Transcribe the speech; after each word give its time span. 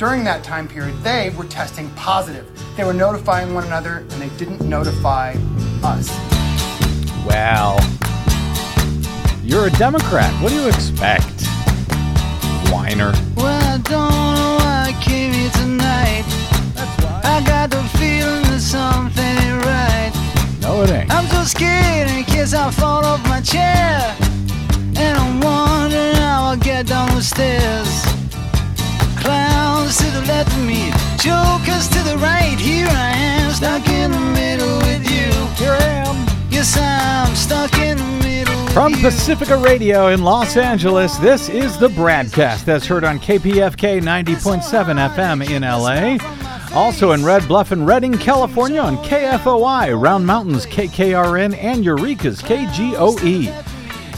during 0.00 0.24
that 0.24 0.42
time 0.42 0.66
period, 0.66 0.96
they 1.02 1.28
were 1.36 1.44
testing 1.44 1.90
positive. 1.90 2.48
They 2.74 2.84
were 2.84 2.94
notifying 2.94 3.52
one 3.52 3.64
another 3.66 3.98
and 3.98 4.12
they 4.12 4.30
didn't 4.38 4.62
notify 4.62 5.34
us. 5.82 6.08
Well, 7.26 7.78
you're 9.42 9.66
a 9.66 9.70
Democrat. 9.72 10.32
What 10.42 10.52
do 10.52 10.54
you 10.54 10.68
expect? 10.68 11.44
Whiner. 12.72 13.12
Well, 13.36 13.60
I 13.62 13.76
don't 13.76 14.34
know 14.36 14.56
why 14.60 14.86
I 14.88 15.02
came 15.02 15.34
here 15.34 15.50
tonight. 15.50 16.24
That's 16.74 17.04
why. 17.04 17.20
I 17.22 17.44
got 17.46 17.70
the 17.70 17.82
feeling 17.98 18.44
that 18.44 18.60
something 18.62 19.22
ain't 19.22 19.62
right. 19.66 20.12
No, 20.62 20.82
it 20.82 20.88
ain't. 20.88 21.12
I'm 21.12 21.26
so 21.26 21.44
scared 21.44 22.08
in 22.08 22.24
case 22.24 22.54
I 22.54 22.70
fall 22.70 23.04
off 23.04 23.22
my 23.24 23.42
chair. 23.42 24.16
And 24.96 25.18
I'm 25.18 25.40
wondering 25.42 26.14
how 26.14 26.44
I'll 26.44 26.56
get 26.56 26.86
down 26.86 27.14
the 27.14 27.22
stairs. 27.22 28.19
Clowns 29.20 29.96
to 29.98 30.10
the 30.10 30.22
left 30.22 30.52
of 30.52 30.64
me, 30.64 30.90
jokers 31.18 31.88
to 31.88 32.02
the 32.02 32.16
right. 32.18 32.58
Here 32.58 32.88
I 32.88 33.10
am, 33.16 33.50
stuck 33.52 33.88
in 33.88 34.10
the 34.10 34.20
middle 34.20 34.76
with 34.78 35.04
you. 35.10 35.30
Here 35.62 35.72
I 35.72 35.84
am. 36.06 36.26
Yes, 36.50 36.76
I'm 36.78 37.34
stuck 37.34 37.78
in 37.78 37.96
the 37.98 38.04
middle. 38.22 38.66
From. 38.68 38.94
Pacifica 38.94 39.56
Radio 39.56 40.08
in 40.08 40.22
Los 40.22 40.56
Angeles, 40.56 41.16
this 41.18 41.48
is 41.48 41.78
the 41.78 41.88
BradCast 41.88 42.64
that's 42.64 42.86
heard 42.86 43.04
on 43.04 43.18
KPFK 43.18 44.00
90.7 44.00 45.14
FM 45.14 45.48
in 45.50 45.62
LA. 45.62 46.18
Also 46.72 47.12
in 47.12 47.24
Red 47.24 47.48
Bluff 47.48 47.72
and 47.72 47.86
Redding, 47.86 48.16
California 48.16 48.80
on 48.80 48.96
KFOI, 48.98 50.00
Round 50.00 50.24
Mountains 50.24 50.66
KKRN, 50.66 51.56
and 51.56 51.84
Eureka's 51.84 52.40
KGOE. 52.42 53.69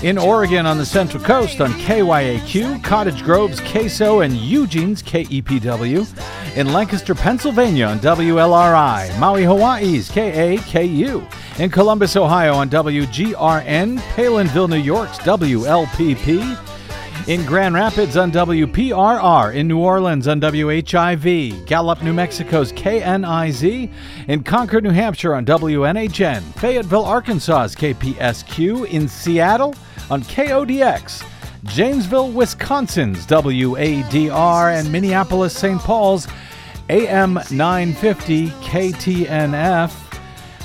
In 0.02 0.18
Oregon 0.18 0.66
on 0.66 0.78
the 0.78 0.84
Central 0.84 1.22
Coast 1.22 1.60
on 1.60 1.70
KYAQ, 1.74 2.82
Cottage 2.82 3.22
Grove's 3.22 3.60
KSO, 3.60 4.24
and 4.24 4.36
Eugene's 4.36 5.00
KEPW. 5.00 6.56
In 6.56 6.72
Lancaster, 6.72 7.14
Pennsylvania 7.14 7.86
on 7.86 8.00
WLRI, 8.00 9.16
Maui, 9.20 9.44
Hawaii's 9.44 10.10
KAKU. 10.10 11.60
In 11.60 11.70
Columbus, 11.70 12.16
Ohio 12.16 12.54
on 12.54 12.68
WGRN, 12.68 14.00
Palenville, 14.16 14.68
New 14.68 14.74
York's 14.74 15.18
WLPP. 15.18 16.58
In 17.28 17.46
Grand 17.46 17.76
Rapids 17.76 18.16
on 18.16 18.32
WPRR, 18.32 19.54
in 19.54 19.68
New 19.68 19.78
Orleans 19.78 20.26
on 20.26 20.40
WHIV, 20.40 21.64
Gallup, 21.66 22.02
New 22.02 22.12
Mexico's 22.12 22.72
KNIZ, 22.72 23.88
in 24.26 24.42
Concord, 24.42 24.82
New 24.82 24.90
Hampshire 24.90 25.36
on 25.36 25.46
WNHN, 25.46 26.42
Fayetteville, 26.58 27.04
Arkansas's 27.04 27.76
KPSQ, 27.76 28.88
in 28.88 29.06
Seattle 29.06 29.76
on 30.10 30.22
KODX, 30.22 31.24
Janesville, 31.64 32.32
Wisconsin's 32.32 33.26
WADR, 33.26 34.78
and 34.78 34.90
Minneapolis, 34.90 35.56
St. 35.56 35.80
Paul's 35.80 36.26
AM 36.88 37.34
950 37.50 38.48
KTNF. 38.48 39.92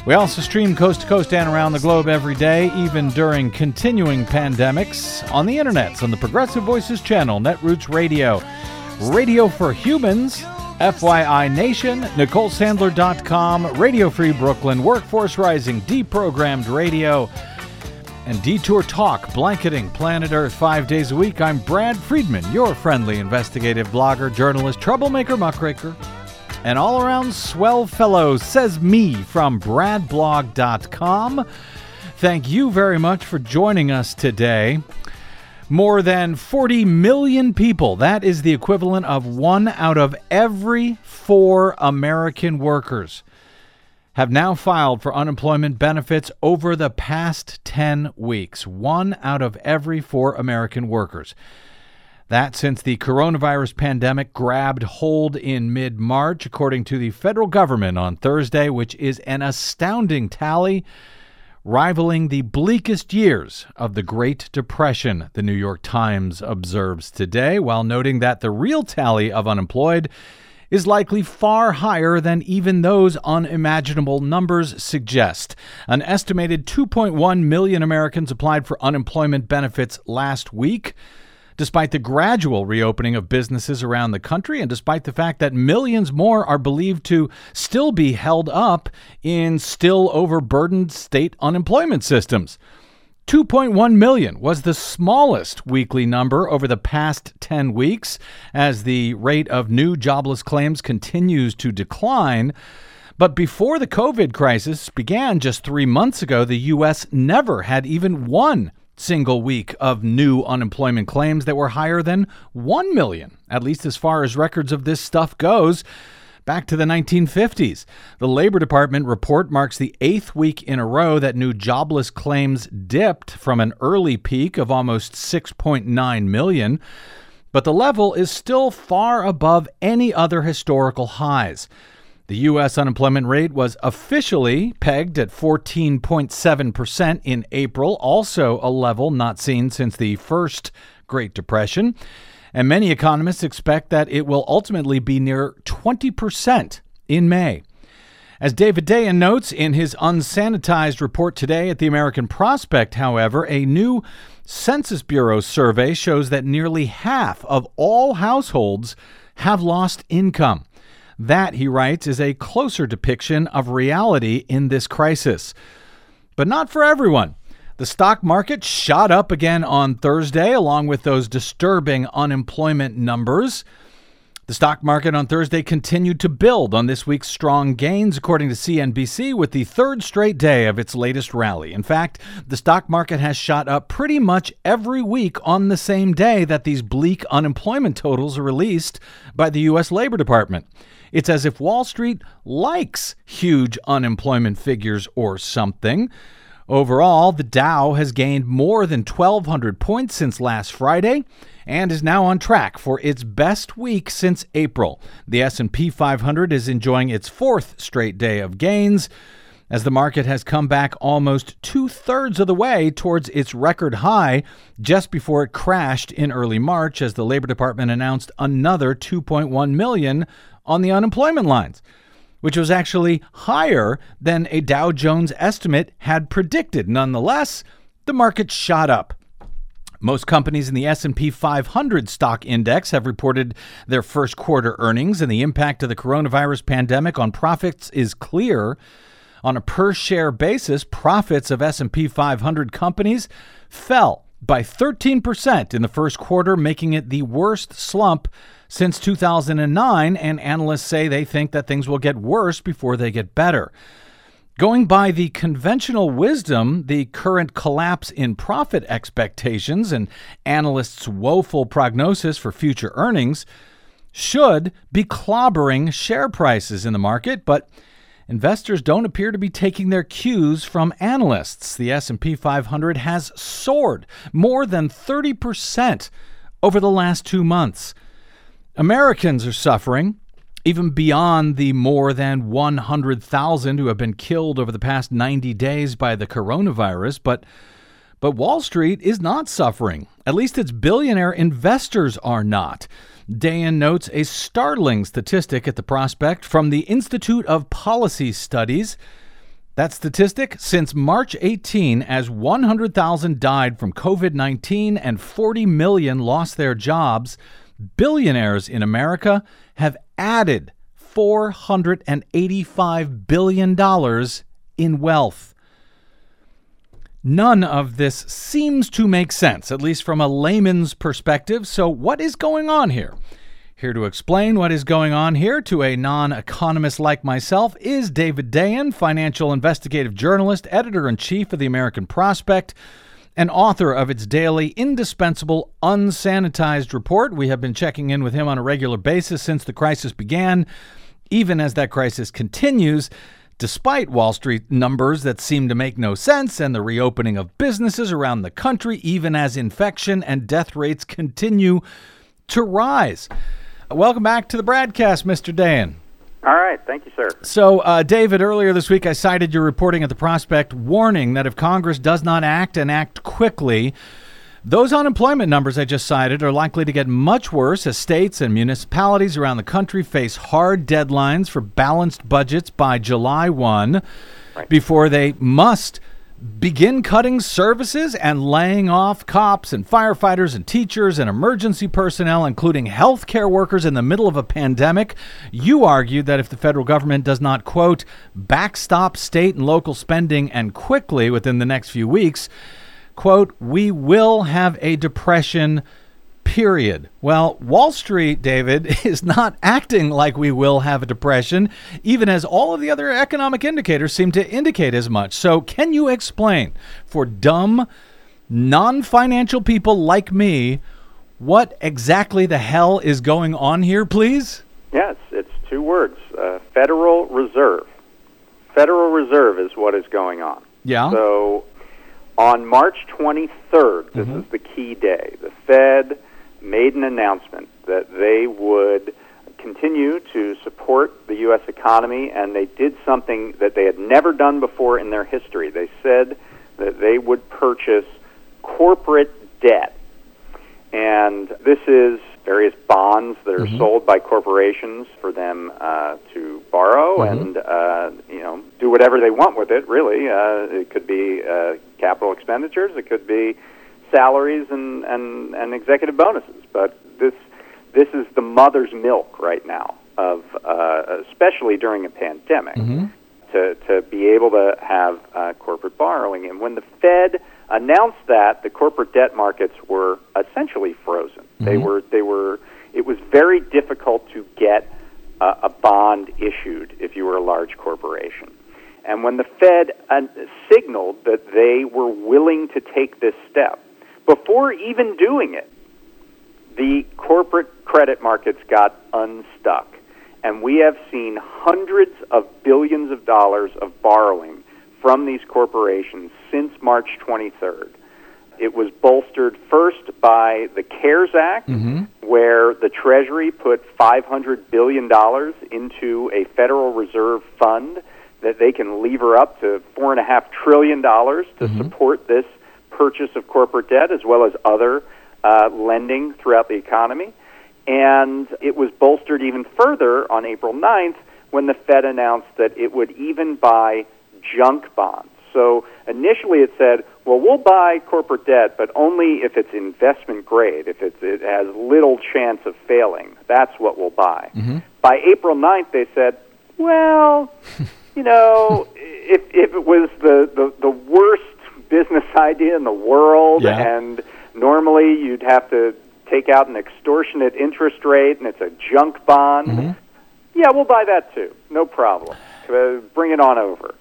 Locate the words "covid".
103.87-104.31, 303.91-304.33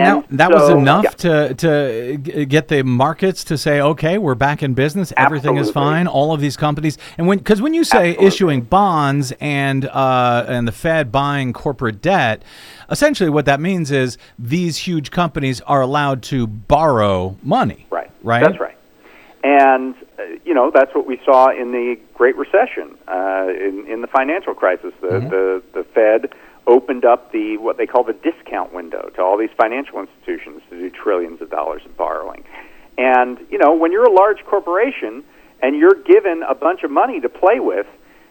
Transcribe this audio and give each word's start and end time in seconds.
And, 0.00 0.24
that, 0.24 0.50
that 0.50 0.50
was 0.50 0.70
enough 0.70 1.04
yeah. 1.04 1.10
to 1.10 1.54
to 1.54 2.46
get 2.46 2.68
the 2.68 2.82
markets 2.82 3.44
to 3.44 3.58
say, 3.58 3.80
okay, 3.80 4.18
we're 4.18 4.34
back 4.34 4.62
in 4.62 4.74
business. 4.74 5.12
Everything 5.16 5.56
is 5.56 5.70
fine. 5.70 6.06
All 6.06 6.32
of 6.32 6.40
these 6.40 6.56
companies, 6.56 6.98
and 7.18 7.26
when 7.26 7.38
because 7.38 7.60
when 7.62 7.74
you 7.74 7.84
say 7.84 8.10
Absolutely. 8.10 8.26
issuing 8.26 8.60
bonds 8.62 9.32
and 9.40 9.86
uh, 9.86 10.44
and 10.48 10.66
the 10.66 10.72
Fed 10.72 11.10
buying 11.10 11.52
corporate 11.52 12.00
debt, 12.02 12.42
essentially 12.90 13.30
what 13.30 13.44
that 13.46 13.60
means 13.60 13.90
is 13.90 14.18
these 14.38 14.78
huge 14.78 15.10
companies 15.10 15.60
are 15.62 15.80
allowed 15.80 16.22
to 16.24 16.46
borrow 16.46 17.36
money. 17.42 17.86
Right. 17.90 18.10
Right. 18.22 18.42
That's 18.42 18.60
right. 18.60 18.76
And 19.44 19.94
uh, 20.18 20.22
you 20.44 20.54
know 20.54 20.70
that's 20.74 20.94
what 20.94 21.06
we 21.06 21.20
saw 21.24 21.50
in 21.50 21.72
the 21.72 21.96
Great 22.14 22.36
Recession, 22.36 22.96
uh, 23.06 23.46
in 23.48 23.86
in 23.88 24.00
the 24.00 24.08
financial 24.08 24.54
crisis. 24.54 24.92
The 25.00 25.06
Mm-hmm. 25.06 25.28
the 25.28 25.62
the 25.72 25.84
Fed 25.84 26.32
opened 26.66 27.04
up 27.04 27.32
the 27.32 27.56
what 27.58 27.76
they 27.76 27.86
call 27.86 28.02
the 28.04 28.12
discount 28.12 28.72
window 28.72 29.08
to 29.14 29.22
all 29.22 29.36
these 29.38 29.50
financial 29.56 30.00
institutions 30.00 30.62
to 30.70 30.76
do 30.78 30.90
trillions 30.90 31.40
of 31.40 31.50
dollars 31.50 31.82
of 31.84 31.96
borrowing. 31.96 32.44
And 32.98 33.38
you 33.50 33.58
know 33.58 33.74
when 33.74 33.92
you're 33.92 34.04
a 34.04 34.12
large 34.12 34.44
corporation 34.44 35.22
and 35.62 35.76
you're 35.76 35.94
given 35.94 36.42
a 36.42 36.54
bunch 36.54 36.82
of 36.82 36.90
money 36.90 37.20
to 37.20 37.28
play 37.28 37.60
with. 37.60 37.86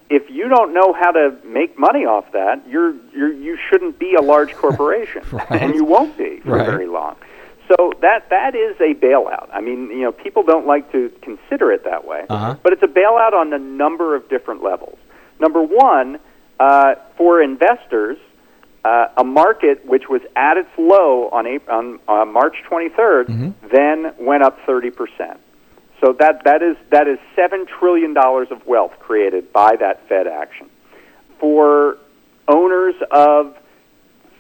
If 0.08 0.30
you 0.30 0.48
don't 0.50 0.72
know 0.72 0.94
how 0.94 1.10
to 1.14 1.36
make 1.44 1.80
money 1.80 2.06
off 2.06 2.32
that, 2.34 2.62
you're, 2.70 2.94
you're 3.12 3.34
you 3.34 3.58
shouldn't 3.68 3.98
be 3.98 4.14
a 4.14 4.22
large 4.22 4.54
corporation, 4.64 5.24
Right. 5.32 5.64
and 5.64 5.74
you 5.74 5.84
won't 5.84 6.16
be 6.16 6.42
for 6.42 6.52
Right. 6.58 6.66
very 6.68 6.86
long. 6.86 7.16
So 7.68 7.92
that 8.02 8.30
that 8.30 8.54
is 8.54 8.76
a 8.80 8.94
bailout. 8.94 9.50
I 9.52 9.62
mean, 9.62 9.90
you 9.90 10.02
know, 10.04 10.12
people 10.12 10.44
don't 10.44 10.68
like 10.68 10.92
to 10.92 11.12
consider 11.24 11.72
it 11.72 11.86
that 11.86 12.06
way, 12.06 12.24
Uh-huh. 12.30 12.56
but 12.62 12.72
it's 12.74 12.84
a 12.84 12.88
bailout 12.88 13.34
on 13.34 13.52
a 13.52 13.58
number 13.58 14.16
of 14.16 14.30
different 14.30 14.62
levels. 14.62 15.00
Number 15.40 15.64
one, 15.64 16.20
uh, 16.60 16.94
for 17.18 17.42
investors, 17.42 18.20
uh, 18.86 19.08
a 19.18 19.24
market 19.24 19.84
which 19.86 20.08
was 20.08 20.22
at 20.36 20.58
its 20.58 20.70
low 20.78 21.28
on, 21.30 21.48
April, 21.48 21.76
on 21.76 22.00
uh, 22.08 22.24
March 22.24 22.56
23rd 22.70 23.54
then 23.72 24.14
went 24.20 24.44
up 24.44 24.60
30 24.66 24.92
percent. 24.92 25.40
So 26.02 26.14
that 26.20 26.44
that 26.44 26.62
is 26.62 26.78
that 26.92 27.08
is 27.08 27.18
seven 27.36 27.66
trillion 27.66 28.14
dollars 28.14 28.50
of 28.52 28.66
wealth 28.68 28.92
created 29.00 29.52
by 29.52 29.76
that 29.78 30.08
Fed 30.08 30.28
action. 30.28 30.70
For 31.40 31.98
owners 32.48 32.96
of 33.12 33.58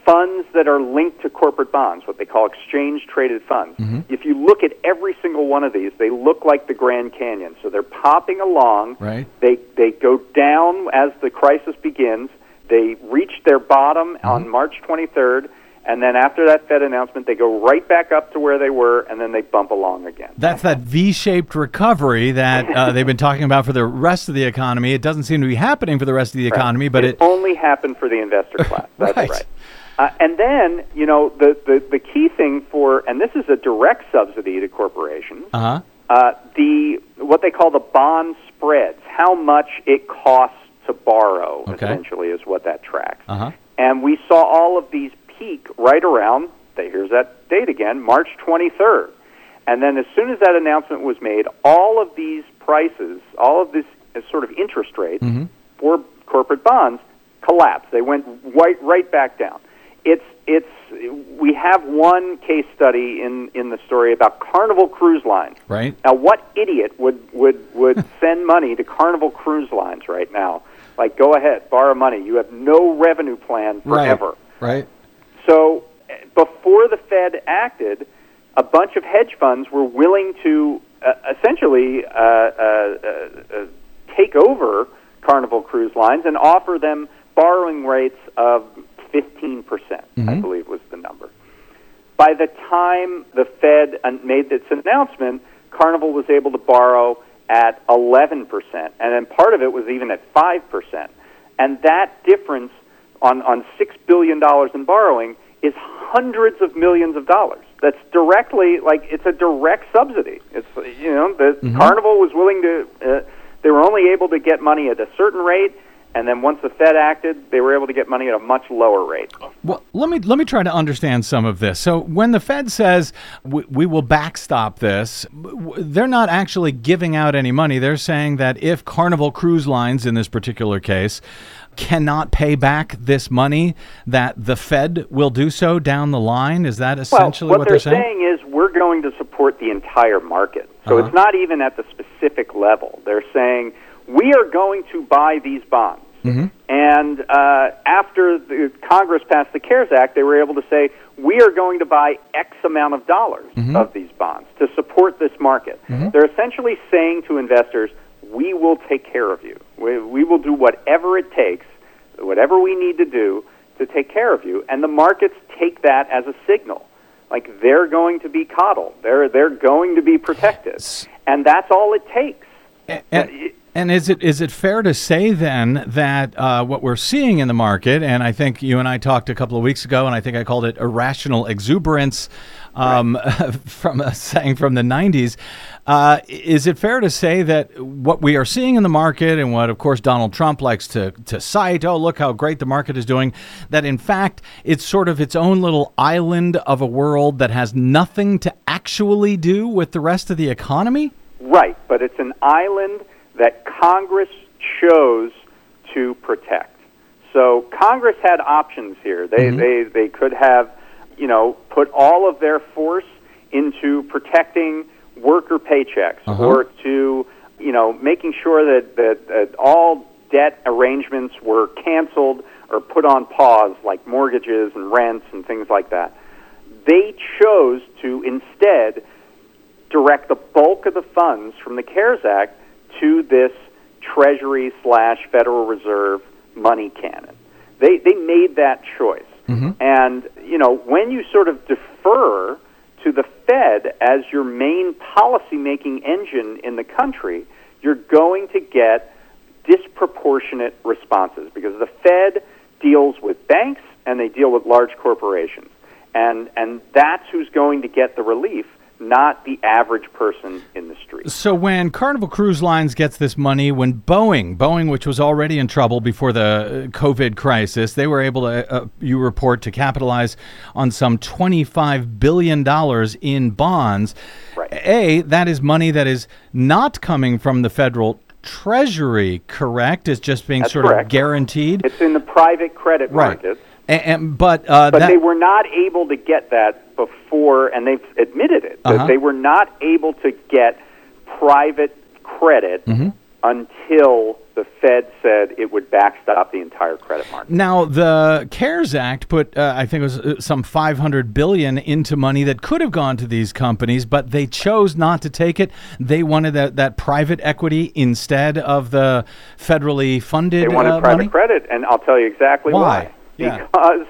funds 0.05 0.47
that 0.53 0.67
are 0.67 0.79
linked 0.79 1.21
to 1.23 1.29
corporate 1.31 1.71
bonds, 1.71 2.05
what 2.05 2.19
they 2.19 2.25
call 2.25 2.45
exchange 2.45 3.07
traded 3.07 3.41
funds. 3.43 3.75
If 4.09 4.23
you 4.23 4.45
look 4.45 4.63
at 4.63 4.73
every 4.83 5.15
single 5.21 5.47
one 5.47 5.63
of 5.63 5.73
these, 5.73 5.91
they 5.97 6.11
look 6.11 6.45
like 6.45 6.67
the 6.67 6.75
Grand 6.75 7.13
Canyon. 7.13 7.55
So 7.63 7.71
they're 7.71 7.81
popping 7.81 8.39
along. 8.41 8.97
Right. 8.99 9.25
They 9.39 9.57
they 9.75 9.91
go 9.91 10.19
down 10.35 10.87
as 10.93 11.11
the 11.21 11.31
crisis 11.31 11.75
begins. 11.81 12.29
They 12.69 12.95
reached 13.03 13.45
their 13.45 13.59
bottom 13.59 14.17
on 14.23 14.47
March 14.49 14.75
23rd, 14.87 15.49
and 15.87 16.01
then 16.01 16.15
after 16.15 16.47
that 16.47 16.67
Fed 16.67 16.81
announcement, 16.81 17.27
they 17.27 17.35
go 17.35 17.61
right 17.61 17.87
back 17.87 18.11
up 18.11 18.33
to 18.33 18.39
where 18.39 18.57
they 18.57 18.71
were, 18.71 19.01
and 19.01 19.21
then 19.21 19.31
they 19.31 19.41
bump 19.41 19.69
along 19.71 20.07
again. 20.07 20.31
That's 20.37 20.63
that 20.63 20.79
V-shaped 20.79 21.53
recovery 21.53 22.31
that 22.31 22.69
uh, 22.75 22.91
they've 22.93 23.05
been 23.05 23.17
talking 23.17 23.43
about 23.43 23.65
for 23.65 23.73
the 23.73 23.85
rest 23.85 24.27
of 24.27 24.35
the 24.35 24.43
economy. 24.43 24.93
It 24.93 25.01
doesn't 25.03 25.23
seem 25.23 25.41
to 25.41 25.47
be 25.47 25.55
happening 25.55 25.99
for 25.99 26.05
the 26.05 26.13
rest 26.13 26.33
of 26.33 26.39
the 26.39 26.47
economy, 26.47 26.89
but 26.89 27.05
it 27.05 27.17
only 27.21 27.53
happened 27.53 27.97
for 27.97 28.09
the 28.09 28.19
investor 28.21 28.57
class. 28.63 28.87
That's 28.97 29.15
Right. 29.15 29.29
right. 29.29 29.45
Uh, 29.97 30.09
and 30.19 30.37
then, 30.37 30.83
you 30.93 31.05
know, 31.05 31.29
the, 31.39 31.55
the, 31.65 31.81
the 31.91 31.99
key 31.99 32.27
thing 32.27 32.61
for, 32.69 33.07
and 33.07 33.21
this 33.21 33.31
is 33.35 33.47
a 33.47 33.55
direct 33.55 34.03
subsidy 34.11 34.59
to 34.59 34.67
corporations, 34.67 35.45
uh-huh. 35.53 35.81
uh, 36.09 36.33
the 36.55 36.99
what 37.17 37.41
they 37.41 37.49
call 37.51 37.71
the 37.71 37.79
bond 37.79 38.35
spreads, 38.49 38.99
how 39.07 39.33
much 39.35 39.69
it 39.85 40.07
costs 40.09 40.57
to 40.85 40.93
borrow, 40.93 41.63
Okay. 41.67 41.73
essentially, 41.85 42.29
is 42.29 42.41
what 42.45 42.63
that 42.63 42.83
tracks. 42.83 43.23
Uh-huh. 43.27 43.51
And 43.77 44.01
we 44.03 44.17
saw 44.27 44.43
all 44.43 44.77
of 44.77 44.89
these 44.91 45.11
peak 45.27 45.67
right 45.77 46.03
around, 46.03 46.49
here's 46.75 47.09
that 47.11 47.47
date 47.49 47.69
again, 47.69 48.01
March 48.01 48.29
23rd. 48.45 49.09
And 49.67 49.81
then 49.81 49.97
as 49.97 50.05
soon 50.15 50.29
as 50.29 50.39
that 50.39 50.55
announcement 50.55 51.01
was 51.01 51.19
made, 51.21 51.47
all 51.63 52.01
of 52.01 52.15
these 52.15 52.43
prices, 52.59 53.19
all 53.37 53.61
of 53.61 53.71
this 53.71 53.85
uh, 54.15 54.21
sort 54.29 54.43
of 54.43 54.51
interest 54.51 54.97
rates 54.97 55.23
for 55.77 55.99
corporate 56.27 56.63
bonds 56.63 57.01
collapsed. 57.41 57.91
They 57.91 58.01
went 58.01 58.25
right, 58.55 58.81
right 58.83 59.09
back 59.11 59.37
down. 59.39 59.59
It's, 60.03 60.23
it's, 60.45 60.67
we 61.39 61.53
have 61.55 61.83
one 61.83 62.37
case 62.37 62.65
study 62.75 63.21
in, 63.21 63.49
in 63.55 63.71
the 63.71 63.79
story 63.87 64.13
about 64.13 64.39
Carnival 64.39 64.87
Cruise 64.87 65.25
Lines. 65.25 65.57
Right. 65.67 65.95
Now, 66.05 66.13
what 66.13 66.47
idiot 66.55 66.99
would, 66.99 67.19
would, 67.33 67.73
would 67.73 68.05
send 68.19 68.45
money 68.45 68.75
to 68.75 68.83
Carnival 68.83 69.31
Cruise 69.31 69.71
Lines 69.71 70.07
right 70.07 70.31
now? 70.31 70.61
Like, 70.97 71.17
go 71.17 71.33
ahead, 71.33 71.69
borrow 71.69 71.93
money. 71.93 72.23
You 72.23 72.35
have 72.35 72.51
no 72.51 72.97
revenue 72.97 73.35
plan 73.35 73.81
forever. 73.81 74.35
Right. 74.59 74.87
So, 75.47 75.83
eh, 76.09 76.13
before 76.33 76.87
the 76.87 76.97
Fed 77.09 77.41
acted, 77.47 78.07
a 78.57 78.63
bunch 78.63 78.95
of 78.95 79.03
hedge 79.03 79.35
funds 79.39 79.69
were 79.71 79.83
willing 79.83 80.33
to 80.43 80.81
uh, 81.05 81.13
essentially 81.37 82.03
uh, 82.05 82.19
uh, 82.19 82.61
uh, 82.63 83.65
take 84.15 84.35
over 84.35 84.87
Carnival 85.21 85.61
Cruise 85.61 85.95
Lines 85.95 86.23
and 86.25 86.37
offer 86.37 86.77
them 86.79 87.07
borrowing 87.35 87.85
rates 87.85 88.17
of 88.37 88.65
15%, 89.13 89.65
I 90.27 90.35
believe 90.35 90.67
was 90.67 90.79
the 90.89 90.97
number. 90.97 91.29
By 92.17 92.33
the 92.33 92.47
time 92.69 93.25
the 93.35 93.45
Fed 93.61 93.99
made 94.23 94.49
this 94.49 94.61
announcement, 94.71 95.41
Carnival 95.69 96.13
was 96.13 96.25
able 96.29 96.51
to 96.51 96.57
borrow 96.57 97.21
at 97.49 97.85
11%, 97.87 98.47
and 98.73 98.93
then 98.99 99.25
part 99.25 99.53
of 99.53 99.61
it 99.61 99.71
was 99.71 99.85
even 99.87 100.11
at 100.11 100.33
5%. 100.33 101.09
And 101.59 101.81
that 101.83 102.23
difference 102.25 102.71
on, 103.21 103.41
on 103.43 103.63
$6 103.79 103.87
billion 104.07 104.41
in 104.73 104.85
borrowing 104.85 105.35
is 105.61 105.73
hundreds 105.75 106.61
of 106.61 106.75
millions 106.75 107.15
of 107.15 107.27
dollars. 107.27 107.65
That's 107.81 107.97
directly, 108.11 108.79
like, 108.83 109.03
it's 109.05 109.25
a 109.25 109.31
direct 109.31 109.85
subsidy. 109.93 110.39
It's, 110.51 110.67
you 110.99 111.13
know, 111.13 111.33
the 111.33 111.57
Carnival 111.77 112.19
was 112.19 112.31
willing 112.33 112.61
to, 112.61 112.87
uh, 113.01 113.29
they 113.63 113.69
were 113.69 113.83
only 113.83 114.11
able 114.11 114.29
to 114.29 114.39
get 114.39 114.61
money 114.61 114.89
at 114.89 114.99
a 114.99 115.07
certain 115.17 115.41
rate, 115.41 115.75
and 116.15 116.27
then 116.27 116.41
once 116.41 116.59
the 116.63 116.69
Fed 116.69 116.95
acted, 116.95 117.51
they 117.51 117.59
were 117.59 117.75
able 117.75 117.87
to 117.87 117.93
get 117.93 118.07
money 118.07 118.29
at 118.29 118.33
a 118.33 118.39
much 118.39 118.63
lower 118.69 119.05
rate. 119.05 119.33
Well, 119.65 119.83
let 119.91 120.09
me 120.09 120.19
let 120.19 120.37
me 120.39 120.45
try 120.45 120.63
to 120.63 120.73
understand 120.73 121.25
some 121.25 121.43
of 121.43 121.59
this. 121.59 121.77
So, 121.77 121.99
when 121.99 122.31
the 122.31 122.39
Fed 122.39 122.71
says 122.71 123.11
we, 123.43 123.65
we 123.69 123.85
will 123.85 124.01
backstop 124.01 124.79
this, 124.79 125.25
they're 125.77 126.07
not 126.07 126.29
actually 126.29 126.71
giving 126.71 127.17
out 127.17 127.35
any 127.35 127.51
money. 127.51 127.79
They're 127.79 127.97
saying 127.97 128.37
that 128.37 128.63
if 128.63 128.85
Carnival 128.85 129.31
Cruise 129.31 129.67
Lines, 129.67 130.05
in 130.05 130.15
this 130.15 130.29
particular 130.29 130.79
case, 130.79 131.19
cannot 131.75 132.31
pay 132.31 132.55
back 132.55 132.95
this 132.97 133.29
money, 133.29 133.75
that 134.07 134.33
the 134.37 134.55
Fed 134.55 135.05
will 135.09 135.29
do 135.29 135.49
so 135.49 135.79
down 135.79 136.11
the 136.11 136.19
line. 136.19 136.65
Is 136.65 136.77
that 136.77 136.97
essentially 136.97 137.49
well, 137.49 137.59
what, 137.59 137.67
they're, 137.67 137.77
saying? 137.77 137.97
What 137.97 138.03
they're 138.03 138.13
saying? 138.13 138.39
is 138.39 138.53
we're 138.53 138.71
going 138.71 139.01
to 139.01 139.11
support 139.17 139.59
the 139.59 139.69
entire 139.69 140.21
market. 140.21 140.69
So 140.87 140.97
Uh-huh. 140.97 141.07
it's 141.07 141.13
not 141.13 141.35
even 141.35 141.59
at 141.61 141.75
the 141.75 141.83
specific 141.91 142.55
level. 142.55 143.01
They're 143.03 143.25
saying 143.33 143.73
we 144.07 144.33
are 144.33 144.45
going 144.49 144.83
to 144.93 145.03
buy 145.03 145.39
these 145.43 145.61
bonds. 145.69 146.04
Mm-hmm. 146.25 146.45
And 146.69 147.19
uh, 147.29 147.71
after 147.85 148.39
the 148.39 148.71
Congress 148.89 149.23
passed 149.29 149.53
the 149.53 149.59
CARES 149.59 149.89
Act, 149.91 150.15
they 150.15 150.23
were 150.23 150.41
able 150.41 150.55
to 150.55 150.63
say 150.69 150.89
we 151.17 151.39
are 151.41 151.51
going 151.51 151.79
to 151.79 151.85
buy 151.85 152.15
X 152.33 152.55
amount 152.63 152.93
of 152.93 153.05
dollars 153.07 153.45
Mm-hmm. 153.55 153.75
of 153.75 153.93
these 153.93 154.09
bonds 154.19 154.47
to 154.59 154.67
support 154.75 155.17
this 155.19 155.31
market. 155.39 155.79
They're 155.87 156.25
essentially 156.25 156.75
saying 156.91 157.23
to 157.27 157.37
investors, 157.37 157.89
we 158.31 158.53
will 158.53 158.77
take 158.89 159.09
care 159.11 159.31
of 159.31 159.43
you. 159.43 159.59
We, 159.77 159.99
we 159.99 160.23
will 160.23 160.39
do 160.39 160.53
whatever 160.53 161.17
it 161.17 161.31
takes, 161.31 161.65
whatever 162.19 162.59
we 162.59 162.75
need 162.75 162.97
to 162.97 163.05
do 163.05 163.45
to 163.77 163.85
take 163.85 164.09
care 164.11 164.33
of 164.33 164.43
you. 164.43 164.65
And 164.67 164.83
the 164.83 164.87
markets 164.87 165.35
take 165.59 165.81
that 165.83 166.09
as 166.11 166.25
a 166.25 166.35
signal 166.45 166.85
like 167.31 167.61
they're 167.61 167.87
going 167.87 168.19
to 168.21 168.29
be 168.29 168.45
coddled. 168.45 168.93
They're 169.01 169.27
they're 169.29 169.49
going 169.49 169.95
to 169.95 170.01
be 170.01 170.17
protected, 170.17 170.83
and 171.27 171.45
that's 171.45 171.69
all 171.71 171.93
it 171.93 172.03
takes. 172.13 172.47
And, 172.87 173.03
and 173.11 173.51
is 173.75 174.07
it 174.07 174.23
is 174.23 174.39
it 174.39 174.51
fair 174.51 174.81
to 174.81 174.93
say 174.93 175.31
then 175.31 175.83
that 175.87 176.37
uh, 176.37 176.63
what 176.63 176.81
we're 176.81 176.95
seeing 176.95 177.39
in 177.39 177.47
the 177.49 177.53
market, 177.53 178.01
and 178.01 178.23
I 178.23 178.31
think 178.31 178.61
you 178.61 178.79
and 178.79 178.87
I 178.87 178.97
talked 178.97 179.29
a 179.29 179.35
couple 179.35 179.57
of 179.57 179.63
weeks 179.63 179.83
ago, 179.83 180.05
and 180.05 180.15
I 180.15 180.21
think 180.21 180.37
I 180.37 180.45
called 180.45 180.63
it 180.63 180.77
irrational 180.77 181.45
exuberance, 181.45 182.29
um, 182.73 183.15
right. 183.15 183.53
from 183.65 183.99
a 183.99 184.15
saying 184.15 184.55
from 184.55 184.75
the 184.75 184.81
'90s. 184.81 185.35
Uh, 185.85 186.19
is 186.27 186.67
it 186.67 186.79
fair 186.79 187.01
to 187.01 187.09
say 187.09 187.43
that 187.43 187.79
what 187.79 188.21
we 188.21 188.37
are 188.37 188.45
seeing 188.45 188.75
in 188.75 188.83
the 188.83 188.89
market, 188.89 189.39
and 189.39 189.51
what 189.51 189.69
of 189.69 189.77
course 189.77 189.99
Donald 189.99 190.31
Trump 190.31 190.61
likes 190.61 190.87
to 190.89 191.11
to 191.25 191.41
cite, 191.41 191.83
oh 191.83 191.97
look 191.97 192.17
how 192.17 192.31
great 192.31 192.59
the 192.59 192.65
market 192.65 192.95
is 192.95 193.05
doing, 193.05 193.33
that 193.69 193.83
in 193.83 193.97
fact 193.97 194.41
it's 194.63 194.85
sort 194.85 195.09
of 195.09 195.19
its 195.19 195.35
own 195.35 195.61
little 195.61 195.93
island 195.97 196.55
of 196.57 196.79
a 196.79 196.87
world 196.87 197.39
that 197.39 197.51
has 197.51 197.75
nothing 197.75 198.39
to 198.39 198.53
actually 198.67 199.35
do 199.35 199.67
with 199.67 199.91
the 199.91 199.99
rest 199.99 200.29
of 200.29 200.37
the 200.37 200.49
economy? 200.49 201.11
Right, 201.41 201.77
but 201.89 202.01
it's 202.01 202.17
an 202.19 202.33
island 202.41 203.01
that 203.37 203.65
Congress 203.65 204.29
chose 204.81 205.31
to 205.93 206.15
protect. 206.15 206.79
So 207.33 207.65
Congress 207.77 208.15
had 208.23 208.39
options 208.39 208.97
here. 209.03 209.27
They 209.27 209.49
mm-hmm. 209.49 209.57
they 209.57 209.83
they 209.83 210.07
could 210.07 210.33
have, 210.33 210.71
you 211.17 211.27
know, 211.27 211.53
put 211.69 211.91
all 211.91 212.29
of 212.29 212.39
their 212.39 212.59
force 212.59 213.05
into 213.51 214.03
protecting 214.03 214.85
worker 215.17 215.59
paychecks 215.59 216.19
uh-huh. 216.25 216.45
or 216.45 216.63
to, 216.83 217.25
you 217.59 217.71
know, 217.71 217.93
making 217.93 218.33
sure 218.41 218.81
that, 218.81 218.95
that 218.95 219.27
that 219.27 219.55
all 219.59 220.05
debt 220.31 220.61
arrangements 220.65 221.35
were 221.41 221.67
canceled 221.83 222.43
or 222.69 222.79
put 222.79 223.05
on 223.05 223.25
pause 223.25 223.75
like 223.83 224.05
mortgages 224.07 224.71
and 224.75 224.91
rents 224.91 225.25
and 225.33 225.45
things 225.45 225.67
like 225.69 225.89
that. 225.89 226.17
They 226.87 227.15
chose 227.41 227.81
to 228.01 228.23
instead 228.23 229.03
direct 229.89 230.29
the 230.29 230.35
bulk 230.35 230.85
of 230.85 230.93
the 230.93 231.01
funds 231.01 231.55
from 231.63 231.75
the 231.75 231.83
CARES 231.83 232.25
Act 232.25 232.59
to 232.99 233.23
this 233.23 233.51
Treasury 234.01 234.71
slash 234.83 235.17
Federal 235.31 235.65
Reserve 235.65 236.21
money 236.55 236.89
cannon. 236.89 237.35
They 237.79 237.97
they 237.97 238.13
made 238.13 238.55
that 238.55 238.81
choice, 238.97 239.23
mm-hmm. 239.47 239.71
and 239.81 240.29
you 240.43 240.57
know 240.57 240.75
when 240.77 241.11
you 241.11 241.23
sort 241.31 241.47
of 241.47 241.67
defer 241.67 242.57
to 243.03 243.11
the 243.11 243.23
Fed 243.45 243.93
as 244.01 244.21
your 244.31 244.43
main 244.43 244.93
policy 244.93 245.57
making 245.57 246.03
engine 246.03 246.59
in 246.63 246.75
the 246.75 246.83
country, 246.83 247.45
you're 247.81 247.95
going 247.95 248.47
to 248.49 248.59
get 248.59 249.15
disproportionate 249.67 250.75
responses 250.83 251.51
because 251.53 251.77
the 251.79 251.87
Fed 252.03 252.43
deals 252.79 253.15
with 253.21 253.47
banks 253.47 253.81
and 254.05 254.19
they 254.19 254.29
deal 254.29 254.51
with 254.51 254.65
large 254.65 254.95
corporations, 254.97 255.69
and 256.13 256.49
and 256.55 256.81
that's 256.93 257.27
who's 257.31 257.49
going 257.49 257.81
to 257.81 257.87
get 257.89 258.15
the 258.15 258.23
relief 258.23 258.65
not 258.99 259.43
the 259.45 259.59
average 259.63 260.11
person 260.13 260.63
in 260.73 260.87
the 260.87 260.95
street. 261.05 261.29
So 261.29 261.53
when 261.53 261.89
Carnival 261.89 262.27
Cruise 262.27 262.63
Lines 262.63 262.95
gets 262.95 263.17
this 263.17 263.37
money, 263.37 263.71
when 263.71 263.93
Boeing, 263.93 264.57
Boeing, 264.57 264.89
which 264.89 265.05
was 265.05 265.19
already 265.19 265.59
in 265.59 265.67
trouble 265.67 266.01
before 266.01 266.31
the 266.31 266.89
COVID 266.91 267.35
crisis, 267.35 267.93
they 267.93 268.07
were 268.07 268.21
able 268.21 268.43
to, 268.43 268.71
uh, 268.71 268.87
you 268.99 269.17
report, 269.19 269.61
to 269.63 269.71
capitalize 269.71 270.37
on 270.73 270.91
some 270.91 271.17
$25 271.17 272.19
billion 272.19 272.65
in 273.21 273.51
bonds. 273.51 274.15
Right. 274.55 274.73
A, 274.73 275.21
that 275.23 275.47
is 275.47 275.61
money 275.61 275.91
that 275.91 276.07
is 276.07 276.27
not 276.53 277.01
coming 277.01 277.37
from 277.37 277.61
the 277.61 277.69
federal 277.69 278.19
Treasury, 278.45 279.41
correct? 279.47 280.07
It's 280.07 280.19
just 280.19 280.47
being 280.47 280.61
That's 280.61 280.73
sort 280.73 280.85
correct. 280.85 281.07
of 281.07 281.09
guaranteed. 281.09 281.83
It's 281.83 281.99
in 281.99 282.13
the 282.13 282.19
private 282.19 282.75
credit 282.75 283.11
right. 283.11 283.43
markets. 283.43 283.59
And, 283.87 284.01
and, 284.01 284.37
but 284.37 284.69
uh, 284.69 284.91
but 284.91 284.99
that, 284.99 285.07
they 285.07 285.17
were 285.17 285.35
not 285.35 285.65
able 285.67 286.07
to 286.07 286.15
get 286.15 286.51
that 286.51 286.84
before, 286.95 287.67
and 287.67 287.85
they've 287.87 288.03
admitted 288.17 288.63
it. 288.63 288.79
Uh-huh. 288.83 288.97
That 288.97 289.07
they 289.07 289.17
were 289.17 289.33
not 289.33 289.75
able 289.81 290.13
to 290.15 290.31
get 290.49 290.79
private 291.39 291.95
credit 292.23 292.85
mm-hmm. 292.85 293.09
until 293.43 294.39
the 294.55 294.65
Fed 294.81 295.11
said 295.21 295.53
it 295.57 295.71
would 295.71 295.91
backstop 295.91 296.51
the 296.51 296.61
entire 296.61 296.95
credit 296.95 297.29
market. 297.29 297.51
Now, 297.51 297.85
the 297.85 298.47
CARES 298.51 298.95
Act 298.95 299.27
put, 299.27 299.55
uh, 299.57 299.73
I 299.75 299.85
think 299.85 299.99
it 299.99 300.03
was 300.03 300.19
uh, 300.19 300.39
some 300.39 300.63
500 300.63 301.33
billion 301.33 301.77
into 301.77 302.15
money 302.15 302.43
that 302.45 302.61
could 302.61 302.79
have 302.79 302.91
gone 302.91 303.17
to 303.17 303.27
these 303.27 303.51
companies, 303.51 304.05
but 304.05 304.31
they 304.31 304.47
chose 304.47 304.95
not 304.95 305.21
to 305.23 305.29
take 305.29 305.59
it. 305.59 305.71
They 305.99 306.23
wanted 306.23 306.53
that, 306.53 306.77
that 306.77 306.95
private 306.95 307.41
equity 307.43 307.91
instead 307.95 308.57
of 308.57 308.91
the 308.91 309.25
federally 309.57 310.23
funded. 310.23 310.63
They 310.63 310.73
wanted 310.73 310.91
uh, 310.91 310.99
private 311.01 311.17
money? 311.17 311.29
credit, 311.29 311.65
and 311.69 311.85
I'll 311.85 311.99
tell 311.99 312.17
you 312.17 312.27
exactly 312.27 312.73
why. 312.73 312.81
why. 312.81 313.15
Yeah. 313.37 313.67
Because 313.67 314.07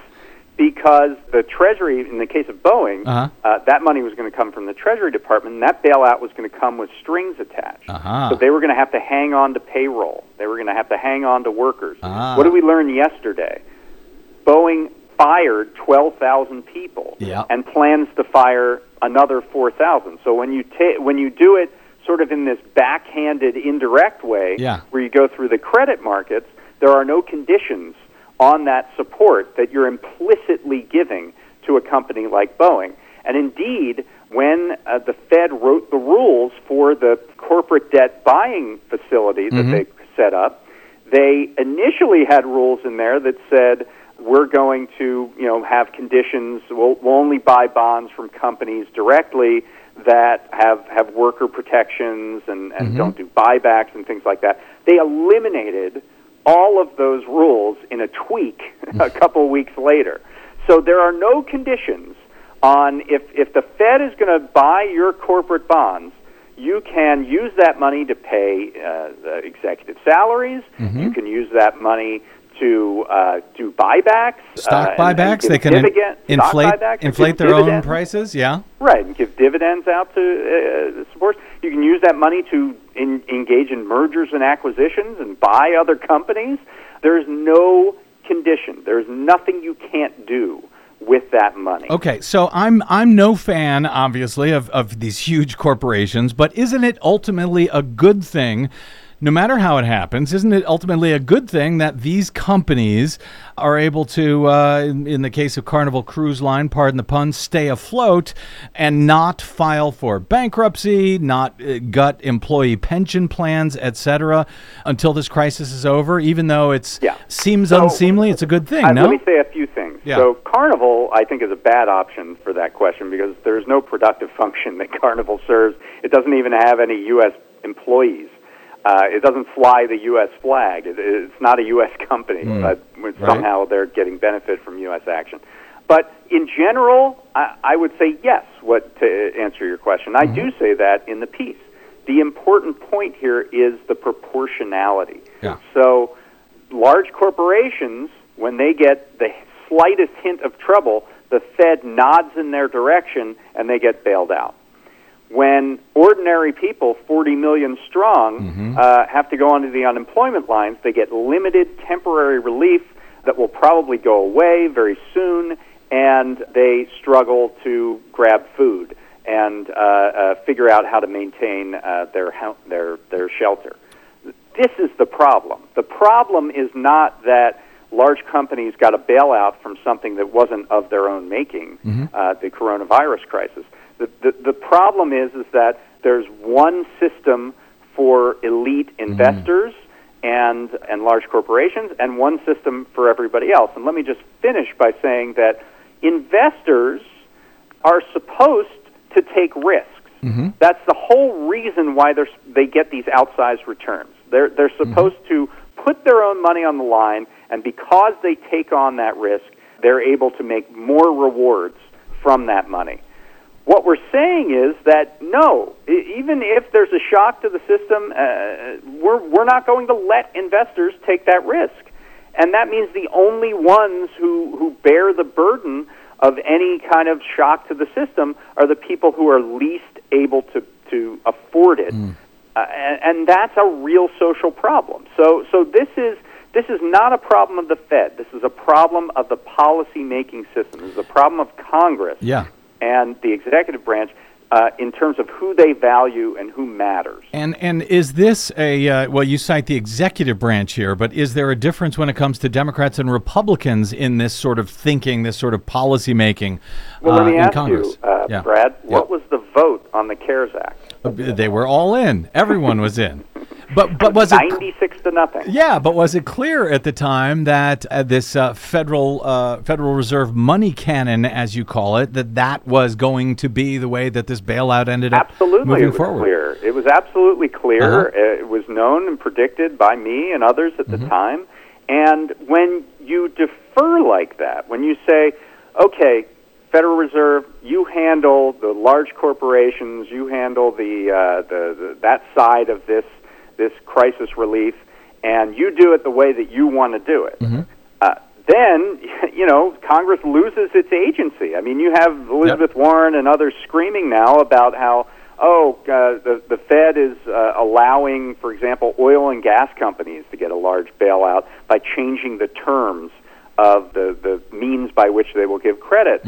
because 0.57 1.11
the 1.31 1.43
Treasury, 1.43 1.99
in 2.09 2.17
the 2.17 2.25
case 2.25 2.47
of 2.47 2.55
Boeing, 2.63 3.05
Uh-huh. 3.05 3.29
uh, 3.43 3.59
that 3.65 3.81
money 3.83 4.01
was 4.01 4.13
going 4.13 4.29
to 4.29 4.35
come 4.35 4.51
from 4.51 4.65
the 4.65 4.73
Treasury 4.73 5.11
Department, 5.11 5.55
and 5.55 5.63
that 5.63 5.83
bailout 5.83 6.21
was 6.21 6.31
going 6.37 6.49
to 6.49 6.55
come 6.57 6.77
with 6.77 6.89
strings 7.01 7.39
attached. 7.39 7.89
Uh-huh. 7.89 8.29
So 8.29 8.35
they 8.35 8.49
were 8.49 8.59
going 8.59 8.69
to 8.69 8.75
have 8.75 8.91
to 8.91 8.99
hang 8.99 9.33
on 9.33 9.53
to 9.55 9.59
payroll. 9.59 10.23
They 10.37 10.47
were 10.47 10.55
going 10.55 10.67
to 10.67 10.73
have 10.73 10.89
to 10.89 10.97
hang 10.97 11.25
on 11.25 11.43
to 11.43 11.51
workers. 11.51 11.97
Ah. 12.03 12.35
What 12.37 12.43
did 12.43 12.53
we 12.53 12.61
learn 12.61 12.89
yesterday? 12.93 13.61
Boeing 14.45 14.91
fired 15.17 15.73
12,000 15.75 16.63
people 16.65 17.15
Yeah. 17.19 17.43
and 17.49 17.65
plans 17.65 18.07
to 18.17 18.23
fire 18.23 18.81
another 19.01 19.41
4,000. 19.41 20.19
So 20.23 20.33
when 20.33 20.51
you 20.51 20.63
ta- 20.63 20.99
when 21.01 21.17
you 21.17 21.29
do 21.29 21.55
it 21.55 21.69
sort 22.05 22.21
of 22.21 22.31
in 22.31 22.45
this 22.45 22.59
backhanded 22.75 23.55
indirect 23.57 24.23
way 24.23 24.55
Yeah. 24.59 24.81
where 24.91 25.01
you 25.01 25.09
go 25.09 25.27
through 25.27 25.47
the 25.49 25.57
credit 25.57 26.03
markets, 26.03 26.47
there 26.79 26.89
are 26.91 27.05
no 27.05 27.21
conditions 27.21 27.95
on 28.39 28.65
that 28.65 28.89
support 28.95 29.55
that 29.57 29.71
you're 29.71 29.87
implicitly 29.87 30.87
giving 30.91 31.33
to 31.65 31.77
a 31.77 31.81
company 31.81 32.27
like 32.27 32.57
Boeing. 32.57 32.93
And 33.23 33.35
indeed, 33.37 34.05
when 34.29 34.77
uh, 34.85 34.99
the 34.99 35.13
Fed 35.29 35.51
wrote 35.51 35.89
the 35.89 35.97
rules 35.97 36.51
for 36.67 36.93
the 36.95 37.19
corporate 37.37 37.91
debt 37.91 38.23
buying 38.23 38.79
facility 38.89 39.49
that 39.49 39.65
Mhm. 39.65 39.71
they 39.71 39.85
set 40.15 40.33
up, 40.33 40.65
they 41.09 41.49
initially 41.57 42.25
had 42.25 42.45
rules 42.45 42.79
in 42.83 42.97
there 42.97 43.19
that 43.19 43.35
said 43.49 43.87
we're 44.19 44.45
going 44.45 44.87
to, 44.97 45.29
you 45.37 45.45
know, 45.45 45.63
have 45.63 45.91
conditions. 45.91 46.61
We'll, 46.69 46.95
we'll 47.01 47.15
only 47.15 47.37
buy 47.37 47.67
bonds 47.67 48.11
from 48.11 48.29
companies 48.29 48.87
directly 48.93 49.63
that 50.05 50.47
have 50.51 50.85
have 50.89 51.13
worker 51.13 51.47
protections 51.47 52.43
and, 52.47 52.73
and 52.73 52.93
Mhm. 52.93 52.97
don't 52.97 53.15
do 53.17 53.25
buybacks 53.25 53.93
and 53.95 54.05
things 54.05 54.23
like 54.25 54.41
that. 54.41 54.59
They 54.85 54.97
eliminated 54.97 56.01
all 56.45 56.81
of 56.81 56.95
those 56.97 57.23
rules 57.27 57.77
in 57.91 58.01
a 58.01 58.07
tweak 58.07 58.61
a 58.99 59.09
couple 59.09 59.49
weeks 59.49 59.73
later. 59.77 60.21
So 60.67 60.81
there 60.81 60.99
are 60.99 61.11
no 61.11 61.43
conditions 61.43 62.15
on 62.63 63.01
if 63.07 63.21
if 63.33 63.53
the 63.53 63.61
Fed 63.77 64.01
is 64.01 64.17
going 64.19 64.39
to 64.39 64.47
buy 64.47 64.83
your 64.83 65.13
corporate 65.13 65.67
bonds, 65.67 66.13
you 66.57 66.81
can 66.81 67.25
use 67.25 67.51
that 67.57 67.79
money 67.79 68.05
to 68.05 68.15
pay 68.15 68.71
uh, 68.75 69.09
the 69.23 69.41
executive 69.43 69.97
salaries. 70.03 70.63
Mm-hmm. 70.79 71.01
You 71.01 71.11
can 71.11 71.27
use 71.27 71.49
that 71.53 71.81
money 71.81 72.21
to 72.59 73.05
uh, 73.09 73.41
do 73.55 73.71
buybacks, 73.71 74.39
Stock 74.55 74.87
uh, 74.87 74.91
and 74.91 75.17
buybacks, 75.17 75.47
they 75.47 75.59
can 75.59 75.73
dividend- 75.73 75.95
stock 75.95 76.29
inflate 76.29 76.73
buybacks, 76.73 77.01
inflate 77.01 77.37
their 77.37 77.53
own 77.53 77.81
prices. 77.81 78.33
Yeah. 78.33 78.61
Right, 78.79 79.05
and 79.05 79.15
give 79.15 79.35
dividends 79.37 79.87
out 79.87 80.13
to 80.15 80.21
uh, 81.05 81.13
support. 81.13 81.37
You 81.61 81.71
can 81.71 81.83
use 81.83 82.01
that 82.03 82.15
money 82.15 82.43
to 82.51 82.75
in, 82.95 83.23
engage 83.29 83.69
in 83.71 83.87
mergers 83.87 84.29
and 84.31 84.43
acquisitions 84.43 85.19
and 85.19 85.39
buy 85.39 85.75
other 85.79 85.95
companies. 85.95 86.59
There's 87.01 87.25
no 87.27 87.95
condition. 88.25 88.83
There's 88.85 89.07
nothing 89.07 89.61
you 89.61 89.75
can't 89.75 90.25
do 90.25 90.63
with 91.01 91.29
that 91.31 91.57
money. 91.57 91.87
Okay, 91.89 92.21
so 92.21 92.49
I'm 92.51 92.81
I'm 92.87 93.15
no 93.15 93.35
fan, 93.35 93.85
obviously, 93.85 94.51
of, 94.51 94.69
of 94.71 94.99
these 94.99 95.19
huge 95.19 95.57
corporations, 95.57 96.33
but 96.33 96.55
isn't 96.57 96.83
it 96.83 96.97
ultimately 97.01 97.67
a 97.67 97.81
good 97.81 98.23
thing? 98.23 98.69
No 99.21 99.31
matter 99.31 99.57
how 99.59 99.77
it 99.77 99.85
happens, 99.85 100.33
isn't 100.33 100.51
it 100.51 100.65
ultimately 100.67 101.13
a 101.13 101.19
good 101.19 101.49
thing 101.49 101.77
that 101.77 102.01
these 102.01 102.29
companies 102.29 103.17
are 103.57 103.77
able 103.77 104.03
to, 104.05 104.47
uh, 104.47 104.79
in, 104.81 105.21
the 105.21 105.29
case 105.29 105.55
of 105.55 105.63
Carnival 105.63 106.03
Cruise 106.03 106.41
Line, 106.41 106.67
pardon 106.67 106.97
the 106.97 107.03
pun, 107.03 107.31
stay 107.31 107.67
afloat 107.69 108.33
and 108.75 109.07
not 109.07 109.41
file 109.41 109.93
for 109.93 110.19
bankruptcy, 110.19 111.17
not 111.17 111.61
uh, 111.61 111.79
gut 111.79 112.19
employee 112.23 112.75
pension 112.75 113.29
plans, 113.29 113.77
etc., 113.77 114.45
until 114.85 115.13
this 115.13 115.29
crisis 115.29 115.71
is 115.71 115.85
over? 115.85 116.19
Even 116.19 116.47
though 116.47 116.71
it 116.71 116.99
Yeah. 117.01 117.15
seems 117.29 117.69
So, 117.69 117.83
unseemly, 117.83 118.29
it's 118.29 118.41
a 118.41 118.45
good 118.47 118.67
thing. 118.67 118.83
Uh, 118.83 118.91
no, 118.91 119.03
Let 119.03 119.11
me 119.11 119.19
say 119.25 119.39
a 119.39 119.45
few 119.45 119.65
things. 119.65 119.99
Yeah. 120.03 120.17
So 120.17 120.33
Carnival, 120.43 121.09
I 121.13 121.23
think, 121.23 121.41
is 121.41 121.51
a 121.51 121.55
bad 121.55 121.87
option 121.87 122.35
for 122.43 122.51
that 122.53 122.73
question 122.73 123.09
because 123.09 123.33
there's 123.43 123.65
no 123.65 123.81
productive 123.81 124.29
function 124.31 124.77
that 124.79 124.91
Carnival 125.01 125.39
serves. 125.47 125.77
It 126.03 126.11
doesn't 126.11 126.33
even 126.33 126.51
have 126.51 126.79
any 126.81 127.05
U.S. 127.07 127.31
employees. 127.63 128.27
Uh, 128.85 129.01
it 129.07 129.23
doesn't 129.23 129.47
fly 129.55 129.87
the 129.89 129.97
U.S. 130.03 130.29
flag. 130.43 130.85
It, 130.85 130.95
it's 130.99 131.41
not 131.41 131.59
a 131.59 131.63
U.S. 131.63 131.89
company, 132.07 132.43
Mm. 132.43 132.61
but 132.61 132.79
Right. 133.01 133.15
somehow 133.29 133.65
they're 133.65 133.85
getting 133.87 134.17
benefit 134.17 134.61
from 134.63 134.77
U.S. 134.79 135.01
action. 135.07 135.39
But 135.87 136.11
in 136.31 136.47
general, 136.47 137.23
I, 137.35 137.55
I 137.63 137.75
would 137.75 137.91
say 137.99 138.17
yes. 138.23 138.43
What 138.61 138.97
to 138.99 139.31
answer 139.39 139.65
your 139.65 139.77
question, 139.77 140.15
I 140.15 140.25
do 140.25 140.51
say 140.59 140.73
that 140.75 141.07
in 141.07 141.19
the 141.19 141.27
piece. 141.27 141.57
The 142.07 142.19
important 142.19 142.79
point 142.79 143.15
here 143.15 143.41
is 143.41 143.79
the 143.87 143.95
proportionality. 143.95 145.21
Yeah. 145.43 145.57
So, 145.73 146.15
large 146.71 147.11
corporations, 147.13 148.09
when 148.35 148.57
they 148.57 148.73
get 148.73 149.17
the 149.19 149.29
slightest 149.67 150.13
hint 150.23 150.41
of 150.41 150.57
trouble, 150.59 151.05
the 151.29 151.39
Fed 151.57 151.83
nods 151.83 152.31
in 152.37 152.51
their 152.51 152.67
direction 152.67 153.35
and 153.55 153.69
they 153.69 153.79
get 153.79 154.03
bailed 154.03 154.31
out. 154.31 154.55
When 155.29 155.79
ordinary 155.95 156.53
people, 156.53 156.95
40 157.07 157.35
million 157.35 157.77
strong, 157.87 158.75
uh, 158.77 159.07
have 159.07 159.29
to 159.31 159.37
go 159.37 159.53
onto 159.53 159.71
the 159.71 159.85
unemployment 159.85 160.47
lines, 160.49 160.77
they 160.83 160.91
get 160.91 161.11
limited 161.11 161.67
temporary 161.79 162.39
relief 162.39 162.81
that 163.25 163.37
will 163.37 163.47
probably 163.47 163.97
go 163.97 164.23
away 164.23 164.67
very 164.67 164.97
soon, 165.13 165.57
and 165.91 166.43
they 166.53 166.87
struggle 166.99 167.55
to 167.63 167.99
grab 168.11 168.45
food 168.55 168.95
and 169.27 169.69
uh, 169.71 169.73
uh, 169.73 170.35
figure 170.45 170.69
out 170.69 170.85
how 170.85 170.99
to 170.99 171.07
maintain 171.07 171.73
uh, 171.73 172.05
their, 172.13 172.31
their, 172.67 172.97
their 173.09 173.29
shelter. 173.39 173.75
This 174.23 174.71
is 174.77 174.91
the 174.97 175.05
problem. 175.05 175.61
The 175.75 175.83
problem 175.83 176.51
is 176.51 176.69
not 176.75 177.23
that 177.23 177.63
large 177.91 178.23
companies 178.31 178.73
got 178.77 178.93
a 178.93 178.97
bailout 178.97 179.59
from 179.61 179.77
something 179.83 180.15
that 180.17 180.31
wasn't 180.33 180.69
of 180.69 180.89
their 180.89 181.09
own 181.09 181.29
making, 181.29 181.79
uh, 182.13 182.33
the 182.35 182.49
coronavirus 182.49 183.23
crisis. 183.27 183.63
The, 183.97 184.09
the, 184.21 184.35
the 184.43 184.53
problem 184.53 185.13
is, 185.13 185.33
is 185.33 185.45
that 185.53 185.79
there's 186.03 186.25
one 186.41 186.85
system 186.99 187.53
for 187.95 188.35
elite 188.43 188.87
mm-hmm. 188.97 189.11
investors 189.11 189.73
and, 190.23 190.69
and 190.89 191.03
large 191.03 191.23
corporations 191.29 191.91
and 191.99 192.17
one 192.17 192.39
system 192.45 192.87
for 192.93 193.09
everybody 193.09 193.51
else. 193.51 193.71
And 193.75 193.85
let 193.85 193.95
me 193.95 194.03
just 194.03 194.21
finish 194.41 194.67
by 194.77 194.93
saying 195.01 195.33
that 195.33 195.63
investors 196.01 197.01
are 197.83 198.01
supposed 198.11 198.69
to 199.15 199.21
take 199.21 199.55
risks. 199.55 199.89
Mm-hmm. 200.23 200.49
That's 200.59 200.83
the 200.87 200.95
whole 200.97 201.47
reason 201.47 201.95
why 201.95 202.13
they're, 202.13 202.27
they 202.47 202.65
get 202.65 202.89
these 202.89 203.05
outsized 203.05 203.67
returns. 203.67 204.09
They're, 204.31 204.49
they're 204.49 204.69
mm-hmm. 204.69 204.89
supposed 204.89 205.15
to 205.29 205.47
put 205.83 206.03
their 206.03 206.23
own 206.23 206.41
money 206.41 206.63
on 206.63 206.79
the 206.79 206.83
line, 206.83 207.27
and 207.51 207.63
because 207.63 208.13
they 208.23 208.35
take 208.49 208.71
on 208.71 208.95
that 208.95 209.15
risk, 209.17 209.45
they're 209.83 210.01
able 210.01 210.31
to 210.31 210.43
make 210.43 210.75
more 210.75 211.11
rewards 211.11 211.77
from 212.23 212.47
that 212.47 212.67
money. 212.67 213.01
What 213.65 213.83
we're 213.83 213.97
saying 214.11 214.51
is 214.51 214.75
that 214.85 215.21
no, 215.21 215.75
even 215.87 216.41
if 216.43 216.71
there's 216.71 216.93
a 216.93 216.99
shock 217.11 217.41
to 217.41 217.49
the 217.49 217.59
system, 217.67 218.13
uh, 218.15 219.01
we're, 219.01 219.27
we're 219.27 219.45
not 219.45 219.65
going 219.65 219.87
to 219.87 219.95
let 219.95 220.31
investors 220.35 220.93
take 221.05 221.25
that 221.25 221.45
risk. 221.45 221.73
And 222.35 222.53
that 222.53 222.69
means 222.69 222.93
the 222.93 223.09
only 223.13 223.53
ones 223.53 224.09
who, 224.19 224.55
who 224.57 224.75
bear 224.83 225.13
the 225.13 225.23
burden 225.23 225.87
of 226.19 226.37
any 226.45 226.79
kind 226.79 227.09
of 227.09 227.21
shock 227.35 227.67
to 227.69 227.73
the 227.73 227.87
system 227.95 228.35
are 228.55 228.67
the 228.67 228.75
people 228.75 229.11
who 229.11 229.29
are 229.29 229.41
least 229.41 229.83
able 230.11 230.43
to, 230.53 230.63
to 230.91 231.19
afford 231.25 231.79
it. 231.79 231.93
Uh, 232.55 232.59
and, 232.59 232.99
and 233.03 233.27
that's 233.27 233.55
a 233.57 233.67
real 233.67 234.09
social 234.19 234.51
problem. 234.51 235.05
So, 235.17 235.45
so 235.51 235.63
this 235.63 235.89
is 235.97 236.17
this 236.53 236.65
is 236.69 236.79
not 236.81 237.11
a 237.11 237.17
problem 237.17 237.59
of 237.59 237.67
the 237.67 237.75
Fed. 237.75 238.17
This 238.17 238.27
is 238.33 238.41
a 238.41 238.49
problem 238.49 239.11
of 239.17 239.27
the 239.27 239.35
policy 239.35 239.99
making 239.99 240.45
system. 240.53 240.79
This 240.79 240.91
is 240.91 240.97
a 240.97 241.03
problem 241.03 241.41
of 241.41 241.49
Congress 241.57 242.17
Yeah. 242.21 242.47
And 242.81 243.15
the 243.21 243.31
executive 243.33 243.83
branch 243.85 244.11
uh, 244.51 244.69
in 244.77 244.91
terms 244.91 245.17
of 245.17 245.27
who 245.29 245.55
they 245.55 245.73
value 245.73 246.37
and 246.37 246.51
who 246.51 246.65
matters. 246.65 247.23
And 247.33 247.57
and 247.61 247.81
is 247.83 248.13
this 248.13 248.51
a 248.57 248.87
uh, 248.87 249.09
well? 249.09 249.23
You 249.23 249.37
cite 249.37 249.65
the 249.65 249.75
executive 249.75 250.37
branch 250.39 250.73
here, 250.73 250.95
but 250.95 251.11
is 251.13 251.33
there 251.33 251.49
a 251.51 251.55
difference 251.55 251.97
when 251.97 252.09
it 252.09 252.15
comes 252.15 252.37
to 252.39 252.49
Democrats 252.49 252.99
and 252.99 253.11
Republicans 253.11 253.91
in 253.91 254.17
this 254.17 254.33
sort 254.33 254.59
of 254.59 254.69
thinking, 254.69 255.23
this 255.23 255.35
sort 255.37 255.53
of 255.55 255.65
policy 255.65 256.13
making 256.13 256.59
Well, 257.01 257.15
uh, 257.15 257.23
let 257.23 257.25
me 257.31 257.35
in 257.37 257.41
ask 257.41 257.53
Congress? 257.53 257.97
you, 258.03 258.09
uh, 258.09 258.27
Yeah. 258.29 258.41
Brad, 258.41 258.75
Yeah. 258.83 258.91
what 258.91 259.09
was 259.09 259.21
the 259.29 259.41
vote 259.55 259.87
on 259.93 260.07
the 260.07 260.15
CARES 260.15 260.51
Act? 260.55 260.93
Uh, 261.03 261.09
They 261.09 261.47
were 261.47 261.65
all 261.67 261.95
in. 261.95 262.29
Everyone 262.33 262.79
was 262.81 262.97
in. 262.99 263.23
But 263.73 263.97
but 263.97 264.13
was 264.13 264.31
it? 264.31 264.35
Ninety-six 264.35 265.01
to 265.01 265.11
nothing. 265.11 265.43
Yeah, 265.47 265.79
but 265.79 265.95
was 265.95 266.13
it 266.13 266.25
clear 266.25 266.69
at 266.69 266.83
the 266.83 266.91
time 266.91 267.45
that 267.45 267.85
uh, 267.87 268.03
this 268.03 268.35
uh, 268.35 268.53
federal 268.53 269.21
uh, 269.23 269.61
Federal 269.63 269.93
Reserve 269.93 270.35
money 270.35 270.71
cannon, 270.71 271.25
as 271.25 271.55
you 271.55 271.65
call 271.65 271.97
it, 271.97 272.13
that 272.13 272.35
that 272.35 272.67
was 272.67 272.95
going 272.95 273.35
to 273.37 273.49
be 273.49 273.77
the 273.77 273.89
way 273.89 274.09
that 274.09 274.27
this 274.27 274.41
bailout 274.41 274.87
ended 274.87 275.13
up 275.13 275.27
Absolutely, 275.31 275.65
moving 275.67 275.83
it 275.83 275.87
was 275.87 275.95
forward? 275.97 276.21
clear. 276.23 276.57
It 276.63 276.73
was 276.75 276.85
absolutely 276.85 277.47
clear. 277.47 278.09
Uh-huh. 278.09 278.09
Uh, 278.17 278.39
It 278.41 278.47
was 278.49 278.63
known 278.67 279.07
and 279.07 279.19
predicted 279.19 279.77
by 279.77 279.95
me 279.95 280.31
and 280.31 280.43
others 280.43 280.73
at 280.77 280.85
Mm-hmm. 280.87 281.03
the 281.03 281.09
time. 281.09 281.47
And 281.87 282.33
when 282.47 282.83
you 282.99 283.29
defer 283.29 284.01
like 284.01 284.37
that, 284.39 284.67
when 284.69 284.83
you 284.83 284.95
say, 285.07 285.33
"Okay, 285.79 286.25
Federal 286.71 286.97
Reserve, 286.97 287.45
you 287.63 287.85
handle 287.85 288.53
the 288.53 288.69
large 288.73 289.13
corporations, 289.15 290.07
you 290.09 290.27
handle 290.27 290.71
the, 290.71 291.11
uh, 291.11 291.41
the, 291.47 291.75
the 291.79 291.97
that 292.01 292.23
side 292.35 292.69
of 292.69 292.85
this 292.87 293.05
this 293.57 293.71
crisis 293.85 294.37
relief, 294.37 294.75
and 295.23 295.55
you 295.57 295.75
do 295.75 295.93
it 295.93 296.03
the 296.03 296.09
way 296.11 296.33
that 296.33 296.51
you 296.51 296.67
want 296.67 296.93
to 296.93 296.99
do 296.99 297.25
it." 297.25 297.37
Uh, 298.01 298.15
then, 298.47 298.99
you 299.33 299.45
know, 299.45 299.75
Congress 299.87 300.19
loses 300.23 300.69
its 300.73 300.91
agency. 300.91 301.55
I 301.55 301.61
mean, 301.61 301.79
you 301.79 301.91
have 301.93 302.29
Elizabeth 302.29 302.75
Warren 302.75 303.15
and 303.15 303.27
others 303.27 303.53
screaming 303.63 304.09
now 304.09 304.35
about 304.35 304.75
how, 304.75 305.07
oh, 305.39 305.77
uh, 305.83 306.23
the, 306.23 306.41
the 306.47 306.57
Fed 306.57 306.97
is 306.97 307.17
uh, 307.27 307.53
allowing, 307.57 308.35
for 308.35 308.53
example, 308.53 308.93
oil 308.99 309.29
and 309.29 309.41
gas 309.41 309.69
companies 309.77 310.23
to 310.31 310.37
get 310.37 310.51
a 310.51 310.55
large 310.55 310.87
bailout 310.99 311.45
by 311.67 311.79
changing 311.95 312.37
the 312.37 312.47
terms 312.47 313.11
of 313.57 313.93
the, 313.93 314.17
the 314.21 314.55
means 314.55 314.91
by 314.91 315.09
which 315.09 315.27
they 315.33 315.45
will 315.45 315.59
give 315.59 315.79
credit. 315.79 316.21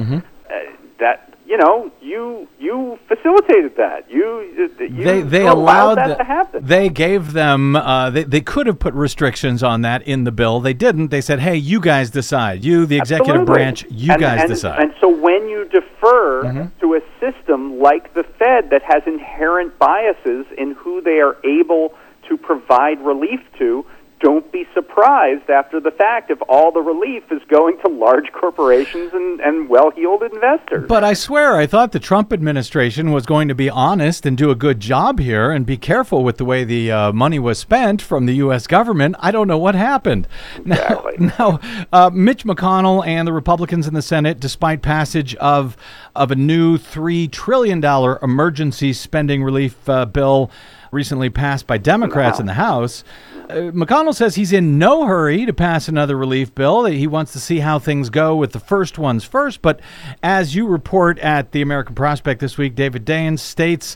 Uh, 0.50 0.72
that, 1.00 1.27
you 1.48 1.58
know, 1.58 1.90
you 2.02 2.48
you 2.60 3.00
facilitated 3.08 3.78
that. 3.78 4.12
You, 4.12 4.42
you 4.80 5.04
they 5.04 5.22
they 5.22 5.42
allowed 5.48 5.54
allowed 5.54 5.96
that 5.96 6.08
the- 6.10 6.16
to 6.16 6.24
happen. 6.24 6.66
They 6.66 6.90
gave 6.90 7.32
them. 7.34 7.76
Uh, 7.76 8.10
they 8.10 8.24
they 8.24 8.42
could 8.42 8.68
have 8.68 8.80
put 8.80 8.94
restrictions 8.94 9.64
on 9.64 9.82
that 9.82 10.02
in 10.08 10.26
the 10.26 10.32
bill. 10.32 10.60
They 10.60 10.74
didn't. 10.74 11.10
They 11.10 11.22
said, 11.22 11.40
"Hey, 11.40 11.56
you 11.56 11.80
guys 11.80 12.10
decide. 12.12 12.66
You, 12.66 12.86
the 12.86 12.98
executive 12.98 13.42
Absolutely. 13.42 13.54
branch, 13.54 13.86
you 13.90 14.12
And- 14.12 14.22
guys 14.22 14.40
and- 14.42 14.50
decide." 14.50 14.80
And 14.82 14.94
so 15.00 15.08
when 15.10 15.48
you 15.50 15.66
defer 15.66 16.44
Mm-hmm. 16.44 16.80
to 16.82 16.94
a 16.96 17.02
system 17.20 17.80
like 17.80 18.14
the 18.14 18.24
Fed 18.24 18.70
that 18.70 18.82
has 18.84 19.02
inherent 19.08 19.78
biases 19.80 20.46
in 20.58 20.72
who 20.74 21.02
they 21.02 21.20
are 21.20 21.38
able 21.44 21.94
to 22.30 22.38
provide 22.38 23.00
relief 23.02 23.40
to, 23.58 23.86
don't 24.20 24.52
be 24.52 24.66
surprised 24.74 25.50
after 25.50 25.80
the 25.80 25.92
fact 25.92 26.32
if 26.32 26.40
all 26.50 26.72
the 26.72 26.82
relief 26.82 27.24
is 27.32 27.42
going 27.50 27.78
to 27.86 27.88
large 27.92 28.32
corporations 28.32 29.12
and, 29.14 29.40
and 29.42 29.70
well-heeled 29.70 30.24
investors. 30.24 30.86
But 30.88 31.04
I 31.04 31.14
swear, 31.14 31.56
I 31.56 31.68
thought 31.68 31.92
the 31.92 32.00
Trump 32.00 32.34
administration 32.34 33.12
was 33.12 33.26
going 33.26 33.48
to 33.48 33.56
be 33.56 33.70
honest 33.70 34.26
and 34.26 34.38
do 34.38 34.50
a 34.50 34.56
good 34.56 34.80
job 34.80 35.20
here 35.20 35.52
and 35.52 35.66
be 35.66 35.78
careful 35.78 36.24
with 36.24 36.38
the 36.38 36.46
way 36.46 36.64
the 36.64 36.92
uh, 36.92 37.12
money 37.12 37.38
was 37.38 37.60
spent 37.60 38.02
from 38.02 38.26
the 38.26 38.36
U.S. 38.36 38.66
government. 38.66 39.16
I 39.20 39.32
don't 39.32 39.48
know 39.48 39.58
what 39.58 39.76
happened. 39.76 40.28
Exactly. 40.58 41.14
Now, 41.20 41.38
now 41.38 41.88
uh, 41.94 42.10
Mitch 42.12 42.44
McConnell 42.44 43.06
and 43.06 43.28
the 43.28 43.34
Republicans 43.34 43.88
in 43.88 43.94
the 43.94 44.02
Senate, 44.02 44.40
despite 44.40 44.82
passage 44.82 45.36
of 45.36 45.78
of 46.16 46.32
a 46.32 46.36
new 46.36 46.78
three 46.78 47.28
trillion 47.28 47.80
dollar 47.80 48.18
emergency 48.24 48.94
spending 48.94 49.44
relief 49.44 49.88
uh, 49.88 50.06
bill 50.06 50.50
recently 50.92 51.30
passed 51.30 51.68
by 51.68 51.78
Democrats 51.78 52.40
in 52.40 52.46
the 52.46 52.54
House. 52.54 53.04
Uh, 53.50 53.72
McConnell 53.72 54.14
says 54.14 54.36
he's 54.36 54.52
in 54.52 54.78
no 54.78 55.06
hurry 55.06 55.46
to 55.46 55.54
pass 55.54 55.88
another 55.88 56.18
relief 56.18 56.54
bill. 56.54 56.84
He 56.84 57.08
wants 57.08 57.32
to 57.32 57.40
see 57.40 57.60
how 57.60 57.80
things 57.80 58.10
go 58.10 58.36
with 58.36 58.52
the 58.52 58.60
first 58.60 58.98
ones 58.98 59.24
first. 59.24 59.62
But 59.62 59.80
as 60.22 60.54
you 60.54 60.68
report 60.68 61.18
at 61.20 61.54
the 61.54 61.62
American 61.62 61.96
Prospect 61.96 62.42
this 62.42 62.58
week, 62.58 62.76
David 62.76 63.06
Dayen 63.06 63.40
states 63.40 63.96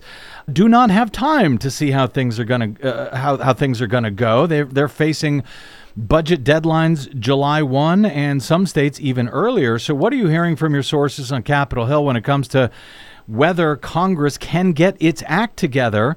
do 0.51 0.69
not 0.69 0.89
have 0.89 1.11
time 1.11 1.57
to 1.57 1.69
see 1.69 1.91
how 1.91 2.07
things 2.07 2.39
are 2.39 2.45
going 2.45 2.75
to 2.75 3.11
uh, 3.11 3.17
how 3.17 3.37
how 3.37 3.53
things 3.53 3.81
are 3.81 3.87
going 3.87 4.05
to 4.05 4.11
go. 4.11 4.47
They 4.47 4.61
they're 4.63 4.87
facing 4.87 5.43
budget 5.97 6.45
deadlines 6.45 7.13
July 7.19 7.61
1 7.61 8.05
and 8.05 8.41
some 8.41 8.65
states 8.65 9.01
even 9.01 9.27
earlier. 9.27 9.77
So 9.77 9.93
what 9.93 10.13
are 10.13 10.15
you 10.15 10.27
hearing 10.27 10.55
from 10.55 10.73
your 10.73 10.83
sources 10.83 11.29
on 11.29 11.43
Capitol 11.43 11.87
Hill 11.87 12.05
when 12.05 12.15
it 12.15 12.23
comes 12.23 12.47
to 12.49 12.71
whether 13.27 13.75
Congress 13.75 14.37
can 14.37 14.71
get 14.71 14.95
its 15.01 15.21
act 15.27 15.57
together 15.57 16.15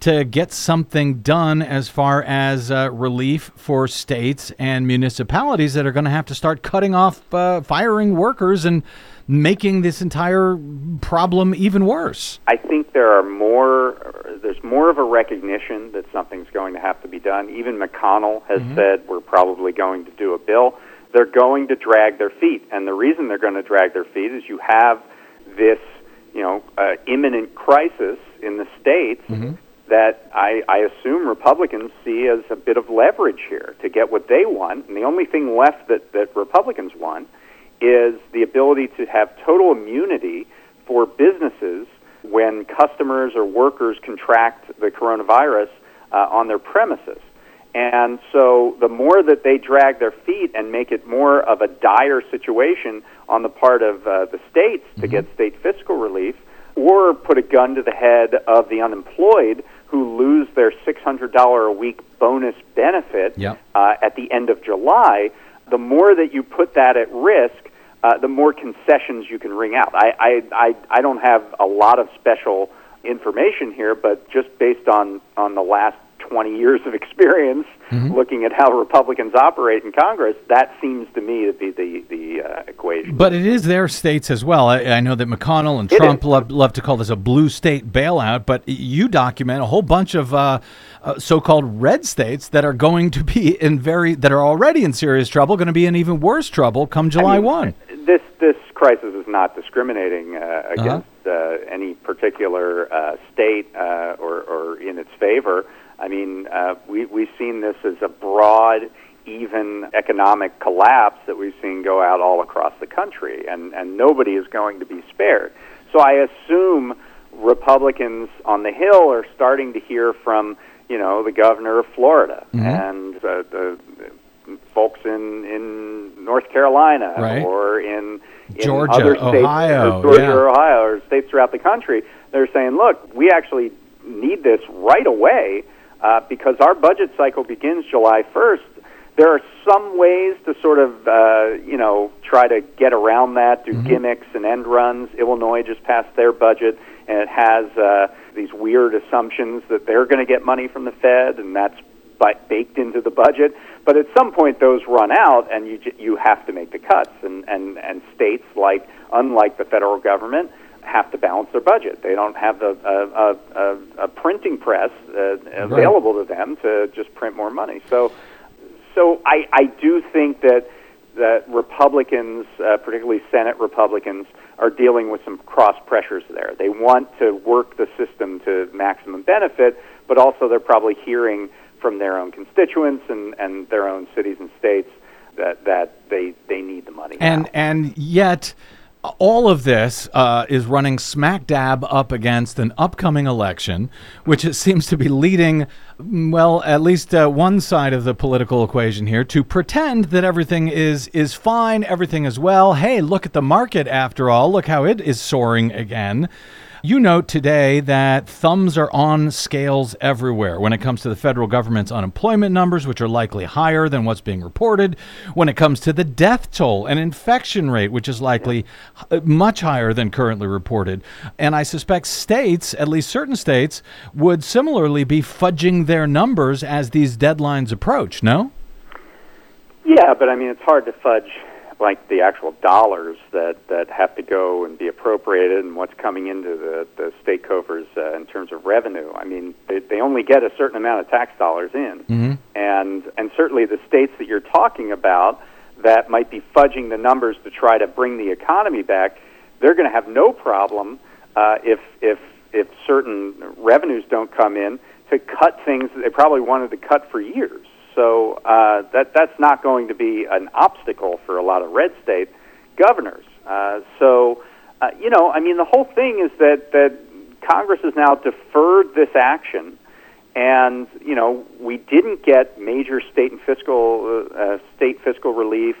to 0.00 0.24
get 0.24 0.52
something 0.52 1.20
done 1.20 1.60
as 1.60 1.88
far 1.88 2.22
as 2.22 2.70
uh, 2.70 2.90
relief 2.92 3.50
for 3.56 3.88
states 3.88 4.52
and 4.58 4.86
municipalities 4.86 5.74
that 5.74 5.86
are 5.86 5.92
going 5.92 6.04
to 6.04 6.10
have 6.10 6.26
to 6.26 6.34
start 6.34 6.62
cutting 6.62 6.94
off 6.94 7.34
uh, 7.34 7.60
firing 7.62 8.16
workers 8.16 8.64
and 8.64 8.82
making 9.26 9.82
this 9.82 10.00
entire 10.00 10.56
problem 11.00 11.54
even 11.54 11.84
worse. 11.84 12.38
I 12.46 12.56
think 12.56 12.92
there 12.92 13.12
are 13.12 13.22
more. 13.28 14.14
There's 14.42 14.62
more 14.62 14.88
of 14.88 14.98
a 14.98 15.02
recognition 15.02 15.92
that 15.92 16.04
something's 16.12 16.48
going 16.52 16.74
to 16.74 16.80
have 16.80 17.02
to 17.02 17.08
be 17.08 17.18
done. 17.18 17.50
Even 17.50 17.78
McConnell 17.78 18.46
has 18.46 18.60
said 18.76 19.06
we're 19.08 19.20
probably 19.20 19.72
going 19.72 20.04
to 20.04 20.10
do 20.12 20.32
a 20.34 20.38
bill. 20.38 20.78
They're 21.12 21.26
going 21.26 21.68
to 21.68 21.76
drag 21.76 22.18
their 22.18 22.30
feet, 22.30 22.62
and 22.70 22.86
the 22.86 22.92
reason 22.92 23.28
they're 23.28 23.38
going 23.38 23.54
to 23.54 23.62
drag 23.62 23.94
their 23.94 24.04
feet 24.04 24.30
is 24.30 24.44
you 24.46 24.60
have 24.66 25.02
this, 25.56 25.78
you 26.34 26.42
know, 26.42 26.62
uh, 26.76 26.96
imminent 27.06 27.54
crisis 27.54 28.18
in 28.42 28.58
the 28.58 28.66
states 28.80 29.22
that 29.88 30.30
I, 30.34 30.62
I 30.68 30.78
assume 30.78 31.26
Republicans 31.26 31.90
see 32.04 32.28
as 32.28 32.44
a 32.50 32.56
bit 32.56 32.76
of 32.76 32.88
leverage 32.90 33.40
here 33.48 33.74
to 33.82 33.88
get 33.88 34.10
what 34.10 34.28
they 34.28 34.44
want. 34.44 34.88
And 34.88 34.96
the 34.96 35.02
only 35.02 35.24
thing 35.24 35.56
left 35.56 35.88
that, 35.88 36.12
that 36.12 36.34
Republicans 36.36 36.92
want 36.96 37.28
is 37.80 38.14
the 38.32 38.42
ability 38.42 38.88
to 38.96 39.06
have 39.06 39.30
total 39.44 39.72
immunity 39.72 40.46
for 40.86 41.06
businesses 41.06 41.86
when 42.22 42.64
customers 42.64 43.32
or 43.34 43.44
workers 43.44 43.96
contract 44.02 44.66
the 44.80 44.90
coronavirus 44.90 45.70
uh, 46.12 46.16
on 46.16 46.48
their 46.48 46.58
premises. 46.58 47.20
And 47.74 48.18
so 48.32 48.76
the 48.80 48.88
more 48.88 49.22
that 49.22 49.44
they 49.44 49.58
drag 49.58 50.00
their 50.00 50.10
feet 50.10 50.50
and 50.54 50.72
make 50.72 50.90
it 50.90 51.06
more 51.06 51.40
of 51.42 51.60
a 51.60 51.68
dire 51.68 52.22
situation 52.30 53.02
on 53.28 53.42
the 53.42 53.48
part 53.48 53.82
of 53.82 54.06
uh, 54.06 54.24
the 54.26 54.40
states 54.50 54.84
to 54.96 55.02
Mm-hmm. 55.02 55.10
get 55.10 55.34
state 55.34 55.62
fiscal 55.62 55.96
relief, 55.96 56.34
or 56.74 57.12
put 57.12 57.38
a 57.38 57.42
gun 57.42 57.74
to 57.74 57.82
the 57.82 57.92
head 57.92 58.34
of 58.46 58.68
the 58.68 58.80
unemployed 58.80 59.62
who 59.88 60.16
lose 60.16 60.48
their 60.54 60.70
$600 60.86 61.68
a 61.68 61.72
week 61.72 62.00
bonus 62.18 62.54
benefit 62.74 63.34
Yep. 63.36 63.60
uh, 63.74 63.94
at 64.02 64.16
the 64.16 64.30
end 64.30 64.50
of 64.50 64.62
July, 64.62 65.30
the 65.70 65.78
more 65.78 66.14
that 66.14 66.32
you 66.32 66.42
put 66.42 66.74
that 66.74 66.96
at 66.96 67.12
risk, 67.12 67.54
uh, 68.02 68.18
the 68.18 68.28
more 68.28 68.52
concessions 68.52 69.26
you 69.28 69.38
can 69.38 69.52
wring 69.52 69.74
out. 69.74 69.94
I, 69.94 70.12
I, 70.18 70.42
I, 70.52 70.76
I 70.90 71.00
don't 71.00 71.20
have 71.20 71.42
a 71.58 71.66
lot 71.66 71.98
of 71.98 72.08
special 72.20 72.70
information 73.04 73.72
here, 73.72 73.94
but 73.94 74.30
just 74.30 74.48
based 74.58 74.88
on, 74.88 75.20
on 75.36 75.54
the 75.54 75.62
last 75.62 75.96
20 76.28 76.56
years 76.56 76.80
of 76.86 76.94
experience 76.94 77.66
looking 77.90 78.44
at 78.44 78.52
how 78.52 78.70
Republicans 78.70 79.34
operate 79.34 79.82
in 79.84 79.92
Congress, 79.92 80.36
that 80.48 80.74
seems 80.80 81.08
to 81.14 81.20
me 81.20 81.46
to 81.46 81.52
be 81.52 81.70
the, 81.70 82.04
the 82.08 82.42
uh, 82.42 82.62
equation. 82.66 83.16
But 83.16 83.32
it 83.32 83.46
is 83.46 83.62
their 83.62 83.88
states 83.88 84.30
as 84.30 84.44
well. 84.44 84.68
I, 84.68 84.80
I 84.80 85.00
know 85.00 85.14
that 85.14 85.26
McConnell 85.26 85.80
and 85.80 85.90
It 85.90 85.96
Trump 85.96 86.24
love, 86.24 86.50
love 86.50 86.72
to 86.74 86.82
call 86.82 86.98
this 86.98 87.08
a 87.08 87.16
blue 87.16 87.48
state 87.48 87.90
bailout, 87.90 88.44
but 88.44 88.62
you 88.68 89.08
document 89.08 89.62
a 89.62 89.66
whole 89.66 89.82
bunch 89.82 90.14
of 90.14 90.34
uh, 90.34 90.60
uh, 91.02 91.18
so-called 91.18 91.80
red 91.80 92.04
states 92.04 92.48
that 92.48 92.64
are 92.64 92.72
going 92.72 93.10
to 93.12 93.24
be 93.24 93.60
in 93.60 93.80
very 93.80 94.14
that 94.14 94.32
are 94.32 94.44
already 94.44 94.84
in 94.84 94.92
serious 94.92 95.28
trouble, 95.28 95.56
going 95.56 95.66
to 95.66 95.72
be 95.72 95.86
in 95.86 95.96
even 95.96 96.20
worse 96.20 96.48
trouble 96.48 96.86
come 96.86 97.10
July 97.10 97.34
I 97.34 97.36
mean, 97.36 97.44
one. 97.44 97.74
This 98.04 98.20
this 98.40 98.56
crisis 98.74 99.14
is 99.14 99.26
not 99.26 99.56
discriminating 99.56 100.36
uh, 100.36 100.62
against 100.70 101.08
uh 101.26 101.56
any 101.68 101.94
particular 101.94 102.92
uh, 102.92 103.16
state 103.32 103.66
uh, 103.74 104.16
or, 104.18 104.42
or 104.42 104.80
in 104.80 104.98
its 104.98 105.10
favor. 105.18 105.64
I 105.98 106.08
mean, 106.08 106.46
uh, 106.48 106.76
we 106.88 107.06
we've 107.06 107.30
seen 107.38 107.60
this 107.60 107.76
as 107.84 107.96
a 108.02 108.08
broad, 108.08 108.82
even 109.26 109.90
economic 109.94 110.58
collapse 110.60 111.18
that 111.26 111.36
we've 111.36 111.54
seen 111.60 111.82
go 111.82 112.02
out 112.02 112.20
all 112.20 112.40
across 112.42 112.72
the 112.80 112.86
country, 112.86 113.46
and 113.48 113.72
and 113.74 113.96
nobody 113.96 114.32
is 114.32 114.46
going 114.46 114.80
to 114.80 114.86
be 114.86 115.02
spared. 115.10 115.52
So 115.92 116.00
I 116.00 116.12
assume 116.26 116.96
Republicans 117.32 118.28
on 118.44 118.62
the 118.62 118.72
Hill 118.72 119.10
are 119.10 119.26
starting 119.34 119.72
to 119.72 119.80
hear 119.80 120.12
from 120.12 120.56
you 120.88 120.98
know 120.98 121.22
the 121.22 121.32
governor 121.32 121.78
of 121.78 121.86
Florida 121.94 122.46
and 122.52 123.16
uh, 123.16 123.42
the 123.50 123.78
folks 124.74 125.00
in 125.04 125.44
in 125.44 126.24
North 126.24 126.48
Carolina 126.50 127.14
Right. 127.18 127.42
or 127.42 127.80
in, 127.80 128.20
in 128.54 128.60
Georgia, 128.62 128.92
other 128.92 129.14
states, 129.16 129.44
Ohio, 129.44 129.98
or 129.98 130.02
Georgia 130.02 130.22
yeah. 130.22 130.32
or 130.32 130.50
Ohio, 130.50 130.82
or 130.82 131.02
states 131.06 131.28
throughout 131.30 131.52
the 131.52 131.58
country. 131.58 132.02
They're 132.30 132.50
saying, 132.52 132.76
look, 132.76 133.14
we 133.14 133.30
actually 133.30 133.72
need 134.04 134.42
this 134.42 134.60
right 134.70 135.06
away 135.06 135.64
uh, 136.02 136.20
because 136.28 136.56
our 136.60 136.74
budget 136.74 137.10
cycle 137.16 137.44
begins 137.44 137.84
July 137.90 138.22
1st. 138.34 138.62
There 139.16 139.34
are 139.34 139.40
some 139.68 139.98
ways 139.98 140.36
to 140.44 140.54
sort 140.62 140.78
of, 140.78 141.08
uh, 141.08 141.64
you 141.66 141.76
know, 141.76 142.12
try 142.22 142.46
to 142.46 142.60
get 142.60 142.92
around 142.92 143.34
that, 143.34 143.66
do 143.66 143.72
gimmicks 143.82 144.26
and 144.32 144.46
end 144.46 144.66
runs. 144.66 145.12
Illinois 145.18 145.62
just 145.62 145.82
passed 145.82 146.14
their 146.14 146.32
budget, 146.32 146.78
and 147.08 147.18
it 147.18 147.28
has 147.28 147.66
uh, 147.76 148.14
these 148.36 148.52
weird 148.52 148.94
assumptions 148.94 149.64
that 149.70 149.86
they're 149.86 150.06
going 150.06 150.24
to 150.24 150.32
get 150.32 150.44
money 150.44 150.68
from 150.68 150.84
the 150.84 150.92
Fed, 150.92 151.40
and 151.40 151.56
that's 151.56 151.74
baked 152.48 152.78
into 152.78 153.00
the 153.00 153.10
budget. 153.10 153.54
But 153.84 153.96
at 153.96 154.06
some 154.16 154.32
point, 154.32 154.60
those 154.60 154.82
run 154.88 155.10
out, 155.12 155.48
and 155.52 155.66
you 155.66 155.80
you 155.98 156.16
have 156.16 156.44
to 156.46 156.52
make 156.52 156.72
the 156.72 156.78
cuts. 156.78 157.12
And 157.22 157.48
and 157.48 157.78
and 157.78 158.02
states 158.14 158.44
like 158.56 158.88
unlike 159.12 159.58
the 159.58 159.64
federal 159.64 159.98
government 159.98 160.50
have 160.88 161.10
to 161.12 161.18
balance 161.18 161.48
their 161.52 161.60
budget. 161.60 162.02
They 162.02 162.14
don't 162.14 162.36
have 162.36 162.58
the 162.58 162.76
a, 162.84 162.96
a, 163.24 163.36
a, 163.54 164.04
a 164.04 164.08
printing 164.08 164.58
press 164.58 164.90
uh, 165.10 165.36
available 165.52 166.14
to 166.14 166.24
them 166.24 166.56
to 166.62 166.90
just 166.94 167.14
print 167.14 167.36
more 167.36 167.50
money. 167.50 167.80
So 167.88 168.12
so 168.94 169.20
I, 169.24 169.46
I 169.52 169.64
do 169.80 170.02
think 170.12 170.40
that 170.40 170.68
that 171.14 171.44
Republicans, 171.48 172.46
uh, 172.58 172.76
particularly 172.78 173.20
Senate 173.30 173.58
Republicans, 173.58 174.26
are 174.58 174.70
dealing 174.70 175.10
with 175.10 175.20
some 175.24 175.38
cross 175.38 175.76
pressures 175.86 176.22
there. 176.30 176.54
They 176.58 176.68
want 176.68 177.08
to 177.18 177.32
work 177.32 177.76
the 177.76 177.88
system 177.96 178.40
to 178.40 178.68
maximum 178.72 179.22
benefit, 179.22 179.82
but 180.06 180.18
also 180.18 180.48
they're 180.48 180.60
probably 180.60 180.94
hearing 181.04 181.48
from 181.80 181.98
their 181.98 182.18
own 182.18 182.32
constituents 182.32 183.04
and, 183.08 183.34
and 183.38 183.68
their 183.68 183.88
own 183.88 184.06
cities 184.14 184.36
and 184.40 184.50
states 184.58 184.90
that, 185.36 185.64
that 185.64 186.08
they, 186.08 186.34
they 186.48 186.60
need 186.60 186.86
the 186.86 186.92
money. 186.92 187.16
And 187.20 187.44
now. 187.44 187.50
and 187.52 187.98
yet, 187.98 188.54
all 189.02 189.48
of 189.48 189.64
this 189.64 190.08
uh, 190.12 190.46
is 190.48 190.66
running 190.66 190.98
smack 190.98 191.46
dab 191.46 191.84
up 191.84 192.12
against 192.12 192.58
an 192.58 192.72
upcoming 192.76 193.26
election, 193.26 193.90
which 194.24 194.44
it 194.44 194.54
seems 194.54 194.86
to 194.86 194.96
be 194.96 195.08
leading, 195.08 195.66
well, 195.98 196.62
at 196.62 196.80
least 196.80 197.14
uh, 197.14 197.28
one 197.28 197.60
side 197.60 197.92
of 197.92 198.04
the 198.04 198.14
political 198.14 198.62
equation 198.62 199.06
here 199.06 199.24
to 199.24 199.42
pretend 199.42 200.06
that 200.06 200.24
everything 200.24 200.68
is 200.68 201.08
is 201.08 201.34
fine, 201.34 201.82
everything 201.84 202.24
is 202.24 202.38
well. 202.38 202.74
Hey, 202.74 203.00
look 203.00 203.26
at 203.26 203.32
the 203.32 203.42
market 203.42 203.88
after 203.88 204.30
all. 204.30 204.50
Look 204.52 204.66
how 204.66 204.84
it 204.84 205.00
is 205.00 205.20
soaring 205.20 205.72
again. 205.72 206.28
You 206.80 207.00
note 207.00 207.26
today 207.26 207.80
that 207.80 208.28
thumbs 208.28 208.78
are 208.78 208.90
on 208.92 209.32
scales 209.32 209.96
everywhere 210.00 210.60
when 210.60 210.72
it 210.72 210.78
comes 210.78 211.02
to 211.02 211.08
the 211.08 211.16
federal 211.16 211.48
government's 211.48 211.90
unemployment 211.90 212.52
numbers, 212.52 212.86
which 212.86 213.00
are 213.00 213.08
likely 213.08 213.46
higher 213.46 213.88
than 213.88 214.04
what's 214.04 214.20
being 214.20 214.42
reported, 214.42 214.96
when 215.34 215.48
it 215.48 215.56
comes 215.56 215.80
to 215.80 215.92
the 215.92 216.04
death 216.04 216.52
toll 216.52 216.86
and 216.86 217.00
infection 217.00 217.68
rate, 217.68 217.90
which 217.90 218.08
is 218.08 218.20
likely 218.20 218.64
much 219.24 219.60
higher 219.60 219.92
than 219.92 220.12
currently 220.12 220.46
reported. 220.46 221.02
And 221.36 221.56
I 221.56 221.64
suspect 221.64 222.06
states, 222.06 222.74
at 222.74 222.86
least 222.86 223.10
certain 223.10 223.34
states, 223.34 223.82
would 224.14 224.44
similarly 224.44 225.02
be 225.02 225.20
fudging 225.20 225.86
their 225.88 226.06
numbers 226.06 226.62
as 226.62 226.90
these 226.90 227.16
deadlines 227.16 227.72
approach, 227.72 228.22
no? 228.22 228.52
Yeah, 229.84 230.14
but 230.14 230.28
I 230.28 230.36
mean, 230.36 230.50
it's 230.50 230.62
hard 230.62 230.84
to 230.86 230.92
fudge 230.92 231.30
like 231.80 232.08
the 232.08 232.20
actual 232.20 232.52
dollars 232.60 233.16
that, 233.32 233.56
that 233.68 233.88
have 233.88 234.14
to 234.16 234.22
go 234.22 234.64
and 234.64 234.78
be 234.78 234.88
appropriated 234.88 235.64
and 235.64 235.76
what's 235.76 235.94
coming 235.94 236.26
into 236.26 236.56
the, 236.56 236.86
the 236.96 237.12
state 237.22 237.46
coffers 237.46 237.86
uh, 237.96 238.16
in 238.16 238.26
terms 238.26 238.52
of 238.52 238.64
revenue. 238.64 239.12
I 239.14 239.24
mean, 239.24 239.54
they, 239.68 239.78
they 239.78 240.00
only 240.00 240.22
get 240.22 240.42
a 240.42 240.50
certain 240.58 240.76
amount 240.76 241.00
of 241.00 241.10
tax 241.10 241.32
dollars 241.38 241.70
in. 241.74 242.04
And, 242.54 243.04
and 243.16 243.30
certainly 243.36 243.64
the 243.64 243.78
states 243.86 244.12
that 244.18 244.26
you're 244.26 244.40
talking 244.40 244.90
about 244.90 245.40
that 245.84 246.10
might 246.10 246.30
be 246.30 246.42
fudging 246.54 246.90
the 246.90 246.96
numbers 246.96 247.36
to 247.44 247.50
try 247.50 247.78
to 247.78 247.86
bring 247.86 248.18
the 248.18 248.32
economy 248.32 248.82
back, 248.82 249.18
they're 249.60 249.74
going 249.74 249.88
to 249.88 249.94
have 249.94 250.08
no 250.08 250.32
problem 250.32 250.98
uh, 251.36 251.58
if, 251.62 251.78
if, 252.02 252.18
if 252.52 252.66
certain 252.86 253.34
revenues 253.56 254.04
don't 254.10 254.34
come 254.36 254.56
in 254.56 254.80
to 255.10 255.18
cut 255.18 255.60
things 255.64 255.90
that 255.94 256.02
they 256.02 256.10
probably 256.10 256.40
wanted 256.40 256.70
to 256.70 256.76
cut 256.76 257.10
for 257.10 257.20
years. 257.20 257.66
So 257.94 258.40
uh, 258.44 258.82
that 258.92 259.12
that's 259.14 259.38
not 259.38 259.62
going 259.62 259.88
to 259.88 259.94
be 259.94 260.26
an 260.30 260.48
obstacle 260.54 261.20
for 261.26 261.36
a 261.36 261.42
lot 261.42 261.62
of 261.62 261.72
red 261.72 261.92
state 262.02 262.28
governors. 262.76 263.24
Uh, 263.46 263.80
so 263.98 264.44
uh, 264.80 264.90
you 265.00 265.10
know, 265.10 265.30
I 265.30 265.40
mean, 265.40 265.56
the 265.56 265.64
whole 265.64 265.84
thing 265.84 266.20
is 266.24 266.30
that 266.38 266.72
that 266.72 266.96
Congress 267.40 267.80
has 267.82 267.94
now 267.96 268.14
deferred 268.14 268.94
this 268.94 269.08
action, 269.16 269.78
and 270.36 270.86
you 271.04 271.14
know, 271.14 271.44
we 271.58 271.78
didn't 271.78 272.24
get 272.24 272.60
major 272.60 273.00
state 273.12 273.32
and 273.32 273.40
fiscal 273.40 274.28
uh, 274.30 274.38
uh, 274.38 274.58
state 274.76 275.00
fiscal 275.02 275.32
relief 275.32 275.76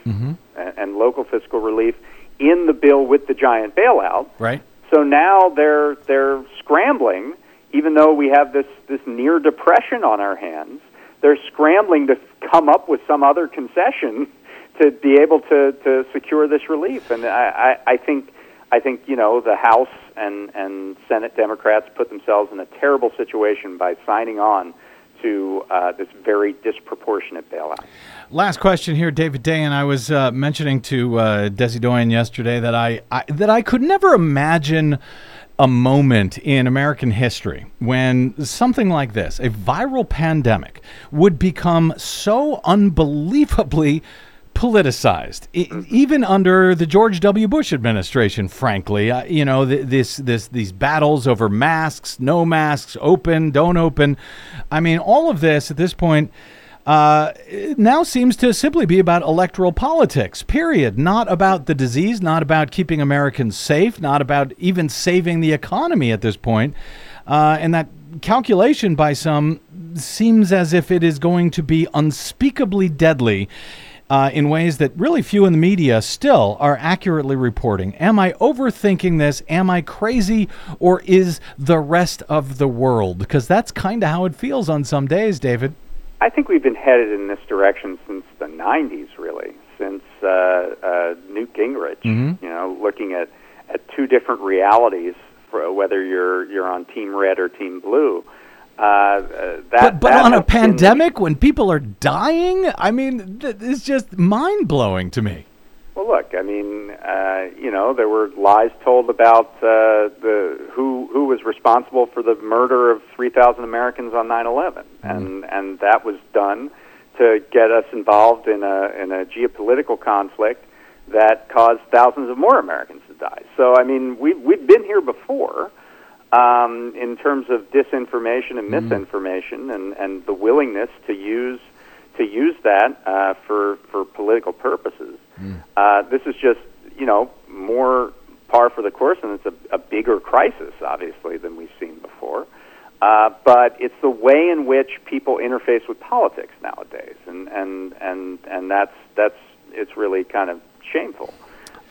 and, 0.56 0.78
and 0.78 0.96
local 0.96 1.24
fiscal 1.24 1.60
relief 1.60 1.94
in 2.38 2.66
the 2.66 2.72
bill 2.72 3.06
with 3.06 3.26
the 3.26 3.34
giant 3.34 3.76
bailout. 3.76 4.28
Right. 4.38 4.62
So 4.92 5.02
now 5.02 5.50
they're 5.50 5.96
they're 6.06 6.42
scrambling, 6.58 7.34
even 7.72 7.94
though 7.94 8.12
we 8.12 8.28
have 8.28 8.52
this 8.52 8.66
this 8.88 9.00
near 9.06 9.38
depression 9.38 10.04
on 10.04 10.20
our 10.20 10.36
hands. 10.36 10.80
They're 11.20 11.38
scrambling 11.48 12.06
to 12.06 12.16
come 12.48 12.68
up 12.68 12.88
with 12.88 13.00
some 13.08 13.24
other 13.24 13.48
concession 13.48 14.28
to 14.80 14.92
be 14.92 15.14
able 15.20 15.40
to, 15.40 15.72
to 15.82 16.06
secure 16.12 16.46
this 16.46 16.68
relief. 16.68 17.10
And 17.10 17.24
I, 17.24 17.76
I, 17.86 17.92
I 17.92 17.96
think 17.96 18.32
I 18.70 18.80
think 18.80 19.02
you 19.06 19.16
know 19.16 19.40
the 19.40 19.56
House 19.56 19.88
and 20.16 20.50
and 20.54 20.96
Senate 21.08 21.36
Democrats 21.36 21.86
put 21.96 22.10
themselves 22.10 22.50
in 22.52 22.60
a 22.60 22.66
terrible 22.80 23.10
situation 23.16 23.78
by 23.78 23.96
signing 24.06 24.38
on 24.38 24.74
to 25.22 25.64
uh, 25.70 25.92
this 25.92 26.06
very 26.24 26.52
disproportionate 26.52 27.50
bailout. 27.50 27.84
Last 28.30 28.60
question 28.60 28.94
here, 28.94 29.10
David 29.10 29.42
Dayen, 29.42 29.72
I 29.72 29.82
was 29.82 30.12
uh, 30.12 30.30
mentioning 30.30 30.80
to 30.82 31.18
uh, 31.18 31.48
Desi 31.48 31.80
Doyen 31.80 32.10
yesterday 32.10 32.60
that 32.60 32.74
I, 32.74 33.00
I 33.10 33.24
that 33.28 33.50
I 33.50 33.62
could 33.62 33.82
never 33.82 34.14
imagine 34.14 34.98
a 35.58 35.68
moment 35.68 36.38
in 36.38 36.66
American 36.66 37.10
history 37.10 37.66
when 37.80 38.34
something 38.44 38.88
like 38.88 39.12
this, 39.12 39.40
a 39.40 39.50
viral 39.50 40.08
pandemic, 40.08 40.80
would 41.10 41.38
become 41.38 41.92
so 41.96 42.60
unbelievably 42.64 44.02
politicized, 44.54 45.46
even 45.52 46.24
under 46.24 46.74
the 46.74 46.86
George 46.86 47.20
W. 47.20 47.46
Bush 47.46 47.72
administration. 47.72 48.48
Frankly, 48.48 49.10
uh, 49.10 49.24
you 49.24 49.44
know, 49.44 49.64
th- 49.64 49.86
this 49.86 50.16
this 50.16 50.48
these 50.48 50.72
battles 50.72 51.28
over 51.28 51.48
masks, 51.48 52.18
no 52.18 52.44
masks, 52.44 52.96
open, 53.00 53.52
don't 53.52 53.76
open. 53.76 54.16
I 54.70 54.80
mean, 54.80 54.98
all 54.98 55.30
of 55.30 55.40
this 55.40 55.70
at 55.70 55.76
this 55.76 55.94
point 55.94 56.32
uh, 56.88 57.34
now 57.76 58.02
seems 58.02 58.34
to 58.34 58.54
simply 58.54 58.86
be 58.86 58.98
about 58.98 59.20
electoral 59.20 59.72
politics, 59.72 60.42
period. 60.42 60.98
Not 60.98 61.30
about 61.30 61.66
the 61.66 61.74
disease, 61.74 62.22
not 62.22 62.42
about 62.42 62.70
keeping 62.70 63.02
Americans 63.02 63.58
safe, 63.58 64.00
not 64.00 64.22
about 64.22 64.54
even 64.56 64.88
saving 64.88 65.40
the 65.40 65.52
economy 65.52 66.10
at 66.12 66.22
this 66.22 66.38
point. 66.38 66.74
Uh, 67.26 67.58
and 67.60 67.74
that 67.74 67.88
calculation 68.22 68.94
by 68.94 69.12
some 69.12 69.60
seems 69.96 70.50
as 70.50 70.72
if 70.72 70.90
it 70.90 71.04
is 71.04 71.18
going 71.18 71.50
to 71.50 71.62
be 71.62 71.86
unspeakably 71.92 72.88
deadly. 72.88 73.50
Uh, 74.10 74.30
in 74.32 74.48
ways 74.48 74.78
that 74.78 74.90
really 74.96 75.20
few 75.20 75.44
in 75.44 75.52
the 75.52 75.58
media 75.58 76.00
still 76.00 76.56
are 76.60 76.78
accurately 76.80 77.36
reporting. 77.36 77.94
Am 77.96 78.18
I 78.18 78.32
overthinking 78.40 79.18
this? 79.18 79.42
Am 79.50 79.68
I 79.68 79.82
crazy? 79.82 80.48
Or 80.78 81.02
is 81.02 81.40
the 81.58 81.78
rest 81.78 82.22
of 82.22 82.56
the 82.56 82.68
world? 82.68 83.18
Because 83.18 83.46
that's 83.46 83.70
kind 83.70 84.02
of 84.02 84.08
how 84.08 84.24
it 84.24 84.34
feels 84.34 84.70
on 84.70 84.84
some 84.84 85.06
days, 85.06 85.38
David. 85.38 85.74
I 86.20 86.30
think 86.30 86.48
we've 86.48 86.62
been 86.62 86.74
headed 86.74 87.12
in 87.12 87.28
this 87.28 87.38
direction 87.48 87.98
since 88.06 88.24
the 88.38 88.46
90s, 88.46 89.08
really, 89.18 89.52
since 89.78 90.02
uh, 90.22 90.26
uh, 90.26 91.14
Newt 91.30 91.52
Gingrich, 91.54 92.02
Mhm. 92.04 92.42
you 92.42 92.48
know, 92.48 92.76
looking 92.80 93.12
at, 93.12 93.28
at 93.72 93.80
two 93.94 94.06
different 94.06 94.40
realities, 94.40 95.14
for 95.50 95.72
whether 95.72 96.04
you're, 96.04 96.44
you're 96.50 96.66
on 96.68 96.84
Team 96.86 97.14
Red 97.14 97.38
or 97.38 97.48
Team 97.48 97.80
Blue. 97.80 98.24
Uh, 98.78 98.82
uh, 98.82 99.20
that, 99.22 99.62
But, 99.70 100.00
but 100.00 100.08
that 100.10 100.24
on 100.24 100.34
a 100.34 100.38
been- 100.42 100.46
pandemic 100.46 101.18
when 101.20 101.34
people 101.36 101.70
are 101.72 101.80
dying, 101.80 102.66
I 102.76 102.90
mean, 102.90 103.38
th- 103.40 103.56
it's 103.60 103.82
just 103.84 104.16
mind 104.18 104.68
blowing 104.68 105.10
to 105.12 105.22
me. 105.22 105.46
Well, 105.98 106.06
look, 106.06 106.32
I 106.32 106.42
mean, 106.42 106.92
uh, 106.92 107.46
you 107.60 107.72
know, 107.72 107.92
there 107.92 108.08
were 108.08 108.30
lies 108.36 108.70
told 108.84 109.10
about 109.10 109.48
uh, 109.56 110.14
the 110.22 110.70
who 110.70 111.08
who 111.12 111.24
was 111.24 111.42
responsible 111.42 112.06
for 112.06 112.22
the 112.22 112.36
murder 112.36 112.92
of 112.92 113.02
3,000 113.16 113.64
Americans 113.64 114.14
on 114.14 114.28
9/11, 114.28 114.84
and 115.02 115.44
and 115.44 115.80
that 115.80 116.04
was 116.04 116.14
done 116.32 116.70
to 117.16 117.42
get 117.50 117.72
us 117.72 117.84
involved 117.92 118.46
in 118.46 118.62
a 118.62 118.92
in 119.02 119.10
a 119.10 119.24
geopolitical 119.24 119.98
conflict 119.98 120.64
that 121.08 121.48
caused 121.48 121.80
thousands 121.90 122.30
of 122.30 122.38
more 122.38 122.60
Americans 122.60 123.02
to 123.08 123.14
die. 123.14 123.42
So, 123.56 123.74
I 123.76 123.82
mean, 123.82 124.20
we 124.20 124.34
we've 124.34 124.68
been 124.68 124.84
here 124.84 125.00
before. 125.00 125.72
Um, 126.30 126.92
in 126.94 127.16
terms 127.16 127.46
of 127.48 127.70
disinformation 127.70 128.58
and 128.58 128.68
misinformation, 128.68 129.70
and, 129.70 129.94
and 129.94 130.26
the 130.26 130.34
willingness 130.34 130.90
to 131.06 131.14
use 131.14 131.58
to 132.18 132.24
use 132.24 132.56
that 132.64 133.00
uh, 133.06 133.34
for 133.46 133.76
for 133.90 134.04
political 134.04 134.52
purposes. 134.52 135.18
Uh, 135.76 136.02
this 136.02 136.22
is 136.26 136.34
just 136.34 136.60
you 136.98 137.06
know 137.06 137.30
more 137.48 138.12
par 138.48 138.70
for 138.70 138.82
the 138.82 138.90
course, 138.90 139.18
and 139.22 139.38
it's 139.40 139.46
a, 139.46 139.74
a 139.74 139.78
bigger 139.78 140.20
crisis, 140.20 140.72
obviously, 140.84 141.36
than 141.36 141.56
we've 141.56 141.70
seen 141.78 141.98
before. 141.98 142.46
Uh, 143.00 143.30
but 143.44 143.76
it's 143.78 143.94
the 144.02 144.10
way 144.10 144.50
in 144.50 144.66
which 144.66 144.90
people 145.04 145.36
interface 145.36 145.86
with 145.88 146.00
politics 146.00 146.52
nowadays, 146.62 147.16
and 147.26 147.48
and 147.48 147.94
and 148.00 148.38
and 148.50 148.70
that's 148.70 148.94
that's 149.14 149.38
it's 149.72 149.96
really 149.96 150.24
kind 150.24 150.50
of 150.50 150.60
shameful. 150.92 151.32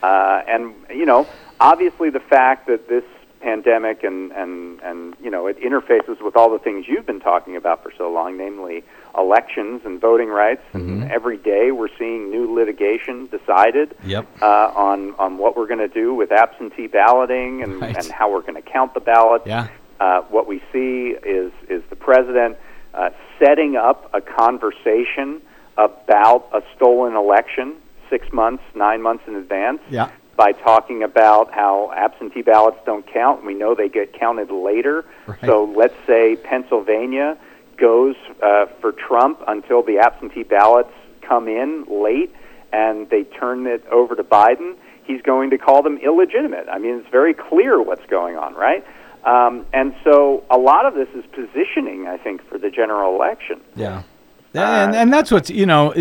Uh, 0.04 0.42
and 0.48 0.74
you 0.90 1.06
know, 1.06 1.26
obviously, 1.62 2.10
the 2.10 2.20
fact 2.20 2.68
that 2.68 2.90
this 2.90 3.06
pandemic 3.40 4.04
and 4.04 4.32
and 4.32 4.80
and 4.82 5.16
you 5.22 5.30
know 5.30 5.48
it 5.48 5.60
interfaces 5.62 6.22
with 6.22 6.36
all 6.36 6.50
the 6.50 6.60
things 6.60 6.86
you've 6.88 7.06
been 7.06 7.20
talking 7.20 7.56
about 7.56 7.84
for 7.84 7.92
so 7.98 8.12
long, 8.12 8.38
namely 8.38 8.84
elections 9.18 9.82
and 9.86 10.00
voting 10.02 10.30
rights. 10.30 10.62
And 10.74 11.10
every 11.12 11.38
day 11.38 11.72
we're 11.72 11.90
seeing 11.98 12.30
new 12.30 12.54
litigation 12.54 13.28
decided 13.28 13.96
Yep. 14.04 14.28
uh, 14.42 14.72
on 14.76 15.14
on 15.20 15.38
what 15.38 15.56
we're 15.58 15.68
going 15.68 15.80
to 15.80 15.88
do 15.88 16.14
with 16.14 16.32
absentee 16.32 16.88
balloting 16.88 17.64
and, 17.64 17.82
Right. 17.82 17.96
and 17.98 18.12
how 18.12 18.32
we're 18.32 18.42
going 18.42 18.56
to 18.56 18.62
count 18.62 18.94
the 18.94 19.00
ballots. 19.00 19.46
Yeah. 19.48 19.68
Uh, 20.00 20.22
what 20.30 20.48
we 20.48 20.62
see 20.72 21.16
is 21.24 21.52
is 21.70 21.82
the 21.90 21.96
president 21.96 22.58
uh, 22.94 23.10
setting 23.40 23.76
up 23.76 24.10
a 24.14 24.22
conversation 24.22 25.42
about 25.78 26.48
a 26.54 26.62
stolen 26.76 27.16
election 27.16 27.76
six 28.10 28.32
months, 28.32 28.64
nine 28.74 29.02
months 29.02 29.24
in 29.28 29.36
advance. 29.36 29.80
Yeah. 29.90 30.10
By 30.38 30.52
talking 30.54 31.02
about 31.04 31.52
how 31.52 31.92
absentee 31.96 32.44
ballots 32.44 32.78
don't 32.86 33.06
count, 33.12 33.44
we 33.44 33.54
know 33.56 33.74
they 33.76 33.90
get 33.90 34.14
counted 34.14 34.52
later. 34.52 35.04
Right. 35.26 35.40
So 35.44 35.66
let's 35.66 35.96
say 36.06 36.36
Pennsylvania 36.38 37.38
goes 37.78 38.16
uh, 38.42 38.68
for 38.80 38.92
Trump 38.92 39.44
until 39.48 39.82
the 39.84 39.98
absentee 39.98 40.44
ballots 40.44 40.94
come 41.22 41.48
in 41.48 41.86
late 41.90 42.34
and 42.72 43.10
they 43.10 43.24
turn 43.24 43.66
it 43.68 43.84
over 43.92 44.16
to 44.16 44.24
Biden. 44.24 44.76
He's 45.04 45.22
going 45.24 45.50
to 45.50 45.58
call 45.58 45.82
them 45.84 45.98
illegitimate. 45.98 46.68
I 46.72 46.78
mean, 46.78 46.96
it's 47.00 47.10
very 47.10 47.34
clear 47.34 47.82
what's 47.82 48.06
going 48.06 48.36
on, 48.38 48.54
right? 48.54 48.86
Um, 49.24 49.66
and 49.74 49.96
so 50.04 50.44
a 50.52 50.58
lot 50.58 50.86
of 50.86 50.94
this 50.94 51.08
is 51.16 51.26
positioning, 51.32 52.08
I 52.08 52.18
think, 52.18 52.48
for 52.48 52.58
the 52.58 52.70
general 52.70 53.16
election. 53.16 53.60
Yeah. 53.76 54.04
and, 54.54 54.96
and 54.96 55.12
that's 55.12 55.32
what's, 55.32 55.50
you 55.50 55.66
know, 55.66 55.94
i- 55.96 56.00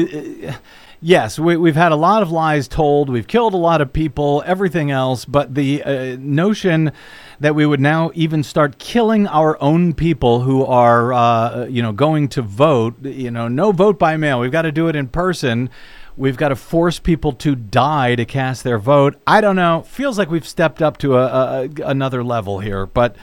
i- 0.49 0.57
yes, 1.01 1.39
we, 1.39 1.57
we've 1.57 1.77
had 1.77 1.93
a 1.93 1.97
lot 1.97 2.23
of 2.23 2.31
lies 2.31 2.69
told. 2.69 3.09
We've 3.11 3.27
killed 3.27 3.55
a 3.55 3.59
lot 3.59 3.81
of 3.81 3.93
people, 3.93 4.43
everything 4.47 4.91
else. 4.91 5.25
But 5.25 5.55
the 5.55 5.83
uh, 5.83 6.17
notion 6.19 6.93
that 7.41 7.55
we 7.55 7.67
would 7.67 7.81
now 7.81 8.11
even 8.15 8.43
start 8.43 8.79
killing 8.79 9.27
our 9.27 9.61
own 9.63 9.93
people 9.95 10.41
who 10.41 10.65
are, 10.65 11.13
uh, 11.13 11.67
you 11.67 11.83
know, 11.83 11.93
going 11.93 12.29
to 12.29 12.43
vote, 12.43 13.05
you 13.05 13.31
know, 13.31 13.49
no 13.49 13.73
vote 13.73 13.99
by 13.99 14.17
mail. 14.17 14.41
We've 14.41 14.53
got 14.53 14.63
to 14.63 14.73
do 14.73 14.89
it 14.89 14.97
in 14.97 15.09
person. 15.09 15.71
We've 16.17 16.39
got 16.39 16.49
to 16.49 16.57
force 16.57 16.99
people 16.99 17.33
to 17.35 17.55
die 17.55 18.15
to 18.15 18.25
cast 18.25 18.65
their 18.65 18.79
vote. 18.79 19.21
I 19.27 19.43
don't 19.43 19.57
know. 19.57 19.83
Feels 19.83 20.17
like 20.17 20.31
we've 20.31 20.49
stepped 20.49 20.81
up 20.81 20.97
to 20.99 21.19
a, 21.19 21.65
a- 21.65 21.83
another 21.85 22.25
level 22.25 22.61
here, 22.61 22.87
but 22.87 23.17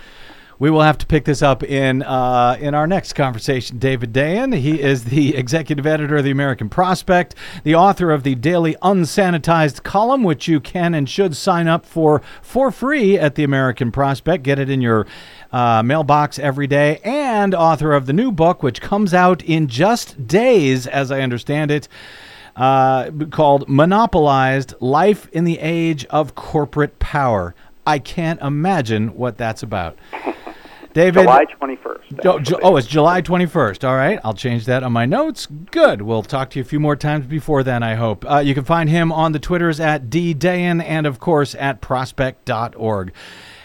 we 0.63 0.69
will 0.69 0.82
have 0.82 0.97
to 0.97 1.06
pick 1.06 1.26
this 1.26 1.41
up 1.41 1.62
in 1.62 2.04
uh, 2.04 2.56
in 2.58 2.73
our 2.73 2.88
next 2.88 3.13
conversation. 3.13 3.80
David 3.80 4.13
Dayen, 4.13 4.56
he 4.56 4.82
is 4.82 5.04
the 5.04 5.36
executive 5.36 5.86
editor 5.86 6.15
of 6.15 6.23
the 6.23 6.32
American 6.32 6.69
Prospect, 6.69 7.36
the 7.65 7.76
author 7.76 8.12
of 8.12 8.23
the 8.23 8.36
daily 8.36 8.78
unsanitized 8.82 9.84
column, 9.84 10.23
which 10.23 10.47
you 10.47 10.62
can 10.62 10.93
and 10.93 11.10
should 11.10 11.36
sign 11.36 11.67
up 11.67 11.86
for 11.86 12.21
for 12.41 12.71
free 12.71 13.19
at 13.19 13.36
the 13.36 13.43
American 13.43 13.91
Prospect. 13.91 14.41
Get 14.41 14.58
it 14.58 14.69
in 14.69 14.80
your 14.80 15.06
uh, 15.52 15.84
mailbox 15.84 16.39
every 16.39 16.67
day, 16.67 17.02
and 17.04 17.54
author 17.54 17.91
of 17.91 18.06
the 18.06 18.13
new 18.13 18.32
book, 18.32 18.63
which 18.63 18.80
comes 18.80 19.13
out 19.13 19.43
in 19.43 19.67
just 19.67 20.26
days, 20.28 20.88
as 20.88 21.12
I 21.12 21.19
understand 21.19 21.71
it. 21.71 21.89
Uh, 22.56 23.12
called 23.32 23.67
Monopolized 23.67 24.76
Life 24.80 25.28
in 25.34 25.43
the 25.43 25.60
Age 25.60 26.06
of 26.06 26.36
Corporate 26.36 26.99
Power. 26.99 27.54
I 27.86 27.99
can't 27.99 28.39
imagine 28.39 29.10
what 29.17 29.38
that's 29.38 29.62
about. 29.62 29.97
David. 30.94 31.24
July 31.24 31.46
21st. 31.46 32.24
Jo- 32.24 32.40
Ju- 32.40 32.60
oh, 32.62 32.78
it's 32.78 32.88
July 32.88 33.22
21st. 33.22 33.88
All 33.88 33.96
right. 33.96 34.20
I'll 34.24 34.34
change 34.34 34.66
that 34.66 34.84
on 34.84 34.92
my 34.92 35.06
notes. 35.06 35.48
Good. 35.72 36.02
We'll 36.04 36.24
talk 36.24 36.52
to 36.52 36.60
you 36.60 36.62
a 36.64 36.66
few 36.66 36.80
more 36.80 36.96
times 36.96 37.26
before 37.26 37.64
then, 37.64 37.82
I 37.84 37.96
hope. 37.96 38.30
Uh, 38.30 38.38
you 38.40 38.54
can 38.54 38.64
find 38.64 38.90
him 38.90 39.12
on 39.12 39.32
the 39.32 39.40
Twitters 39.40 39.80
at 39.80 40.10
ddayen 40.10 40.84
and, 40.84 41.08
of 41.08 41.20
course, 41.20 41.56
at 41.56 41.82
prospect.org. 41.82 43.12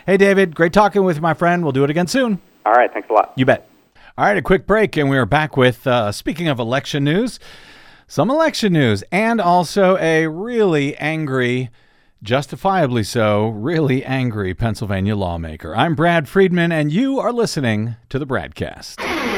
Hey, 0.07 0.17
David. 0.17 0.55
Great 0.55 0.73
talking 0.73 1.05
with 1.05 1.17
you, 1.17 1.23
my 1.23 1.35
friend. 1.35 1.62
We'll 1.62 1.73
do 1.73 1.85
it 1.85 1.91
again 1.91 2.07
soon. 2.07 2.41
All 2.64 2.73
right, 2.73 2.93
thanks 2.93 3.09
a 3.11 3.12
lot. 3.12 3.33
You 3.37 3.45
bet. 3.45 3.69
All 4.17 4.25
right, 4.25 4.37
a 4.37 4.43
quick 4.43 4.67
break, 4.67 4.97
and 4.97 5.09
we 5.09 5.17
are 5.17 5.27
back 5.27 5.57
with, 5.57 5.87
uh, 5.87 6.11
speaking 6.11 6.49
of 6.49 6.59
election 6.59 7.05
news, 7.05 7.38
some 8.09 8.31
election 8.31 8.73
news, 8.73 9.05
and 9.12 9.41
also 9.41 9.97
a 9.99 10.27
really 10.27 10.97
angry, 10.97 11.71
justifiably 12.22 13.02
so, 13.02 13.48
really 13.48 14.04
angry 14.04 14.54
Pennsylvania 14.54 15.16
lawmaker. 15.16 15.74
I'm 15.74 15.94
Brad 15.94 16.28
Friedman, 16.28 16.72
and 16.72 16.92
you 16.92 17.18
are 17.18 17.33
listening 17.33 17.96
to 18.09 18.18
the 18.18 18.26
BradCast. 18.26 19.38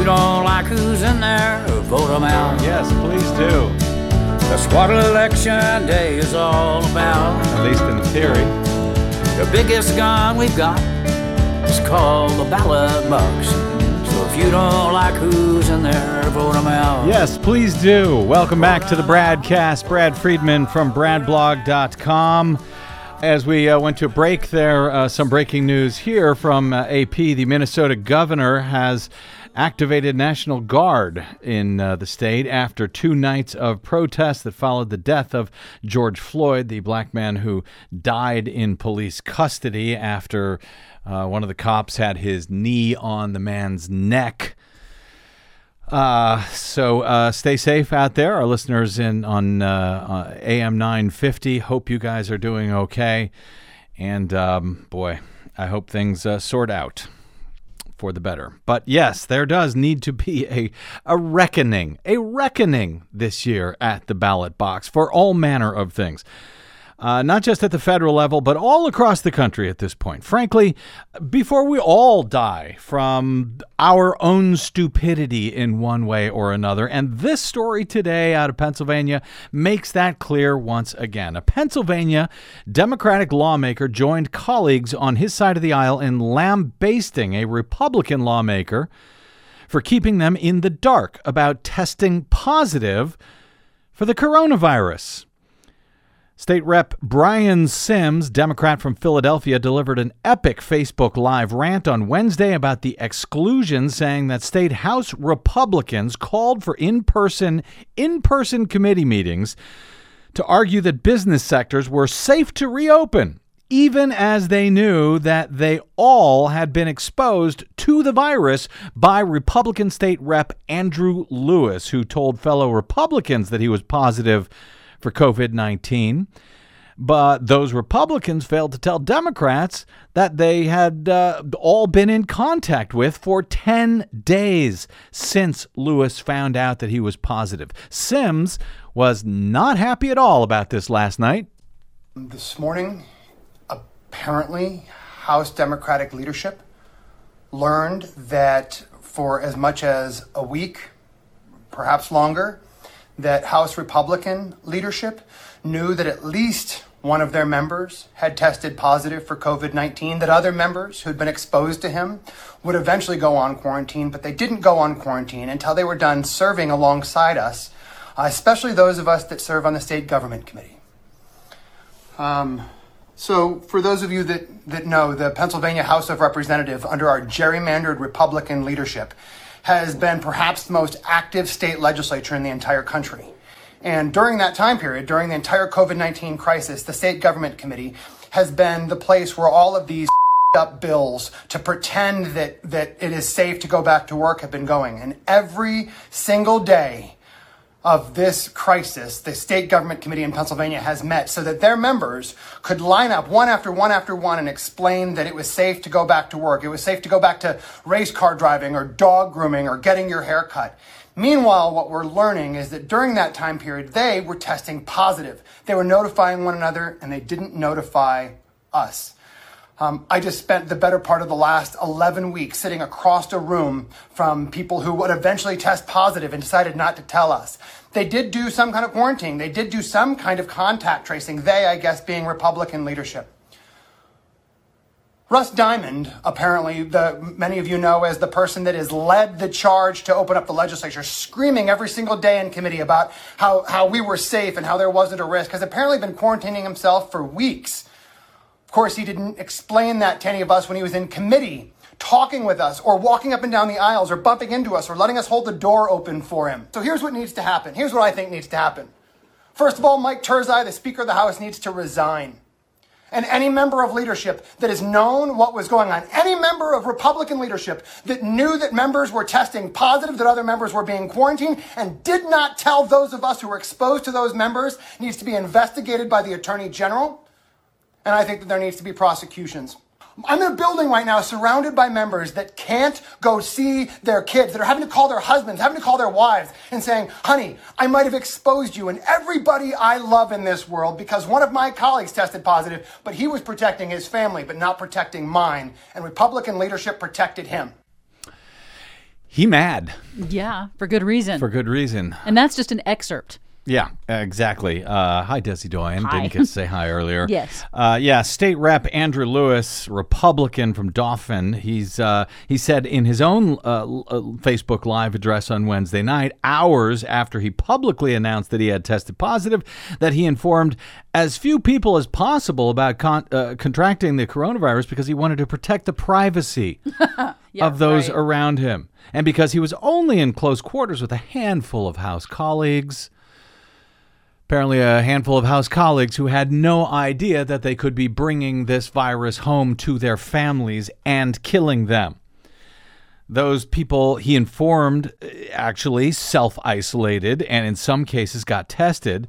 You 0.00 0.06
don't 0.06 0.44
like 0.44 0.64
who's 0.64 1.02
in 1.02 1.20
there, 1.20 1.62
vote 1.82 2.06
them 2.06 2.24
out. 2.24 2.58
Yes, 2.62 2.90
please 3.02 3.30
do. 3.32 3.68
That's 4.48 4.66
what 4.72 4.88
election 4.88 5.86
day 5.86 6.16
is 6.16 6.32
all 6.32 6.82
about. 6.90 7.44
At 7.44 7.64
least 7.66 7.82
in 7.82 8.02
theory. 8.04 8.46
The 9.36 9.46
biggest 9.52 9.94
gun 9.96 10.38
we've 10.38 10.56
got 10.56 10.80
is 11.68 11.86
called 11.86 12.30
the 12.30 12.48
ballot 12.48 13.10
box. 13.10 13.48
So 14.10 14.24
if 14.24 14.38
you 14.42 14.50
don't 14.50 14.94
like 14.94 15.16
who's 15.16 15.68
in 15.68 15.82
there, 15.82 16.22
vote 16.30 16.54
them 16.54 16.66
out. 16.66 17.06
Yes, 17.06 17.36
please 17.36 17.74
do. 17.74 18.20
Welcome 18.20 18.62
back 18.62 18.88
to 18.88 18.96
the 18.96 19.02
BradCast. 19.02 19.86
Brad 19.86 20.16
Friedman 20.16 20.66
from 20.66 20.94
bradblog.com. 20.94 22.58
As 23.22 23.44
we 23.44 23.68
uh, 23.68 23.78
went 23.78 23.98
to 23.98 24.08
break 24.08 24.48
there, 24.48 24.90
uh, 24.90 25.06
some 25.06 25.28
breaking 25.28 25.66
news 25.66 25.98
here 25.98 26.34
from 26.34 26.72
uh, 26.72 26.86
AP. 26.86 27.16
The 27.16 27.44
Minnesota 27.44 27.94
governor 27.94 28.60
has 28.60 29.10
activated 29.54 30.16
National 30.16 30.62
Guard 30.62 31.26
in 31.42 31.80
uh, 31.80 31.96
the 31.96 32.06
state 32.06 32.46
after 32.46 32.88
two 32.88 33.14
nights 33.14 33.54
of 33.54 33.82
protests 33.82 34.42
that 34.44 34.52
followed 34.52 34.88
the 34.88 34.96
death 34.96 35.34
of 35.34 35.50
George 35.84 36.18
Floyd, 36.18 36.68
the 36.68 36.80
black 36.80 37.12
man 37.12 37.36
who 37.36 37.62
died 37.94 38.48
in 38.48 38.78
police 38.78 39.20
custody 39.20 39.94
after 39.94 40.58
uh, 41.04 41.26
one 41.26 41.42
of 41.42 41.48
the 41.48 41.54
cops 41.54 41.98
had 41.98 42.16
his 42.16 42.48
knee 42.48 42.94
on 42.94 43.34
the 43.34 43.38
man's 43.38 43.90
neck. 43.90 44.56
Uh, 45.90 46.44
so 46.50 47.00
uh, 47.00 47.32
stay 47.32 47.56
safe 47.56 47.92
out 47.92 48.14
there. 48.14 48.34
Our 48.34 48.46
listeners 48.46 48.98
in 49.00 49.24
on 49.24 49.60
uh, 49.60 50.38
AM 50.40 50.78
950. 50.78 51.58
Hope 51.58 51.90
you 51.90 51.98
guys 51.98 52.30
are 52.30 52.38
doing 52.38 52.70
okay. 52.72 53.32
And 53.98 54.32
um, 54.32 54.86
boy, 54.88 55.18
I 55.58 55.66
hope 55.66 55.90
things 55.90 56.24
uh, 56.24 56.38
sort 56.38 56.70
out 56.70 57.08
for 57.98 58.12
the 58.12 58.20
better. 58.20 58.54
But 58.66 58.84
yes, 58.86 59.26
there 59.26 59.44
does 59.44 59.74
need 59.74 60.00
to 60.02 60.12
be 60.12 60.46
a, 60.46 60.70
a 61.04 61.18
reckoning, 61.18 61.98
a 62.06 62.18
reckoning 62.18 63.02
this 63.12 63.44
year 63.44 63.76
at 63.80 64.06
the 64.06 64.14
ballot 64.14 64.56
box 64.56 64.88
for 64.88 65.12
all 65.12 65.34
manner 65.34 65.72
of 65.72 65.92
things 65.92 66.24
uh, 67.00 67.22
not 67.22 67.42
just 67.42 67.64
at 67.64 67.70
the 67.70 67.78
federal 67.78 68.14
level, 68.14 68.40
but 68.40 68.56
all 68.56 68.86
across 68.86 69.22
the 69.22 69.30
country 69.30 69.68
at 69.68 69.78
this 69.78 69.94
point. 69.94 70.22
Frankly, 70.22 70.76
before 71.28 71.64
we 71.64 71.78
all 71.78 72.22
die 72.22 72.76
from 72.78 73.58
our 73.78 74.22
own 74.22 74.56
stupidity 74.56 75.48
in 75.48 75.78
one 75.78 76.04
way 76.04 76.28
or 76.28 76.52
another. 76.52 76.86
And 76.86 77.18
this 77.18 77.40
story 77.40 77.86
today 77.86 78.34
out 78.34 78.50
of 78.50 78.58
Pennsylvania 78.58 79.22
makes 79.50 79.90
that 79.92 80.18
clear 80.18 80.56
once 80.56 80.92
again. 80.94 81.34
A 81.34 81.40
Pennsylvania 81.40 82.28
Democratic 82.70 83.32
lawmaker 83.32 83.88
joined 83.88 84.32
colleagues 84.32 84.92
on 84.92 85.16
his 85.16 85.32
side 85.32 85.56
of 85.56 85.62
the 85.62 85.72
aisle 85.72 85.98
in 85.98 86.18
lambasting 86.18 87.34
a 87.34 87.46
Republican 87.46 88.20
lawmaker 88.20 88.90
for 89.66 89.80
keeping 89.80 90.18
them 90.18 90.36
in 90.36 90.60
the 90.60 90.70
dark 90.70 91.20
about 91.24 91.64
testing 91.64 92.24
positive 92.24 93.16
for 93.92 94.04
the 94.04 94.14
coronavirus. 94.14 95.24
State 96.40 96.64
Rep 96.64 96.94
Brian 97.02 97.68
Sims, 97.68 98.30
Democrat 98.30 98.80
from 98.80 98.94
Philadelphia, 98.94 99.58
delivered 99.58 99.98
an 99.98 100.10
epic 100.24 100.62
Facebook 100.62 101.18
Live 101.18 101.52
rant 101.52 101.86
on 101.86 102.08
Wednesday 102.08 102.54
about 102.54 102.80
the 102.80 102.96
exclusion, 102.98 103.90
saying 103.90 104.28
that 104.28 104.42
state 104.42 104.72
House 104.72 105.12
Republicans 105.12 106.16
called 106.16 106.64
for 106.64 106.76
in-person 106.76 107.62
in-person 107.94 108.64
committee 108.64 109.04
meetings 109.04 109.54
to 110.32 110.42
argue 110.46 110.80
that 110.80 111.02
business 111.02 111.42
sectors 111.42 111.90
were 111.90 112.06
safe 112.06 112.54
to 112.54 112.68
reopen, 112.68 113.38
even 113.68 114.10
as 114.10 114.48
they 114.48 114.70
knew 114.70 115.18
that 115.18 115.58
they 115.58 115.78
all 115.96 116.48
had 116.48 116.72
been 116.72 116.88
exposed 116.88 117.64
to 117.76 118.02
the 118.02 118.12
virus 118.12 118.66
by 118.96 119.20
Republican 119.20 119.90
State 119.90 120.18
Rep 120.22 120.54
Andrew 120.70 121.26
Lewis, 121.28 121.88
who 121.88 122.02
told 122.02 122.40
fellow 122.40 122.70
Republicans 122.70 123.50
that 123.50 123.60
he 123.60 123.68
was 123.68 123.82
positive 123.82 124.48
for 125.00 125.10
COVID 125.10 125.52
19. 125.52 126.28
But 127.02 127.46
those 127.46 127.72
Republicans 127.72 128.44
failed 128.44 128.72
to 128.72 128.78
tell 128.78 128.98
Democrats 128.98 129.86
that 130.12 130.36
they 130.36 130.64
had 130.64 131.08
uh, 131.08 131.42
all 131.58 131.86
been 131.86 132.10
in 132.10 132.24
contact 132.24 132.92
with 132.92 133.16
for 133.16 133.42
10 133.42 134.06
days 134.22 134.86
since 135.10 135.66
Lewis 135.76 136.18
found 136.18 136.58
out 136.58 136.78
that 136.80 136.90
he 136.90 137.00
was 137.00 137.16
positive. 137.16 137.70
Sims 137.88 138.58
was 138.92 139.24
not 139.24 139.78
happy 139.78 140.10
at 140.10 140.18
all 140.18 140.42
about 140.42 140.68
this 140.68 140.90
last 140.90 141.18
night. 141.18 141.46
This 142.14 142.58
morning, 142.58 143.04
apparently, 143.70 144.84
House 145.20 145.50
Democratic 145.50 146.12
leadership 146.12 146.60
learned 147.50 148.02
that 148.16 148.84
for 149.00 149.40
as 149.40 149.56
much 149.56 149.82
as 149.82 150.26
a 150.34 150.42
week, 150.44 150.90
perhaps 151.70 152.12
longer, 152.12 152.60
that 153.22 153.46
House 153.46 153.78
Republican 153.78 154.54
leadership 154.64 155.20
knew 155.64 155.94
that 155.94 156.06
at 156.06 156.24
least 156.24 156.84
one 157.02 157.20
of 157.20 157.32
their 157.32 157.46
members 157.46 158.08
had 158.14 158.36
tested 158.36 158.76
positive 158.76 159.26
for 159.26 159.36
COVID 159.36 159.72
19, 159.72 160.18
that 160.18 160.28
other 160.28 160.52
members 160.52 161.02
who'd 161.02 161.18
been 161.18 161.28
exposed 161.28 161.80
to 161.82 161.88
him 161.88 162.20
would 162.62 162.74
eventually 162.74 163.16
go 163.16 163.36
on 163.36 163.56
quarantine, 163.56 164.10
but 164.10 164.22
they 164.22 164.32
didn't 164.32 164.60
go 164.60 164.78
on 164.78 165.00
quarantine 165.00 165.48
until 165.48 165.74
they 165.74 165.84
were 165.84 165.96
done 165.96 166.24
serving 166.24 166.70
alongside 166.70 167.38
us, 167.38 167.70
uh, 168.18 168.24
especially 168.24 168.72
those 168.72 168.98
of 168.98 169.08
us 169.08 169.24
that 169.24 169.40
serve 169.40 169.64
on 169.64 169.72
the 169.72 169.80
state 169.80 170.06
government 170.06 170.46
committee. 170.46 170.76
Um, 172.18 172.68
so, 173.16 173.60
for 173.60 173.80
those 173.82 174.02
of 174.02 174.12
you 174.12 174.24
that, 174.24 174.46
that 174.66 174.86
know, 174.86 175.14
the 175.14 175.30
Pennsylvania 175.30 175.82
House 175.82 176.10
of 176.10 176.20
Representatives, 176.20 176.84
under 176.84 177.08
our 177.08 177.20
gerrymandered 177.20 177.98
Republican 177.98 178.64
leadership, 178.64 179.14
has 179.62 179.94
been 179.94 180.20
perhaps 180.20 180.64
the 180.64 180.72
most 180.72 180.96
active 181.04 181.48
state 181.48 181.80
legislature 181.80 182.34
in 182.34 182.42
the 182.42 182.50
entire 182.50 182.82
country. 182.82 183.26
And 183.82 184.12
during 184.12 184.38
that 184.38 184.54
time 184.54 184.78
period, 184.78 185.06
during 185.06 185.28
the 185.30 185.34
entire 185.34 185.68
COVID 185.68 185.96
19 185.96 186.36
crisis, 186.36 186.82
the 186.82 186.92
state 186.92 187.20
government 187.20 187.58
committee 187.58 187.94
has 188.30 188.50
been 188.50 188.88
the 188.88 188.96
place 188.96 189.36
where 189.36 189.48
all 189.48 189.76
of 189.76 189.86
these 189.86 190.08
up 190.56 190.80
bills 190.80 191.30
to 191.48 191.58
pretend 191.58 192.26
that, 192.26 192.60
that 192.62 192.96
it 193.00 193.12
is 193.12 193.28
safe 193.28 193.60
to 193.60 193.68
go 193.68 193.82
back 193.82 194.08
to 194.08 194.16
work 194.16 194.40
have 194.40 194.50
been 194.50 194.66
going. 194.66 194.98
And 194.98 195.16
every 195.28 195.90
single 196.10 196.58
day, 196.58 197.16
of 197.82 198.14
this 198.14 198.48
crisis, 198.48 199.20
the 199.20 199.34
state 199.34 199.70
government 199.70 200.02
committee 200.02 200.22
in 200.22 200.32
Pennsylvania 200.32 200.80
has 200.80 201.02
met 201.02 201.30
so 201.30 201.42
that 201.42 201.60
their 201.60 201.76
members 201.76 202.34
could 202.60 202.80
line 202.80 203.10
up 203.10 203.28
one 203.28 203.48
after 203.48 203.72
one 203.72 203.90
after 203.90 204.14
one 204.14 204.38
and 204.38 204.48
explain 204.48 205.14
that 205.14 205.26
it 205.26 205.34
was 205.34 205.50
safe 205.50 205.80
to 205.82 205.88
go 205.88 206.04
back 206.04 206.28
to 206.30 206.38
work. 206.38 206.62
It 206.62 206.68
was 206.68 206.82
safe 206.82 207.00
to 207.02 207.08
go 207.08 207.18
back 207.18 207.40
to 207.40 207.58
race 207.86 208.10
car 208.10 208.34
driving 208.34 208.76
or 208.76 208.84
dog 208.84 209.32
grooming 209.32 209.66
or 209.66 209.78
getting 209.78 210.10
your 210.10 210.22
hair 210.22 210.44
cut. 210.44 210.78
Meanwhile, 211.16 211.74
what 211.74 211.90
we're 211.90 212.04
learning 212.04 212.54
is 212.54 212.70
that 212.70 212.86
during 212.86 213.14
that 213.14 213.34
time 213.34 213.58
period, 213.58 213.94
they 213.94 214.20
were 214.20 214.36
testing 214.36 214.84
positive. 214.84 215.42
They 215.64 215.74
were 215.74 215.84
notifying 215.84 216.44
one 216.44 216.56
another 216.56 216.98
and 217.00 217.10
they 217.10 217.20
didn't 217.20 217.54
notify 217.54 218.32
us. 218.72 219.14
Um, 219.80 220.04
I 220.10 220.20
just 220.20 220.38
spent 220.38 220.68
the 220.68 220.76
better 220.76 220.98
part 220.98 221.22
of 221.22 221.28
the 221.28 221.34
last 221.34 221.74
11 221.82 222.32
weeks 222.32 222.58
sitting 222.58 222.82
across 222.82 223.32
a 223.32 223.38
room 223.38 223.88
from 224.12 224.50
people 224.50 224.82
who 224.82 224.92
would 224.92 225.10
eventually 225.10 225.56
test 225.56 225.86
positive 225.86 226.34
and 226.34 226.42
decided 226.42 226.76
not 226.76 226.96
to 226.96 227.02
tell 227.02 227.32
us. 227.32 227.56
They 227.94 228.04
did 228.04 228.30
do 228.30 228.50
some 228.50 228.72
kind 228.72 228.84
of 228.84 228.92
quarantine. 228.92 229.38
They 229.38 229.48
did 229.48 229.70
do 229.70 229.80
some 229.80 230.16
kind 230.16 230.38
of 230.38 230.46
contact 230.46 231.06
tracing. 231.06 231.42
They, 231.42 231.64
I 231.64 231.78
guess, 231.78 232.02
being 232.02 232.26
Republican 232.26 232.84
leadership. 232.84 233.32
Russ 235.30 235.50
Diamond, 235.50 236.12
apparently, 236.24 236.82
the, 236.82 237.32
many 237.38 237.58
of 237.58 237.66
you 237.66 237.78
know 237.78 238.04
as 238.04 238.18
the 238.18 238.26
person 238.26 238.64
that 238.64 238.74
has 238.74 238.92
led 238.92 239.38
the 239.38 239.48
charge 239.48 240.02
to 240.04 240.14
open 240.14 240.36
up 240.36 240.46
the 240.46 240.52
legislature, 240.52 241.02
screaming 241.02 241.70
every 241.70 241.88
single 241.88 242.18
day 242.18 242.38
in 242.40 242.50
committee 242.50 242.80
about 242.80 243.12
how, 243.38 243.62
how 243.62 243.86
we 243.86 244.02
were 244.02 244.18
safe 244.18 244.58
and 244.58 244.66
how 244.66 244.76
there 244.76 244.90
wasn't 244.90 245.20
a 245.20 245.24
risk, 245.24 245.52
has 245.52 245.62
apparently 245.62 245.98
been 245.98 246.14
quarantining 246.14 246.64
himself 246.64 247.10
for 247.10 247.24
weeks. 247.24 247.88
Of 248.70 248.74
course, 248.74 248.94
he 248.94 249.04
didn't 249.04 249.40
explain 249.40 249.98
that 249.98 250.20
to 250.20 250.28
any 250.28 250.42
of 250.42 250.50
us 250.52 250.68
when 250.68 250.76
he 250.76 250.82
was 250.84 250.94
in 250.94 251.08
committee, 251.08 251.72
talking 251.98 252.44
with 252.44 252.60
us, 252.60 252.78
or 252.78 252.96
walking 252.96 253.32
up 253.32 253.42
and 253.42 253.50
down 253.50 253.66
the 253.66 253.80
aisles, 253.80 254.12
or 254.12 254.16
bumping 254.16 254.52
into 254.52 254.76
us, 254.76 254.88
or 254.88 254.94
letting 254.94 255.18
us 255.18 255.26
hold 255.26 255.46
the 255.46 255.52
door 255.52 255.90
open 255.90 256.22
for 256.22 256.48
him. 256.48 256.68
So 256.72 256.80
here's 256.80 257.02
what 257.02 257.12
needs 257.12 257.32
to 257.32 257.42
happen. 257.42 257.74
Here's 257.74 257.92
what 257.92 258.02
I 258.02 258.12
think 258.12 258.30
needs 258.30 258.46
to 258.46 258.56
happen. 258.56 258.88
First 259.54 259.80
of 259.80 259.84
all, 259.84 259.98
Mike 259.98 260.22
Turzai, 260.22 260.64
the 260.64 260.70
Speaker 260.70 261.00
of 261.00 261.08
the 261.08 261.14
House, 261.14 261.40
needs 261.40 261.58
to 261.58 261.72
resign. 261.72 262.38
And 263.10 263.26
any 263.26 263.48
member 263.48 263.82
of 263.82 263.92
leadership 263.92 264.46
that 264.60 264.70
has 264.70 264.80
known 264.80 265.36
what 265.36 265.52
was 265.52 265.66
going 265.66 265.90
on, 265.90 266.04
any 266.12 266.36
member 266.36 266.72
of 266.72 266.86
Republican 266.86 267.40
leadership 267.40 267.84
that 268.04 268.22
knew 268.22 268.56
that 268.56 268.72
members 268.72 269.10
were 269.10 269.24
testing 269.24 269.72
positive, 269.72 270.16
that 270.18 270.28
other 270.28 270.44
members 270.44 270.72
were 270.72 270.84
being 270.84 271.08
quarantined, 271.08 271.60
and 271.74 272.04
did 272.04 272.30
not 272.30 272.56
tell 272.56 272.84
those 272.84 273.12
of 273.12 273.24
us 273.24 273.40
who 273.40 273.48
were 273.48 273.58
exposed 273.58 274.04
to 274.04 274.12
those 274.12 274.32
members, 274.32 274.78
needs 275.00 275.16
to 275.16 275.24
be 275.24 275.34
investigated 275.34 276.08
by 276.08 276.22
the 276.22 276.34
Attorney 276.34 276.68
General 276.68 277.26
and 278.10 278.18
I 278.18 278.24
think 278.24 278.40
that 278.40 278.48
there 278.48 278.58
needs 278.58 278.76
to 278.76 278.82
be 278.82 278.92
prosecutions. 278.92 279.76
I'm 280.24 280.42
in 280.42 280.52
a 280.52 280.56
building 280.56 280.90
right 280.90 281.06
now 281.06 281.20
surrounded 281.20 281.76
by 281.76 281.88
members 281.88 282.32
that 282.32 282.56
can't 282.56 283.00
go 283.20 283.38
see 283.38 283.84
their 284.02 284.20
kids, 284.20 284.52
that 284.52 284.60
are 284.60 284.64
having 284.64 284.82
to 284.82 284.88
call 284.88 285.08
their 285.08 285.20
husbands, 285.20 285.60
having 285.60 285.76
to 285.76 285.82
call 285.82 285.96
their 285.96 286.08
wives, 286.08 286.50
and 286.72 286.82
saying, 286.82 287.08
honey, 287.24 287.56
I 287.78 287.86
might 287.86 288.06
have 288.06 288.14
exposed 288.14 288.76
you 288.76 288.88
and 288.88 289.00
everybody 289.06 289.74
I 289.74 289.98
love 289.98 290.32
in 290.32 290.42
this 290.42 290.68
world 290.68 290.98
because 290.98 291.24
one 291.24 291.42
of 291.42 291.52
my 291.52 291.70
colleagues 291.70 292.10
tested 292.10 292.42
positive, 292.42 293.00
but 293.04 293.14
he 293.14 293.28
was 293.28 293.40
protecting 293.40 293.90
his 293.90 294.08
family, 294.08 294.42
but 294.42 294.56
not 294.56 294.76
protecting 294.76 295.28
mine. 295.28 295.74
And 295.94 296.04
Republican 296.04 296.58
leadership 296.58 296.98
protected 296.98 297.46
him. 297.46 297.74
He 299.28 299.46
mad. 299.46 299.94
Yeah, 300.16 300.66
for 300.76 300.88
good 300.88 301.04
reason. 301.04 301.38
For 301.38 301.48
good 301.48 301.68
reason. 301.68 302.16
And 302.26 302.36
that's 302.36 302.56
just 302.56 302.72
an 302.72 302.82
excerpt. 302.84 303.38
Yeah, 303.66 303.90
exactly. 304.08 304.84
Uh, 304.84 305.22
hi, 305.22 305.40
Desi 305.40 305.68
Doyen. 305.68 306.02
Hi. 306.04 306.20
Didn't 306.20 306.32
get 306.32 306.38
to 306.40 306.46
say 306.46 306.66
hi 306.66 306.88
earlier. 306.88 307.26
Yes. 307.40 307.64
Uh, 307.72 307.96
yeah, 308.00 308.22
State 308.22 308.56
Rep 308.56 308.88
Andrew 308.92 309.24
Lewis, 309.24 309.86
Republican 309.88 310.74
from 310.74 310.90
Dauphin. 310.90 311.52
He's 311.52 312.00
uh, 312.00 312.24
he 312.48 312.56
said 312.56 312.86
in 312.86 313.04
his 313.04 313.20
own 313.20 313.52
uh, 313.64 313.84
uh, 313.84 314.20
Facebook 314.38 314.84
Live 314.84 315.14
address 315.14 315.48
on 315.50 315.66
Wednesday 315.66 316.02
night, 316.02 316.32
hours 316.42 317.04
after 317.04 317.38
he 317.38 317.50
publicly 317.50 318.14
announced 318.14 318.50
that 318.50 318.60
he 318.60 318.68
had 318.68 318.84
tested 318.84 319.16
positive, 319.16 319.62
that 320.00 320.12
he 320.12 320.24
informed 320.24 320.76
as 321.14 321.36
few 321.36 321.60
people 321.60 321.96
as 321.96 322.08
possible 322.08 322.70
about 322.70 322.98
con- 322.98 323.28
uh, 323.30 323.54
contracting 323.56 324.16
the 324.16 324.26
coronavirus 324.26 324.88
because 324.88 325.06
he 325.06 325.14
wanted 325.14 325.38
to 325.38 325.46
protect 325.46 325.84
the 325.84 325.92
privacy 325.92 326.80
of 327.60 327.78
those 327.78 328.08
right. 328.08 328.18
around 328.18 328.58
him, 328.58 328.88
and 329.12 329.24
because 329.24 329.52
he 329.52 329.60
was 329.60 329.74
only 329.74 330.18
in 330.18 330.32
close 330.32 330.60
quarters 330.60 331.00
with 331.00 331.12
a 331.12 331.16
handful 331.16 331.86
of 331.86 331.98
House 331.98 332.26
colleagues. 332.26 333.10
Apparently, 334.50 334.80
a 334.80 335.00
handful 335.00 335.38
of 335.38 335.44
House 335.44 335.68
colleagues 335.68 336.16
who 336.16 336.26
had 336.26 336.50
no 336.50 336.84
idea 336.84 337.44
that 337.44 337.62
they 337.62 337.76
could 337.76 337.94
be 337.94 338.08
bringing 338.08 338.64
this 338.64 338.88
virus 338.88 339.38
home 339.38 339.76
to 339.76 339.96
their 339.96 340.16
families 340.16 340.90
and 341.06 341.40
killing 341.44 341.86
them. 341.86 342.16
Those 343.28 343.64
people 343.64 344.16
he 344.16 344.34
informed 344.34 345.12
uh, 345.22 345.28
actually 345.52 346.10
self 346.10 346.58
isolated 346.64 347.42
and 347.42 347.64
in 347.64 347.76
some 347.76 348.04
cases 348.04 348.42
got 348.42 348.68
tested. 348.68 349.28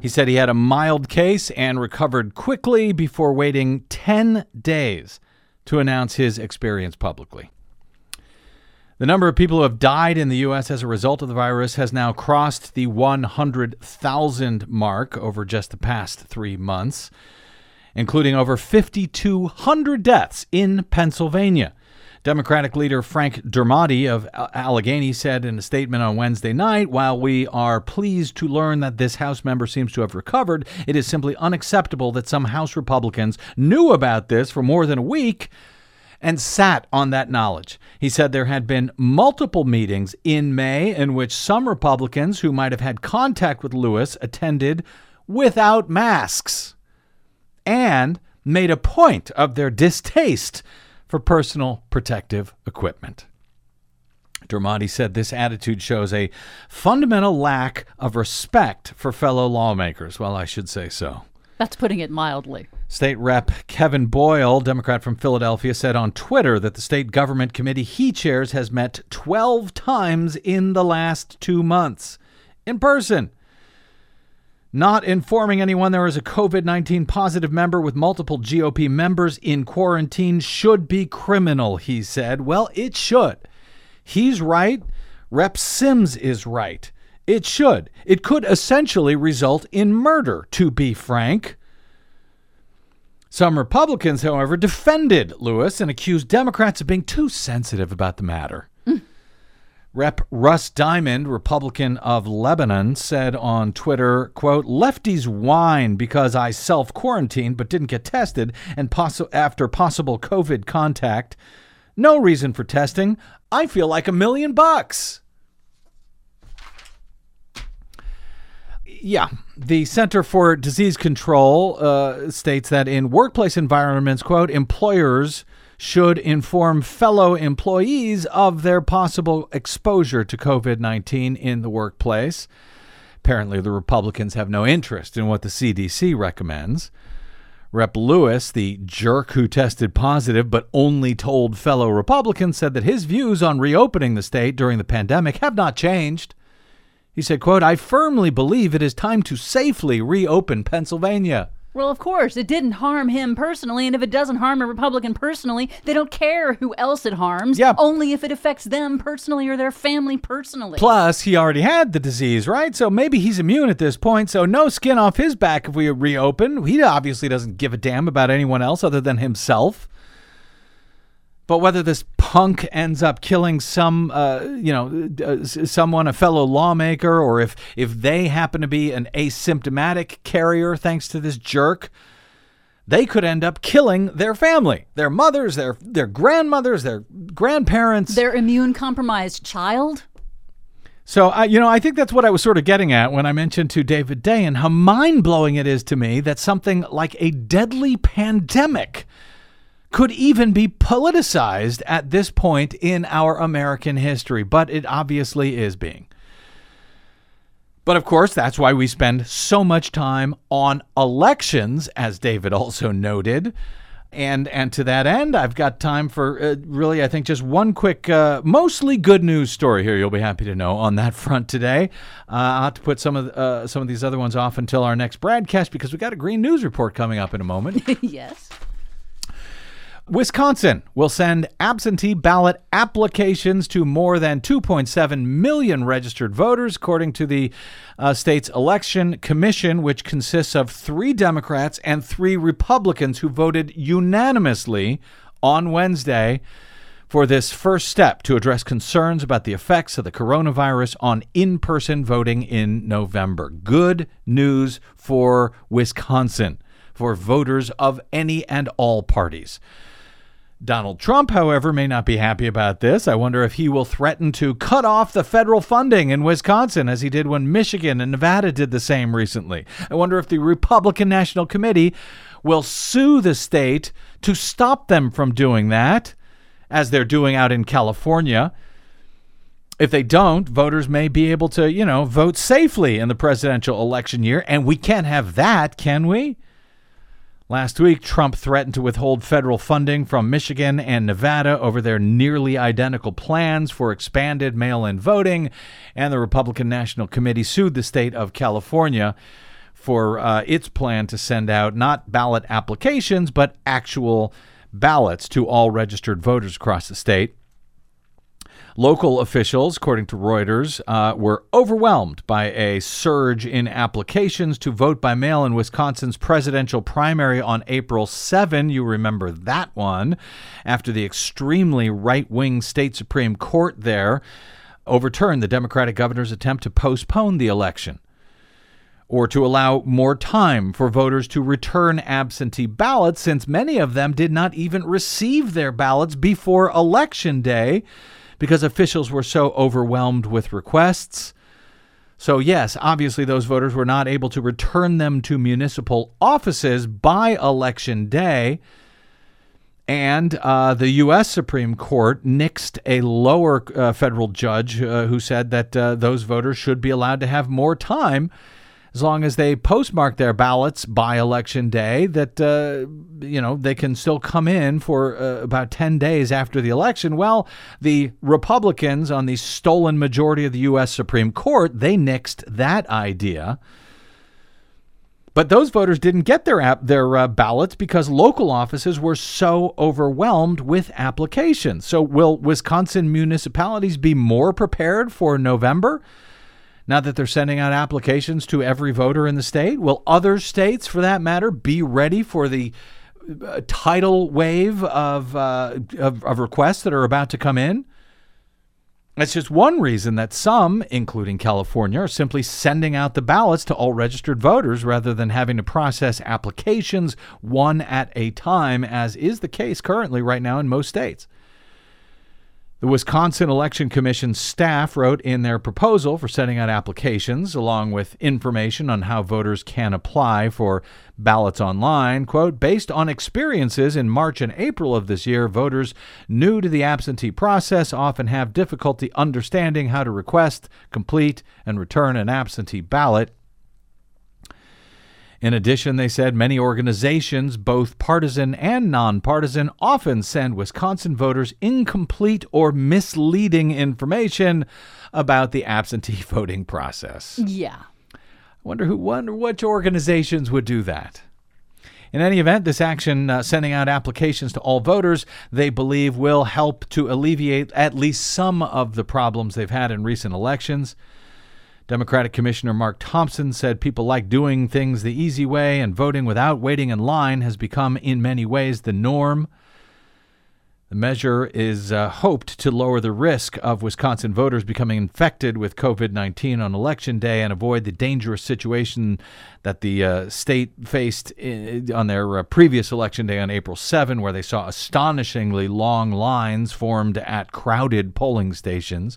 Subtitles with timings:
[0.00, 5.20] He said he had a mild case and recovered quickly before waiting 10 days
[5.66, 7.52] to announce his experience publicly.
[9.02, 10.70] The number of people who have died in the U.S.
[10.70, 15.76] as a result of the virus has now crossed the 100,000 mark over just the
[15.76, 17.10] past three months,
[17.96, 21.72] including over 5,200 deaths in Pennsylvania.
[22.22, 27.48] Democratic leader Frank Dermody of Allegheny said in a statement on Wednesday night While we
[27.48, 31.34] are pleased to learn that this House member seems to have recovered, it is simply
[31.38, 35.50] unacceptable that some House Republicans knew about this for more than a week
[36.22, 37.78] and sat on that knowledge.
[37.98, 42.72] He said there had been multiple meetings in May in which some Republicans who might
[42.72, 44.84] have had contact with Lewis attended
[45.26, 46.76] without masks
[47.66, 50.62] and made a point of their distaste
[51.08, 53.26] for personal protective equipment.
[54.48, 56.30] Dermody said this attitude shows a
[56.68, 60.18] fundamental lack of respect for fellow lawmakers.
[60.18, 61.22] Well, I should say so.
[61.58, 62.66] That's putting it mildly.
[62.88, 67.84] State Rep Kevin Boyle, Democrat from Philadelphia, said on Twitter that the state government committee
[67.84, 72.18] he chairs has met 12 times in the last two months
[72.66, 73.30] in person.
[74.74, 79.64] Not informing anyone there is a COVID 19 positive member with multiple GOP members in
[79.64, 82.40] quarantine should be criminal, he said.
[82.40, 83.36] Well, it should.
[84.02, 84.82] He's right.
[85.30, 86.90] Rep Sims is right.
[87.26, 87.90] It should.
[88.04, 91.56] It could essentially result in murder, to be frank.
[93.30, 98.68] Some Republicans, however, defended Lewis and accused Democrats of being too sensitive about the matter.
[99.94, 107.56] Rep Russ Diamond, Republican of Lebanon, said on Twitter, quote, lefties whine because I self-quarantined
[107.56, 111.34] but didn't get tested and possi- after possible COVID contact.
[111.96, 113.16] No reason for testing.
[113.50, 115.21] I feel like a million bucks.
[119.04, 125.44] Yeah, the Center for Disease Control uh, states that in workplace environments, quote, employers
[125.76, 132.46] should inform fellow employees of their possible exposure to COVID 19 in the workplace.
[133.16, 136.92] Apparently, the Republicans have no interest in what the CDC recommends.
[137.72, 137.96] Rep.
[137.96, 143.42] Lewis, the jerk who tested positive but only told fellow Republicans, said that his views
[143.42, 146.36] on reopening the state during the pandemic have not changed.
[147.14, 151.50] He said, quote, I firmly believe it is time to safely reopen Pennsylvania.
[151.74, 155.14] Well, of course, it didn't harm him personally, and if it doesn't harm a Republican
[155.14, 157.58] personally, they don't care who else it harms.
[157.58, 157.74] Yeah.
[157.78, 160.78] Only if it affects them personally or their family personally.
[160.78, 162.76] Plus, he already had the disease, right?
[162.76, 164.28] So maybe he's immune at this point.
[164.28, 166.66] So no skin off his back if we reopen.
[166.66, 169.88] He obviously doesn't give a damn about anyone else other than himself.
[171.46, 176.44] But whether this punk ends up killing some, uh, you know, uh, someone, a fellow
[176.44, 181.90] lawmaker, or if if they happen to be an asymptomatic carrier thanks to this jerk,
[182.86, 188.14] they could end up killing their family, their mothers, their their grandmothers, their grandparents.
[188.14, 190.04] Their immune compromised child?
[191.04, 193.26] So, I, you know, I think that's what I was sort of getting at when
[193.26, 197.16] I mentioned to David Dayen how mind blowing it is to me that something like
[197.18, 199.04] a deadly pandemic
[199.92, 205.76] could even be politicized at this point in our American history, but it obviously is
[205.76, 206.08] being.
[207.84, 212.92] But of course, that's why we spend so much time on elections, as David also
[212.92, 213.52] noted.
[214.12, 217.72] And and to that end, I've got time for uh, really, I think, just one
[217.72, 219.96] quick, uh, mostly good news story here.
[219.96, 221.88] You'll be happy to know on that front today.
[222.28, 224.84] Uh, I'll have to put some of uh, some of these other ones off until
[224.84, 227.82] our next broadcast because we got a green news report coming up in a moment.
[228.02, 228.50] yes.
[230.08, 237.24] Wisconsin will send absentee ballot applications to more than 2.7 million registered voters, according to
[237.24, 237.52] the
[238.00, 245.00] uh, state's election commission, which consists of three Democrats and three Republicans who voted unanimously
[245.40, 246.40] on Wednesday
[247.08, 251.60] for this first step to address concerns about the effects of the coronavirus on in
[251.60, 253.50] person voting in November.
[253.50, 256.60] Good news for Wisconsin,
[256.92, 259.60] for voters of any and all parties.
[260.64, 263.08] Donald Trump, however, may not be happy about this.
[263.08, 267.00] I wonder if he will threaten to cut off the federal funding in Wisconsin as
[267.00, 269.64] he did when Michigan and Nevada did the same recently.
[269.90, 271.92] I wonder if the Republican National Committee
[272.44, 273.92] will sue the state
[274.22, 276.14] to stop them from doing that
[276.70, 278.52] as they're doing out in California.
[279.80, 283.82] If they don't, voters may be able to, you know, vote safely in the presidential
[283.82, 284.44] election year.
[284.46, 286.36] And we can't have that, can we?
[287.52, 292.56] Last week, Trump threatened to withhold federal funding from Michigan and Nevada over their nearly
[292.56, 295.50] identical plans for expanded mail in voting,
[295.94, 299.14] and the Republican National Committee sued the state of California
[299.74, 304.32] for uh, its plan to send out not ballot applications, but actual
[304.72, 307.34] ballots to all registered voters across the state.
[308.76, 314.98] Local officials, according to Reuters, uh, were overwhelmed by a surge in applications to vote
[314.98, 318.70] by mail in Wisconsin's presidential primary on April 7.
[318.70, 320.16] You remember that one,
[320.64, 324.22] after the extremely right wing state Supreme Court there
[324.86, 327.98] overturned the Democratic governor's attempt to postpone the election
[329.06, 334.12] or to allow more time for voters to return absentee ballots, since many of them
[334.12, 337.82] did not even receive their ballots before Election Day
[338.42, 341.32] because officials were so overwhelmed with requests.
[342.18, 347.36] So, yes, obviously, those voters were not able to return them to municipal offices by
[347.40, 348.58] Election Day.
[349.86, 351.30] And uh, the U.S.
[351.30, 356.58] Supreme Court nixed a lower uh, federal judge uh, who said that uh, those voters
[356.58, 358.28] should be allowed to have more time
[358.94, 362.86] as long as they postmark their ballots by election day, that uh,
[363.24, 367.16] you know they can still come in for uh, about ten days after the election.
[367.16, 367.48] Well,
[367.80, 370.92] the Republicans on the stolen majority of the U.S.
[370.92, 373.58] Supreme Court they nixed that idea.
[375.34, 379.74] But those voters didn't get their app, their uh, ballots because local offices were so
[379.78, 381.86] overwhelmed with applications.
[381.86, 386.02] So, will Wisconsin municipalities be more prepared for November?
[386.86, 389.80] Now that they're sending out applications to every voter in the state?
[389.80, 392.72] Will other states, for that matter, be ready for the
[393.44, 397.84] uh, tidal wave of, uh, of, of requests that are about to come in?
[399.14, 403.74] That's just one reason that some, including California, are simply sending out the ballots to
[403.74, 409.40] all registered voters rather than having to process applications one at a time, as is
[409.40, 411.28] the case currently right now in most states.
[412.82, 418.16] The Wisconsin Election Commission staff wrote in their proposal for sending out applications, along with
[418.16, 420.82] information on how voters can apply for
[421.16, 425.94] ballots online, quote, based on experiences in March and April of this year, voters
[426.26, 432.16] new to the absentee process often have difficulty understanding how to request, complete, and return
[432.16, 433.32] an absentee ballot.
[435.42, 442.44] In addition, they said many organizations, both partisan and nonpartisan, often send Wisconsin voters incomplete
[442.52, 444.64] or misleading information
[445.12, 447.40] about the absentee voting process.
[447.44, 447.82] Yeah.
[448.14, 448.18] I
[448.62, 451.22] wonder who wonder which organizations would do that.
[452.12, 456.44] In any event, this action uh, sending out applications to all voters, they believe will
[456.44, 460.94] help to alleviate at least some of the problems they've had in recent elections.
[461.88, 466.60] Democratic Commissioner Mark Thompson said people like doing things the easy way, and voting without
[466.60, 469.48] waiting in line has become, in many ways, the norm.
[470.92, 475.74] The measure is uh, hoped to lower the risk of Wisconsin voters becoming infected with
[475.74, 479.18] COVID 19 on Election Day and avoid the dangerous situation
[479.62, 484.20] that the uh, state faced in, on their uh, previous Election Day on April 7,
[484.20, 489.16] where they saw astonishingly long lines formed at crowded polling stations.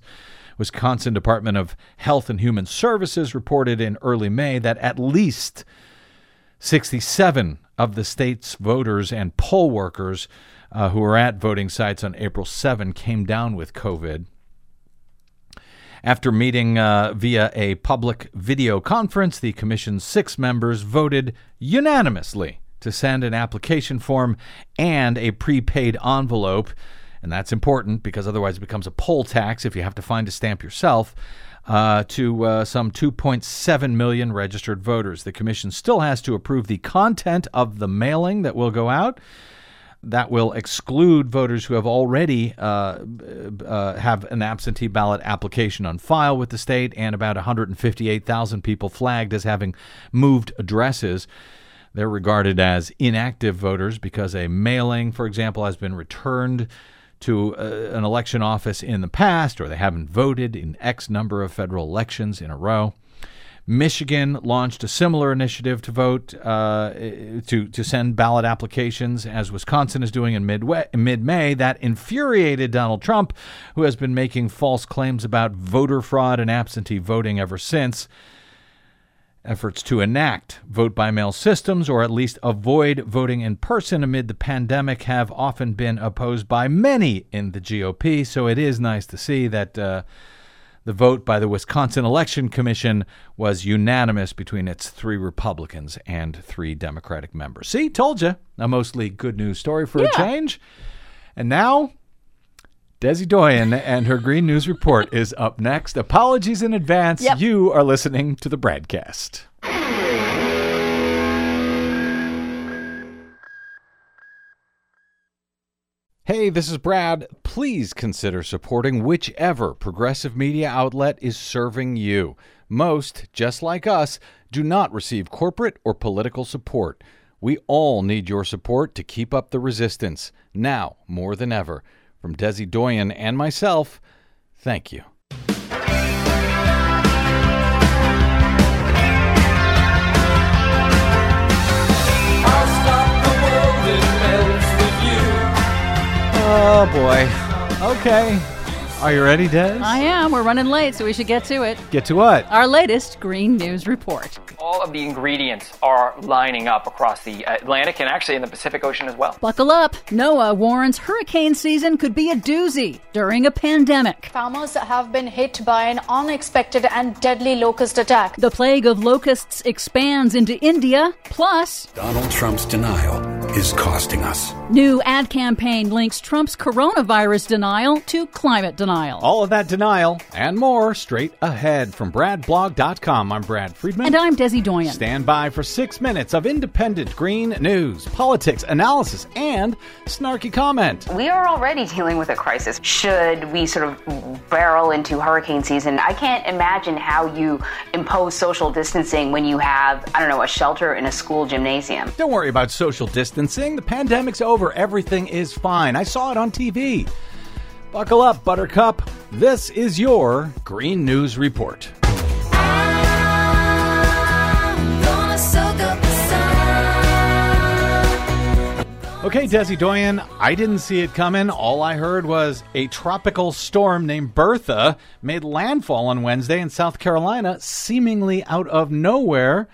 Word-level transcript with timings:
Wisconsin 0.57 1.13
Department 1.13 1.57
of 1.57 1.75
Health 1.97 2.29
and 2.29 2.41
Human 2.41 2.65
Services 2.65 3.35
reported 3.35 3.81
in 3.81 3.97
early 4.01 4.29
May 4.29 4.59
that 4.59 4.77
at 4.79 4.99
least 4.99 5.65
67 6.59 7.59
of 7.77 7.95
the 7.95 8.03
state's 8.03 8.55
voters 8.55 9.11
and 9.11 9.35
poll 9.37 9.69
workers 9.69 10.27
uh, 10.71 10.89
who 10.89 10.99
were 10.99 11.17
at 11.17 11.35
voting 11.35 11.69
sites 11.69 12.03
on 12.03 12.15
April 12.15 12.45
7 12.45 12.93
came 12.93 13.25
down 13.25 13.55
with 13.55 13.73
COVID. 13.73 14.25
After 16.03 16.31
meeting 16.31 16.77
uh, 16.77 17.13
via 17.15 17.51
a 17.55 17.75
public 17.75 18.29
video 18.33 18.79
conference, 18.79 19.39
the 19.39 19.53
commission's 19.53 20.03
six 20.03 20.37
members 20.37 20.83
voted 20.83 21.33
unanimously 21.57 22.59
to 22.81 22.91
send 22.91 23.23
an 23.23 23.33
application 23.33 23.97
form 23.97 24.37
and 24.77 25.17
a 25.17 25.31
prepaid 25.31 25.97
envelope 26.05 26.69
and 27.25 27.31
that's 27.31 27.51
important 27.51 28.03
because 28.03 28.27
otherwise 28.27 28.57
it 28.57 28.59
becomes 28.59 28.85
a 28.85 28.91
poll 28.91 29.23
tax 29.23 29.65
if 29.65 29.75
you 29.75 29.81
have 29.81 29.95
to 29.95 30.01
find 30.03 30.27
a 30.27 30.31
stamp 30.31 30.61
yourself. 30.61 31.15
Uh, 31.67 32.03
to 32.03 32.45
uh, 32.45 32.63
some 32.63 32.91
2.7 32.91 33.91
million 33.95 34.31
registered 34.31 34.83
voters. 34.83 35.23
The 35.23 35.31
commission 35.31 35.71
still 35.71 36.01
has 36.01 36.21
to 36.21 36.35
approve 36.35 36.67
the 36.67 36.77
content 36.77 37.47
of 37.55 37.79
the 37.79 37.87
mailing 37.87 38.43
that 38.43 38.55
will 38.55 38.69
go 38.69 38.87
out. 38.87 39.19
That 40.03 40.29
will 40.29 40.51
exclude 40.51 41.31
voters 41.31 41.65
who 41.65 41.73
have 41.73 41.87
already 41.87 42.53
uh, 42.59 42.99
uh 43.65 43.95
have 43.95 44.25
an 44.25 44.43
absentee 44.43 44.85
ballot 44.85 45.21
application 45.23 45.87
on 45.87 45.97
file 45.97 46.37
with 46.37 46.51
the 46.51 46.59
state, 46.59 46.93
and 46.95 47.15
about 47.15 47.35
158,000 47.35 48.61
people 48.63 48.89
flagged 48.89 49.33
as 49.33 49.43
having 49.43 49.73
moved 50.11 50.53
addresses. 50.59 51.27
They're 51.95 52.07
regarded 52.07 52.59
as 52.59 52.91
inactive 52.99 53.55
voters 53.55 53.97
because 53.97 54.35
a 54.35 54.47
mailing, 54.47 55.11
for 55.11 55.25
example, 55.25 55.65
has 55.65 55.77
been 55.77 55.95
returned 55.95 56.67
to 57.25 57.55
uh, 57.57 57.97
an 57.97 58.03
election 58.03 58.43
office 58.43 58.83
in 58.83 59.01
the 59.01 59.07
past, 59.07 59.59
or 59.59 59.67
they 59.67 59.77
haven't 59.77 60.09
voted 60.09 60.55
in 60.55 60.77
X 60.79 61.09
number 61.09 61.41
of 61.41 61.51
federal 61.51 61.85
elections 61.85 62.39
in 62.39 62.51
a 62.51 62.57
row. 62.57 62.93
Michigan 63.67 64.37
launched 64.43 64.83
a 64.83 64.87
similar 64.87 65.31
initiative 65.31 65.81
to 65.81 65.91
vote 65.91 66.35
uh, 66.43 66.93
to 67.47 67.67
to 67.67 67.83
send 67.83 68.15
ballot 68.15 68.45
applications, 68.45 69.25
as 69.25 69.51
Wisconsin 69.51 70.03
is 70.03 70.11
doing 70.11 70.35
in 70.35 70.45
mid 70.45 71.23
May. 71.25 71.55
That 71.55 71.81
infuriated 71.81 72.69
Donald 72.69 73.01
Trump, 73.01 73.33
who 73.73 73.81
has 73.81 73.95
been 73.95 74.13
making 74.13 74.49
false 74.49 74.85
claims 74.85 75.25
about 75.25 75.53
voter 75.53 76.03
fraud 76.03 76.39
and 76.39 76.51
absentee 76.51 76.99
voting 76.99 77.39
ever 77.39 77.57
since. 77.57 78.07
Efforts 79.45 79.83
to 79.83 80.01
enact 80.01 80.59
vote 80.67 80.95
by 80.95 81.11
mail 81.11 81.31
systems 81.31 81.87
or 81.87 82.01
at 82.01 82.09
least 82.09 82.39
avoid 82.41 83.01
voting 83.01 83.41
in 83.41 83.57
person 83.57 84.03
amid 84.03 84.27
the 84.27 84.33
pandemic 84.33 85.03
have 85.03 85.31
often 85.31 85.73
been 85.73 85.99
opposed 85.99 86.47
by 86.47 86.67
many 86.67 87.27
in 87.31 87.51
the 87.51 87.61
GOP. 87.61 88.25
So 88.25 88.47
it 88.47 88.57
is 88.57 88.79
nice 88.79 89.05
to 89.05 89.17
see 89.17 89.47
that 89.47 89.77
uh, 89.77 90.01
the 90.83 90.93
vote 90.93 91.25
by 91.25 91.39
the 91.39 91.47
Wisconsin 91.47 92.05
Election 92.05 92.49
Commission 92.49 93.05
was 93.37 93.65
unanimous 93.65 94.33
between 94.33 94.67
its 94.67 94.89
three 94.89 95.17
Republicans 95.17 95.99
and 96.07 96.43
three 96.43 96.73
Democratic 96.73 97.35
members. 97.35 97.67
See, 97.67 97.89
told 97.89 98.21
you. 98.21 98.35
A 98.57 98.67
mostly 98.67 99.09
good 99.09 99.37
news 99.37 99.59
story 99.59 99.85
for 99.85 100.01
yeah. 100.01 100.09
a 100.13 100.17
change. 100.17 100.59
And 101.35 101.49
now 101.49 101.91
Desi 103.01 103.27
Doyen 103.27 103.73
and 103.73 104.07
her 104.07 104.17
Green 104.17 104.45
News 104.45 104.69
Report 104.69 105.13
is 105.13 105.35
up 105.37 105.59
next. 105.59 105.97
Apologies 105.97 106.61
in 106.61 106.73
advance. 106.73 107.21
Yep. 107.21 107.39
You 107.41 107.69
are 107.73 107.83
listening 107.83 108.37
to 108.37 108.47
the 108.47 108.57
BradCast. 108.57 109.41
Hey, 116.23 116.49
this 116.49 116.71
is 116.71 116.77
Brad. 116.77 117.27
Please 117.43 117.93
consider 117.93 118.41
supporting 118.41 119.03
whichever 119.03 119.73
progressive 119.73 120.37
media 120.37 120.69
outlet 120.69 121.19
is 121.21 121.35
serving 121.35 121.97
you. 121.97 122.37
Most, 122.69 123.27
just 123.33 123.61
like 123.61 123.85
us, 123.85 124.19
do 124.51 124.63
not 124.63 124.93
receive 124.93 125.29
corporate 125.29 125.77
or 125.83 125.93
political 125.93 126.45
support. 126.45 127.03
We 127.41 127.57
all 127.67 128.01
need 128.03 128.29
your 128.29 128.45
support 128.45 128.95
to 128.95 129.03
keep 129.03 129.33
up 129.33 129.51
the 129.51 129.59
resistance, 129.59 130.31
now 130.53 130.95
more 131.07 131.35
than 131.35 131.51
ever. 131.51 131.83
From 132.25 132.35
Desi 132.35 132.67
Doyen 132.67 133.11
and 133.11 133.37
myself, 133.37 134.01
thank 134.57 134.91
you. 134.91 135.03
Oh 146.47 146.89
boy. 146.91 147.29
Okay. 147.91 148.54
Are 149.05 149.13
you 149.13 149.23
ready, 149.23 149.47
Des? 149.47 149.77
I 149.83 149.99
am. 149.99 150.31
We're 150.31 150.41
running 150.41 150.65
late, 150.65 150.95
so 150.95 151.05
we 151.05 151.13
should 151.13 151.27
get 151.27 151.43
to 151.43 151.61
it. 151.61 151.77
Get 151.91 152.05
to 152.05 152.15
what? 152.15 152.43
Our 152.49 152.65
latest 152.65 153.19
Green 153.19 153.55
News 153.55 153.85
Report. 153.85 154.39
All 154.57 154.81
of 154.81 154.93
the 154.93 155.03
ingredients 155.03 155.77
are 155.83 156.15
lining 156.21 156.67
up 156.67 156.87
across 156.87 157.23
the 157.23 157.43
Atlantic 157.43 158.01
and 158.01 158.09
actually 158.09 158.33
in 158.33 158.41
the 158.41 158.47
Pacific 158.47 158.83
Ocean 158.83 159.07
as 159.07 159.15
well. 159.15 159.37
Buckle 159.39 159.69
up. 159.69 159.93
NOAA 160.07 160.57
warns 160.57 160.97
hurricane 160.97 161.53
season 161.53 161.97
could 161.97 162.15
be 162.15 162.31
a 162.31 162.35
doozy 162.35 162.99
during 163.13 163.45
a 163.45 163.51
pandemic. 163.51 164.31
Farmers 164.33 164.73
have 164.73 165.11
been 165.11 165.27
hit 165.27 165.63
by 165.63 165.83
an 165.83 165.99
unexpected 166.09 166.85
and 166.85 167.19
deadly 167.19 167.57
locust 167.57 167.99
attack. 167.99 168.35
The 168.37 168.49
plague 168.49 168.87
of 168.87 169.03
locusts 169.03 169.61
expands 169.65 170.33
into 170.33 170.57
India, 170.65 171.13
plus. 171.25 171.85
Donald 171.93 172.31
Trump's 172.31 172.65
denial 172.65 173.34
is 173.55 173.71
costing 173.71 174.21
us. 174.23 174.53
New 174.69 175.01
ad 175.03 175.29
campaign 175.29 175.89
links 175.89 176.19
Trump's 176.19 176.57
coronavirus 176.57 177.47
denial 177.47 178.01
to 178.01 178.27
climate 178.27 178.75
denial. 178.75 179.19
All 179.21 179.43
of 179.43 179.51
that 179.51 179.69
denial 179.69 180.19
and 180.33 180.57
more 180.57 180.93
straight 180.93 181.33
ahead 181.41 181.93
from 181.93 182.11
BradBlog.com. 182.11 183.31
I'm 183.31 183.41
Brad 183.43 183.73
Friedman. 183.73 184.07
And 184.07 184.15
I'm 184.15 184.35
Desi 184.35 184.61
Doyen. 184.61 184.91
Stand 184.91 185.25
by 185.25 185.49
for 185.49 185.63
six 185.63 186.01
minutes 186.01 186.33
of 186.33 186.45
independent 186.45 187.15
green 187.15 187.51
news, 187.61 188.05
politics, 188.07 188.65
analysis, 188.67 189.25
and 189.37 189.77
snarky 190.03 190.51
comment. 190.51 191.07
We 191.13 191.29
are 191.29 191.47
already 191.47 191.85
dealing 191.85 192.17
with 192.17 192.29
a 192.29 192.35
crisis. 192.35 192.81
Should 192.83 193.53
we 193.53 193.65
sort 193.65 193.87
of 193.87 194.49
barrel 194.49 194.91
into 194.91 195.21
hurricane 195.21 195.63
season? 195.63 195.97
I 195.99 196.11
can't 196.11 196.45
imagine 196.45 196.97
how 196.97 197.33
you 197.33 197.61
impose 197.93 198.33
social 198.33 198.69
distancing 198.69 199.31
when 199.31 199.45
you 199.45 199.59
have, 199.59 200.03
I 200.13 200.19
don't 200.19 200.29
know, 200.29 200.41
a 200.41 200.47
shelter 200.47 200.95
in 200.95 201.05
a 201.05 201.11
school 201.11 201.45
gymnasium. 201.45 202.11
Don't 202.17 202.31
worry 202.31 202.49
about 202.49 202.69
social 202.69 203.07
distancing. 203.07 203.44
Seeing 203.47 203.75
the 203.75 203.81
pandemic's 203.81 204.41
over. 204.41 204.73
Everything 204.73 205.27
is 205.27 205.53
fine. 205.53 205.95
I 205.95 206.03
saw 206.03 206.31
it 206.31 206.37
on 206.37 206.51
TV. 206.51 207.09
Buckle 207.91 208.21
up, 208.21 208.43
Buttercup. 208.43 209.09
This 209.31 209.69
is 209.69 209.99
your 209.99 210.51
Green 210.63 211.05
News 211.05 211.37
Report. 211.37 211.89
Okay, 219.25 219.47
Desi 219.47 219.75
Doyen, 219.75 220.21
I 220.39 220.53
didn't 220.53 220.79
see 220.79 221.01
it 221.01 221.15
coming. 221.15 221.49
All 221.49 221.81
I 221.81 221.95
heard 221.95 222.27
was 222.27 222.63
a 222.75 222.85
tropical 222.87 223.51
storm 223.51 224.05
named 224.05 224.35
Bertha 224.35 224.97
made 225.23 225.43
landfall 225.43 226.07
on 226.09 226.21
Wednesday 226.21 226.59
in 226.59 226.69
South 226.69 226.99
Carolina, 226.99 227.59
seemingly 227.59 228.43
out 228.43 228.67
of 228.67 228.91
nowhere. 228.91 229.67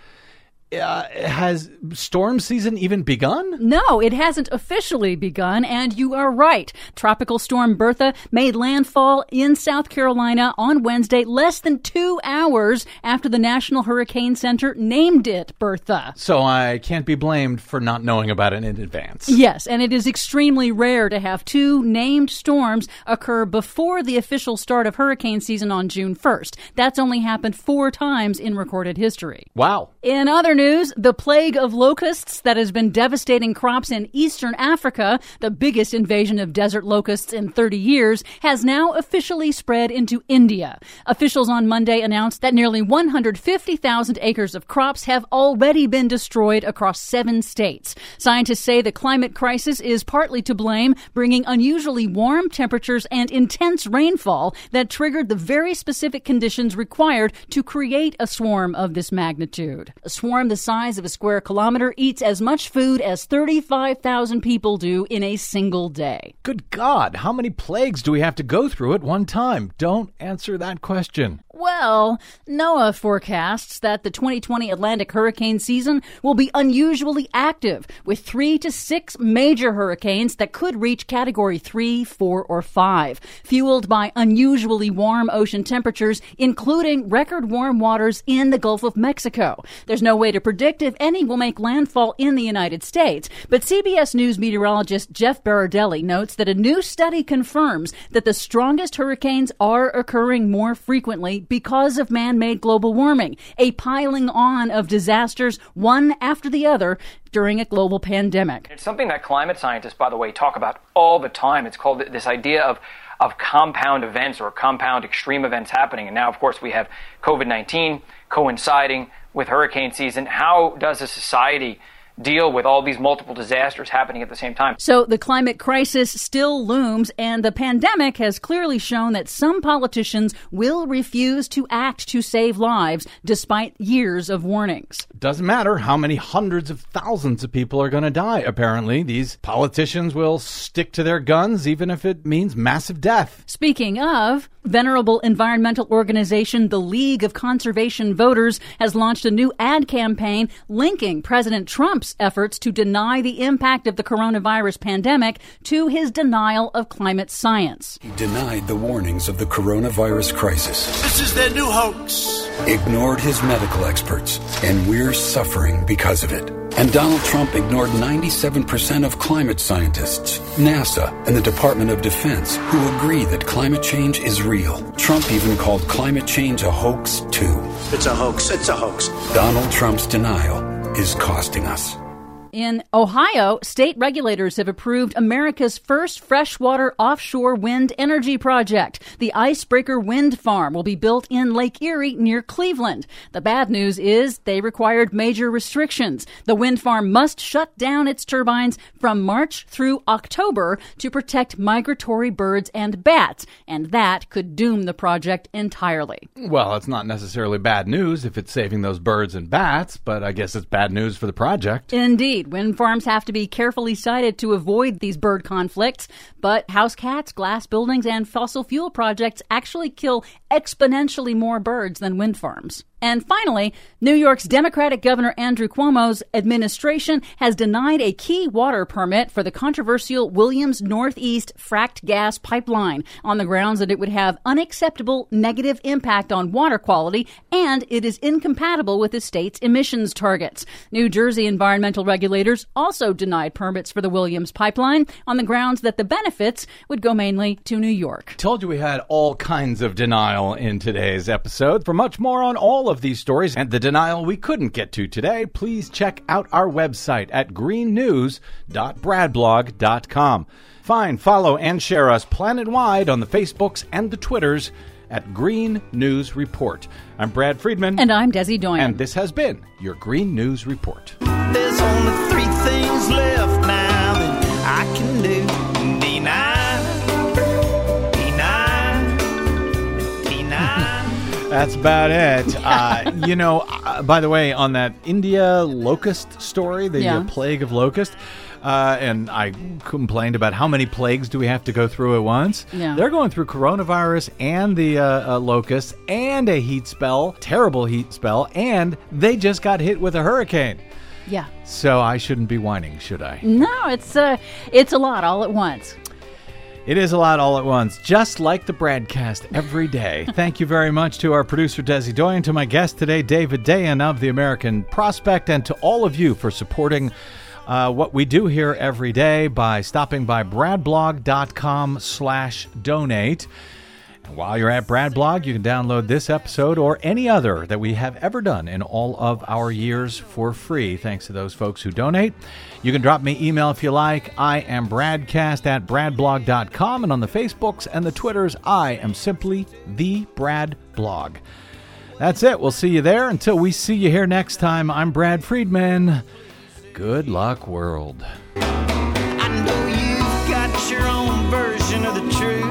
Uh, 0.72 1.04
has 1.10 1.70
storm 1.92 2.40
season 2.40 2.78
even 2.78 3.04
begun? 3.04 3.58
No, 3.60 4.00
it 4.00 4.14
hasn't 4.14 4.48
officially 4.54 5.18
begun, 5.18 5.66
and 5.66 5.98
you 5.98 6.14
are 6.14 6.32
right. 6.32 6.72
Tropical 6.96 7.40
storm 7.40 7.76
Bertha 7.76 8.14
made 8.32 8.56
landfall 8.56 9.26
in 9.32 9.58
South 9.58 9.90
Carolina 9.90 10.54
on 10.58 10.82
Wednesday, 10.82 11.26
less 11.26 11.60
than 11.60 11.80
two 11.82 12.22
hours 12.24 12.86
after 13.04 13.28
the 13.28 13.38
National 13.38 13.84
Hurricane 13.84 14.34
Center 14.38 14.74
named 14.76 15.28
it 15.28 15.52
Bertha. 15.60 16.14
So 16.16 16.42
I 16.42 16.80
can't 16.82 17.06
be 17.06 17.16
blamed 17.16 17.60
for 17.60 17.82
not 17.82 18.06
knowing 18.06 18.30
about 18.30 18.54
it 18.54 18.64
in 18.64 18.82
advance. 18.82 19.28
Yes, 19.28 19.68
and 19.68 19.82
it 19.82 19.92
is 19.92 20.08
extremely 20.08 20.72
rare 20.72 21.10
to 21.10 21.20
have 21.20 21.44
two 21.44 21.84
named 21.84 22.30
storms 22.30 22.88
occur 23.06 23.44
before 23.44 24.04
the 24.04 24.16
official 24.16 24.56
start 24.56 24.88
of 24.88 24.96
hurricane 24.96 25.42
season 25.42 25.70
on 25.70 25.90
June 25.90 26.16
1st. 26.16 26.56
That's 26.76 26.98
only 26.98 27.20
happened 27.20 27.58
four 27.58 27.92
times 27.92 28.40
in 28.40 28.56
recorded 28.56 28.98
history. 28.98 29.48
Wow. 29.54 29.90
In 30.02 30.30
other 30.30 30.56
news, 30.56 30.61
the 30.62 31.16
plague 31.18 31.58
of 31.58 31.74
locusts 31.74 32.42
that 32.42 32.56
has 32.56 32.72
been 32.72 32.92
devastating 32.92 33.52
crops 33.56 33.90
in 33.90 34.08
eastern 34.14 34.54
Africa, 34.56 35.20
the 35.40 35.50
biggest 35.50 35.92
invasion 35.92 36.38
of 36.38 36.54
desert 36.54 36.84
locusts 36.84 37.34
in 37.34 37.52
30 37.52 37.78
years, 37.78 38.24
has 38.42 38.64
now 38.64 38.92
officially 38.92 39.52
spread 39.52 39.90
into 39.90 40.24
India. 40.28 40.78
Officials 41.08 41.50
on 41.50 41.68
Monday 41.68 42.02
announced 42.02 42.42
that 42.42 42.54
nearly 42.54 42.80
150,000 42.80 44.20
acres 44.22 44.54
of 44.54 44.68
crops 44.68 45.06
have 45.06 45.26
already 45.32 45.88
been 45.88 46.08
destroyed 46.08 46.64
across 46.64 47.00
seven 47.00 47.42
states. 47.42 47.96
Scientists 48.20 48.60
say 48.60 48.84
the 48.84 48.92
climate 48.92 49.34
crisis 49.34 49.80
is 49.80 50.04
partly 50.04 50.44
to 50.44 50.54
blame, 50.54 50.94
bringing 51.16 51.44
unusually 51.48 52.06
warm 52.06 52.50
temperatures 52.50 53.08
and 53.10 53.32
intense 53.32 53.88
rainfall 53.88 54.56
that 54.72 54.92
triggered 54.92 55.28
the 55.28 55.36
very 55.36 55.74
specific 55.74 56.24
conditions 56.24 56.76
required 56.76 57.34
to 57.50 57.64
create 57.64 58.16
a 58.20 58.28
swarm 58.28 58.76
of 58.76 58.94
this 58.94 59.12
magnitude. 59.12 59.92
A 60.04 60.10
swarm 60.10 60.51
the 60.52 60.58
size 60.58 60.98
of 60.98 61.06
a 61.06 61.10
square 61.10 61.40
kilometer 61.40 61.94
eats 61.96 62.22
as 62.22 62.42
much 62.42 62.68
food 62.68 63.00
as 63.00 63.24
35,000 63.24 64.42
people 64.42 64.76
do 64.76 65.08
in 65.10 65.24
a 65.24 65.38
single 65.38 65.88
day. 65.88 66.36
Good 66.44 66.70
God, 66.72 67.16
how 67.16 67.32
many 67.32 67.50
plagues 67.50 68.02
do 68.04 68.12
we 68.12 68.20
have 68.20 68.36
to 68.36 68.44
go 68.44 68.68
through 68.68 68.94
at 68.96 69.02
one 69.02 69.26
time? 69.26 69.72
Don't 69.78 70.12
answer 70.20 70.58
that 70.58 70.82
question. 70.82 71.42
Well, 71.54 72.20
NOAA 72.50 72.96
forecasts 72.96 73.80
that 73.80 74.04
the 74.04 74.10
2020 74.10 74.72
Atlantic 74.72 75.12
hurricane 75.12 75.60
season 75.60 76.02
will 76.24 76.34
be 76.34 76.50
unusually 76.54 77.30
active, 77.34 77.86
with 78.04 78.20
three 78.20 78.58
to 78.58 78.72
six 78.72 79.20
major 79.20 79.72
hurricanes 79.72 80.38
that 80.38 80.54
could 80.54 80.82
reach 80.82 81.08
category 81.08 81.60
three, 81.60 82.04
four, 82.04 82.44
or 82.46 82.62
five, 82.64 83.20
fueled 83.44 83.88
by 83.88 84.12
unusually 84.16 84.90
warm 84.90 85.30
ocean 85.32 85.64
temperatures, 85.64 86.22
including 86.38 87.10
record 87.10 87.52
warm 87.52 87.78
waters 87.78 88.24
in 88.26 88.50
the 88.50 88.58
Gulf 88.58 88.82
of 88.82 88.98
Mexico. 88.98 89.64
There's 89.86 90.02
no 90.02 90.16
way 90.16 90.32
to 90.32 90.41
predict 90.44 90.82
if 90.82 90.96
any 91.00 91.24
will 91.24 91.38
make 91.38 91.60
landfall 91.60 92.16
in 92.18 92.36
the 92.36 92.44
United 92.44 92.84
States, 92.84 93.30
but 93.50 93.62
CBS 93.62 94.14
News 94.14 94.38
meteorologist 94.38 95.12
Jeff 95.12 95.44
Berardelli 95.44 96.04
notes 96.04 96.36
that 96.36 96.50
a 96.50 96.54
new 96.54 96.82
study 96.82 97.24
confirms 97.24 97.94
that 98.12 98.26
the 98.26 98.34
strongest 98.34 98.96
hurricanes 98.96 99.52
are 99.60 99.90
occurring 99.90 100.52
more 100.52 100.76
frequently 100.76 101.42
because 101.42 101.98
of 101.98 102.12
man 102.12 102.38
made 102.38 102.62
global 102.62 102.94
warming, 102.94 103.38
a 103.58 103.72
piling 103.72 104.30
on 104.30 104.72
of 104.72 104.88
disasters, 104.88 105.58
one 105.74 106.16
after 106.20 106.50
the 106.50 106.66
other, 106.66 106.98
during 107.32 107.60
a 107.60 107.66
global 107.66 108.00
pandemic. 108.00 108.68
It's 108.70 108.84
something 108.84 109.08
that 109.08 109.24
climate 109.24 109.58
scientists, 109.58 109.94
by 109.94 110.10
the 110.10 110.18
way, 110.18 110.32
talk 110.32 110.56
about 110.56 110.82
all 110.94 111.20
the 111.20 111.30
time. 111.30 111.66
It's 111.66 111.78
called 111.78 112.04
this 112.12 112.28
idea 112.28 112.62
of 112.62 112.80
of 113.22 113.38
compound 113.38 114.04
events 114.04 114.42
or 114.42 114.50
compound 114.50 115.06
extreme 115.06 115.46
events 115.46 115.70
happening. 115.70 116.08
And 116.08 116.16
now, 116.16 116.28
of 116.28 116.40
course, 116.40 116.60
we 116.60 116.72
have 116.72 116.90
COVID 117.22 117.46
19 117.46 118.02
coinciding 118.30 119.12
with 119.34 119.48
hurricane 119.48 119.92
season. 119.92 120.26
How 120.26 120.76
does 120.80 121.02
a 121.02 121.08
society 121.08 121.80
deal 122.22 122.52
with 122.52 122.66
all 122.66 122.82
these 122.82 123.00
multiple 123.00 123.34
disasters 123.34 123.90
happening 123.90 124.22
at 124.22 124.30
the 124.30 124.36
same 124.36 124.54
time. 124.54 124.76
So 124.78 125.06
the 125.06 125.18
climate 125.18 125.60
crisis 125.60 126.12
still 126.12 126.66
looms, 126.66 127.12
and 127.18 127.44
the 127.44 127.52
pandemic 127.52 128.18
has 128.18 128.40
clearly 128.40 128.78
shown 128.78 129.14
that 129.14 129.30
some 129.30 129.62
politicians 129.62 130.34
will 130.52 130.88
refuse 130.88 131.48
to 131.50 131.68
act 131.70 132.08
to 132.10 132.22
save 132.22 132.58
lives 132.58 133.08
despite 133.26 133.80
years 133.80 134.30
of 134.30 134.44
warnings. 134.44 135.08
Doesn't 135.18 135.46
matter 135.46 135.78
how 135.78 135.98
many 135.98 136.16
hundreds 136.16 136.70
of 136.70 136.82
thousands 136.82 137.44
of 137.44 137.52
people 137.52 137.82
are 137.82 137.90
going 137.90 138.04
to 138.04 138.12
die, 138.12 138.40
apparently. 138.40 139.04
These 139.04 139.38
politicians 139.38 140.14
will 140.14 140.40
stick 140.40 140.92
to 140.94 141.04
their 141.04 141.20
guns 141.20 141.68
even 141.68 141.90
if 141.90 142.06
it 142.06 142.26
means 142.26 142.56
massive 142.56 143.02
death. 143.02 143.44
Speaking 143.46 144.00
of, 144.00 144.50
venerable 144.64 145.20
environmental 145.22 145.88
organization 145.92 146.70
the 146.70 146.80
League 146.80 147.24
of 147.24 147.34
Conservation 147.34 148.14
Voters 148.16 148.60
has 148.80 148.96
launched 148.96 149.26
a 149.26 149.32
new 149.32 149.52
ad 149.60 149.88
campaign 149.88 150.50
linking 150.70 151.22
President 151.22 151.68
Trump's 151.68 152.16
efforts 152.20 152.60
to 152.60 152.72
deny 152.72 153.22
the 153.22 153.42
impact 153.42 153.88
of 153.88 153.96
the 153.96 154.04
coronavirus 154.04 154.80
pandemic 154.80 155.40
to 155.64 155.88
his 155.88 156.12
denial 156.12 156.72
of 156.74 156.90
climate 156.90 157.32
science. 157.32 157.98
He 158.02 158.12
denied 158.12 158.68
the 158.68 158.76
warnings 158.76 159.28
of 159.28 159.38
the 159.38 159.46
coronavirus 159.46 160.36
crisis, 160.36 160.86
This 161.02 161.22
is 161.22 161.34
their 161.34 161.50
new 161.50 161.66
hoax. 161.66 162.48
ignored 162.68 163.20
his 163.20 163.42
medical 163.44 163.86
experts, 163.86 164.40
and 164.64 164.88
we're 164.88 165.14
suffering 165.14 165.84
because 165.86 166.24
of 166.24 166.32
it. 166.32 166.61
And 166.78 166.92
Donald 166.92 167.22
Trump 167.22 167.54
ignored 167.54 167.90
97% 167.92 169.06
of 169.06 169.20
climate 169.20 169.60
scientists, 169.60 170.40
NASA, 170.58 171.12
and 171.28 171.36
the 171.36 171.42
Department 171.42 171.92
of 171.92 172.02
Defense, 172.02 172.56
who 172.56 172.98
agree 172.98 173.26
that 173.26 173.46
climate 173.46 173.84
change 173.84 174.20
is 174.20 174.42
real. 174.42 174.82
Trump 174.94 175.32
even 175.32 175.58
called 175.58 175.82
climate 175.88 176.26
change 176.26 176.64
a 176.64 176.72
hoax, 176.72 177.22
too. 177.32 177.60
It's 177.92 178.06
a 178.06 178.16
hoax. 178.16 178.50
It's 178.50 178.70
a 178.70 178.76
hoax. 178.76 179.10
Donald 179.34 179.72
Trump's 179.72 180.08
denial 180.08 180.60
is 180.96 181.16
costing 181.16 181.66
us. 181.66 182.01
In 182.52 182.84
Ohio, 182.94 183.60
state 183.64 183.98
regulators 183.98 184.58
have 184.58 184.68
approved 184.68 185.14
America's 185.16 185.78
first 185.78 186.20
freshwater 186.20 186.94
offshore 187.00 187.56
wind 187.56 187.94
energy 187.98 188.38
project. 188.38 189.02
The 189.20 189.34
Icebreaker 189.34 189.98
Wind 189.98 190.38
Farm 190.38 190.74
will 190.74 190.84
be 190.84 190.96
built 190.96 191.28
in 191.30 191.54
Lake 191.54 191.82
Erie 191.82 192.16
near 192.16 192.42
Cleveland. 192.42 193.08
The 193.32 193.40
bad 193.40 193.70
news 193.70 193.98
is 193.98 194.40
they 194.40 194.60
required 194.60 195.14
major 195.14 195.50
restrictions. 195.50 196.28
The 196.44 196.56
wind 196.56 196.82
farm 196.82 197.10
must 197.10 197.40
shut 197.40 197.78
down 197.78 198.10
its 198.10 198.26
turbines 198.26 198.78
from 199.00 199.22
March 199.22 199.66
through 199.70 200.04
October 200.10 200.78
to 200.98 201.10
protect 201.10 201.58
migratory 201.58 202.32
birds 202.32 202.70
and 202.74 203.02
bats, 203.02 203.46
and 203.66 203.92
that 203.92 204.30
could 204.30 204.58
doom 204.58 204.84
the 204.84 204.94
project 204.94 205.48
entirely. 205.54 206.28
Well, 206.36 206.76
it's 206.76 206.88
not 206.88 207.08
necessarily 207.08 207.60
bad 207.60 207.88
news 207.88 208.26
if 208.26 208.38
it's 208.38 208.52
saving 208.52 208.82
those 208.82 209.00
birds 209.00 209.36
and 209.36 209.50
bats, 209.50 209.96
but 209.96 210.22
I 210.22 210.34
guess 210.34 210.54
it's 210.54 210.66
bad 210.66 210.92
news 210.92 211.16
for 211.16 211.28
the 211.28 211.34
project. 211.34 211.94
Indeed, 211.94 212.41
wind 212.48 212.78
farms 212.78 213.06
have 213.06 213.26
to 213.26 213.34
be 213.34 213.48
carefully 213.48 213.96
sited 213.96 214.38
to 214.38 214.54
avoid 214.54 215.00
these 215.00 215.18
bird 215.18 215.44
conflicts, 215.44 216.08
but 216.40 216.70
house 216.70 216.96
cats, 216.96 217.32
glass 217.32 217.66
buildings, 217.66 218.06
and 218.06 218.28
fossil 218.28 218.64
fuel 218.64 218.90
projects 218.90 219.42
actually 219.50 219.90
kill 219.90 220.24
exponentially 220.52 221.36
more 221.36 221.60
birds 221.60 222.00
than 222.00 222.18
wind 222.18 222.38
farms. 222.38 222.84
And 223.02 223.26
finally, 223.26 223.74
New 224.00 224.14
York's 224.14 224.44
Democratic 224.44 225.02
Governor 225.02 225.34
Andrew 225.38 225.68
Cuomo's 225.68 226.22
administration 226.34 227.22
has 227.38 227.56
denied 227.56 228.02
a 228.02 228.14
key 228.14 228.48
water 228.48 228.86
permit 228.86 229.32
for 229.32 229.42
the 229.42 229.50
controversial 229.50 230.30
Williams 230.30 230.82
Northeast 230.82 231.54
fracked 231.58 232.06
gas 232.06 232.38
pipeline 232.38 233.04
on 233.24 233.40
the 233.40 233.46
grounds 233.46 233.80
that 233.80 233.90
it 233.90 233.98
would 233.98 234.10
have 234.10 234.38
unacceptable 234.46 235.28
negative 235.32 235.82
impact 235.84 236.32
on 236.32 236.52
water 236.52 236.78
quality 236.78 237.28
and 237.52 237.84
it 237.90 238.06
is 238.06 238.20
incompatible 238.20 239.00
with 239.00 239.12
the 239.12 239.22
state's 239.22 239.60
emissions 239.60 240.14
targets. 240.14 240.66
New 240.92 241.10
Jersey 241.10 241.48
environmental 241.48 242.06
regulators 242.06 242.68
also 242.76 243.14
denied 243.14 243.56
permits 243.56 243.92
for 243.92 244.02
the 244.02 244.10
Williams 244.10 244.52
pipeline 244.52 245.08
on 245.26 245.38
the 245.38 245.44
grounds 245.44 245.82
that 245.82 245.98
the 245.98 246.04
benefits 246.04 246.68
would 246.88 247.02
go 247.02 247.14
mainly 247.14 247.56
to 247.64 247.80
New 247.80 247.88
York. 247.88 248.36
Told 248.38 248.62
you 248.62 248.68
we 248.68 248.78
had 248.78 249.02
all 249.10 249.36
kinds 249.36 249.82
of 249.82 249.96
denial 249.96 250.54
in 250.54 250.78
today's 250.78 251.28
episode. 251.28 251.84
For 251.84 251.94
much 251.94 252.20
more 252.20 252.44
on 252.44 252.58
all 252.58 252.90
of 252.90 252.91
these 253.00 253.22
stories 253.22 253.56
and 253.56 253.72
the 253.72 253.80
denial 253.80 254.26
we 254.26 254.36
couldn't 254.36 254.74
get 254.74 254.92
to 254.92 255.08
today, 255.08 255.46
please 255.46 255.90
check 255.90 256.22
out 256.28 256.50
our 256.52 256.68
website 256.68 257.30
at 257.32 257.54
greennews.bradblog.com. 257.54 260.48
Find, 260.82 261.22
follow, 261.22 261.56
and 261.56 261.82
share 261.82 262.10
us 262.10 262.26
planet-wide 262.26 263.08
on 263.08 263.22
the 263.22 263.26
Facebooks 263.26 263.86
and 263.94 264.12
the 264.12 264.18
Twitters 264.18 264.74
at 265.10 265.34
Green 265.34 265.82
News 265.92 266.36
Report. 266.36 266.88
I'm 267.20 267.30
Brad 267.30 267.62
Friedman. 267.62 268.00
And 268.00 268.12
I'm 268.12 268.32
Desi 268.32 268.60
Doyen. 268.60 268.82
And 268.82 268.98
this 268.98 269.14
has 269.14 269.32
been 269.32 269.64
your 269.80 269.94
Green 269.96 270.36
News 270.36 270.66
Report. 270.66 271.16
There's 271.20 271.80
only 271.80 272.32
three 272.32 272.48
things 272.64 273.10
left 273.10 273.62
now 273.68 274.14
that 274.16 274.44
I 274.66 274.84
can 274.98 275.22
do. 275.22 275.46
That's 281.52 281.76
about 281.76 282.12
it. 282.12 282.56
Uh, 282.72 283.12
you 283.28 283.36
know, 283.36 283.62
uh, 283.68 284.02
by 284.02 284.20
the 284.22 284.30
way, 284.30 284.54
on 284.54 284.72
that 284.74 284.94
India 285.06 285.64
locust 285.64 286.42
story, 286.42 286.88
the 286.88 287.02
Yeah. 287.02 287.18
uh, 287.18 287.24
plague 287.26 287.62
of 287.64 287.72
locust, 287.74 288.14
uh, 288.64 288.98
and 289.00 289.30
I 289.30 289.52
complained 289.84 290.36
about 290.36 290.54
how 290.54 290.68
many 290.68 290.86
plagues 290.86 291.28
do 291.28 291.38
we 291.40 291.48
have 291.48 291.64
to 291.66 291.72
go 291.74 291.88
through 291.88 292.16
at 292.16 292.24
once. 292.24 292.66
Yeah. 292.72 292.96
They're 292.96 293.10
going 293.10 293.30
through 293.30 293.46
coronavirus 293.48 294.30
and 294.40 294.76
the 294.78 295.00
uh, 295.00 295.34
uh, 295.36 295.40
locust 295.40 295.96
and 296.08 296.48
a 296.48 296.62
heat 296.62 296.88
spell, 296.88 297.36
terrible 297.42 297.86
heat 297.86 298.14
spell, 298.14 298.48
and 298.56 298.96
they 299.12 299.36
just 299.36 299.62
got 299.62 299.82
hit 299.82 300.00
with 300.00 300.16
a 300.16 300.22
hurricane. 300.22 300.78
Yeah. 301.28 301.46
So 301.66 302.00
I 302.00 302.18
shouldn't 302.18 302.48
be 302.48 302.58
whining, 302.58 302.98
should 303.00 303.22
I? 303.22 303.40
No, 303.44 303.88
it's 303.88 304.16
uh, 304.16 304.38
it's 304.72 304.94
a 304.94 304.98
lot 304.98 305.24
all 305.24 305.44
at 305.44 305.52
once. 305.52 305.96
It 306.88 306.98
is 306.98 307.12
a 307.12 307.18
lot 307.18 307.40
all 307.40 307.60
at 307.60 307.64
once, 307.64 308.00
just 308.00 308.40
like 308.40 308.66
the 308.66 308.74
BradCast 308.74 309.56
every 309.56 309.88
day. 309.88 310.26
Thank 310.34 310.60
you 310.60 310.66
very 310.66 310.90
much 310.90 311.20
to 311.20 311.32
our 311.32 311.44
producer, 311.44 311.84
Desi 311.84 312.14
Doyen, 312.14 312.42
to 312.42 312.54
my 312.54 312.66
guest 312.66 312.98
today, 312.98 313.22
David 313.22 313.64
Dayen 313.64 314.02
of 314.02 314.20
the 314.20 314.30
American 314.30 314.84
Prospect, 314.86 315.52
and 315.52 315.64
to 315.68 315.76
all 315.76 316.06
of 316.06 316.16
you 316.16 316.34
for 316.34 316.50
supporting 316.50 317.12
uh, 317.68 317.92
what 317.92 318.16
we 318.16 318.26
do 318.26 318.48
here 318.48 318.76
every 318.80 319.12
day 319.12 319.48
by 319.48 319.82
stopping 319.82 320.26
by 320.26 320.42
bradblog.com 320.42 322.00
slash 322.00 322.68
donate. 322.82 323.46
And 324.26 324.38
while 324.38 324.58
you're 324.58 324.70
at 324.70 324.88
Bradblog, 324.88 325.46
you 325.46 325.54
can 325.54 325.64
download 325.64 326.08
this 326.08 326.30
episode 326.30 326.78
or 326.78 327.00
any 327.04 327.28
other 327.28 327.66
that 327.66 327.80
we 327.80 327.96
have 327.96 328.16
ever 328.18 328.42
done 328.42 328.68
in 328.68 328.82
all 328.82 329.16
of 329.18 329.44
our 329.48 329.72
years 329.72 330.18
for 330.18 330.54
free, 330.54 330.96
thanks 330.96 331.28
to 331.28 331.34
those 331.34 331.54
folks 331.54 331.82
who 331.82 331.92
donate. 331.92 332.34
You 332.82 332.92
can 332.92 333.02
drop 333.02 333.22
me 333.22 333.38
email 333.42 333.72
if 333.72 333.84
you 333.84 333.92
like. 333.92 334.34
I 334.38 334.60
am 334.60 334.88
BradCast 334.88 335.66
at 335.66 335.86
bradblog.com, 335.86 337.04
and 337.04 337.12
on 337.12 337.20
the 337.20 337.28
Facebooks 337.28 337.88
and 337.92 338.06
the 338.06 338.12
Twitters, 338.12 338.56
I 338.64 338.94
am 338.94 339.14
simply 339.14 339.68
the 339.96 340.26
Brad 340.36 340.78
Blog. 340.96 341.38
That's 342.18 342.44
it. 342.44 342.60
We'll 342.60 342.72
see 342.72 342.90
you 342.90 343.02
there. 343.02 343.30
Until 343.30 343.58
we 343.58 343.72
see 343.72 343.96
you 343.96 344.12
here 344.12 344.28
next 344.28 344.58
time, 344.58 344.92
I'm 344.92 345.12
Brad 345.12 345.44
Friedman. 345.44 346.24
Good 346.94 347.28
luck, 347.28 347.68
world. 347.68 348.24
I 348.56 349.64
know 349.66 349.88
you've 349.88 350.50
got 350.50 350.92
your 350.92 351.08
own 351.08 351.50
version 351.50 352.06
of 352.06 352.16
the 352.16 352.32
truth. 352.38 352.71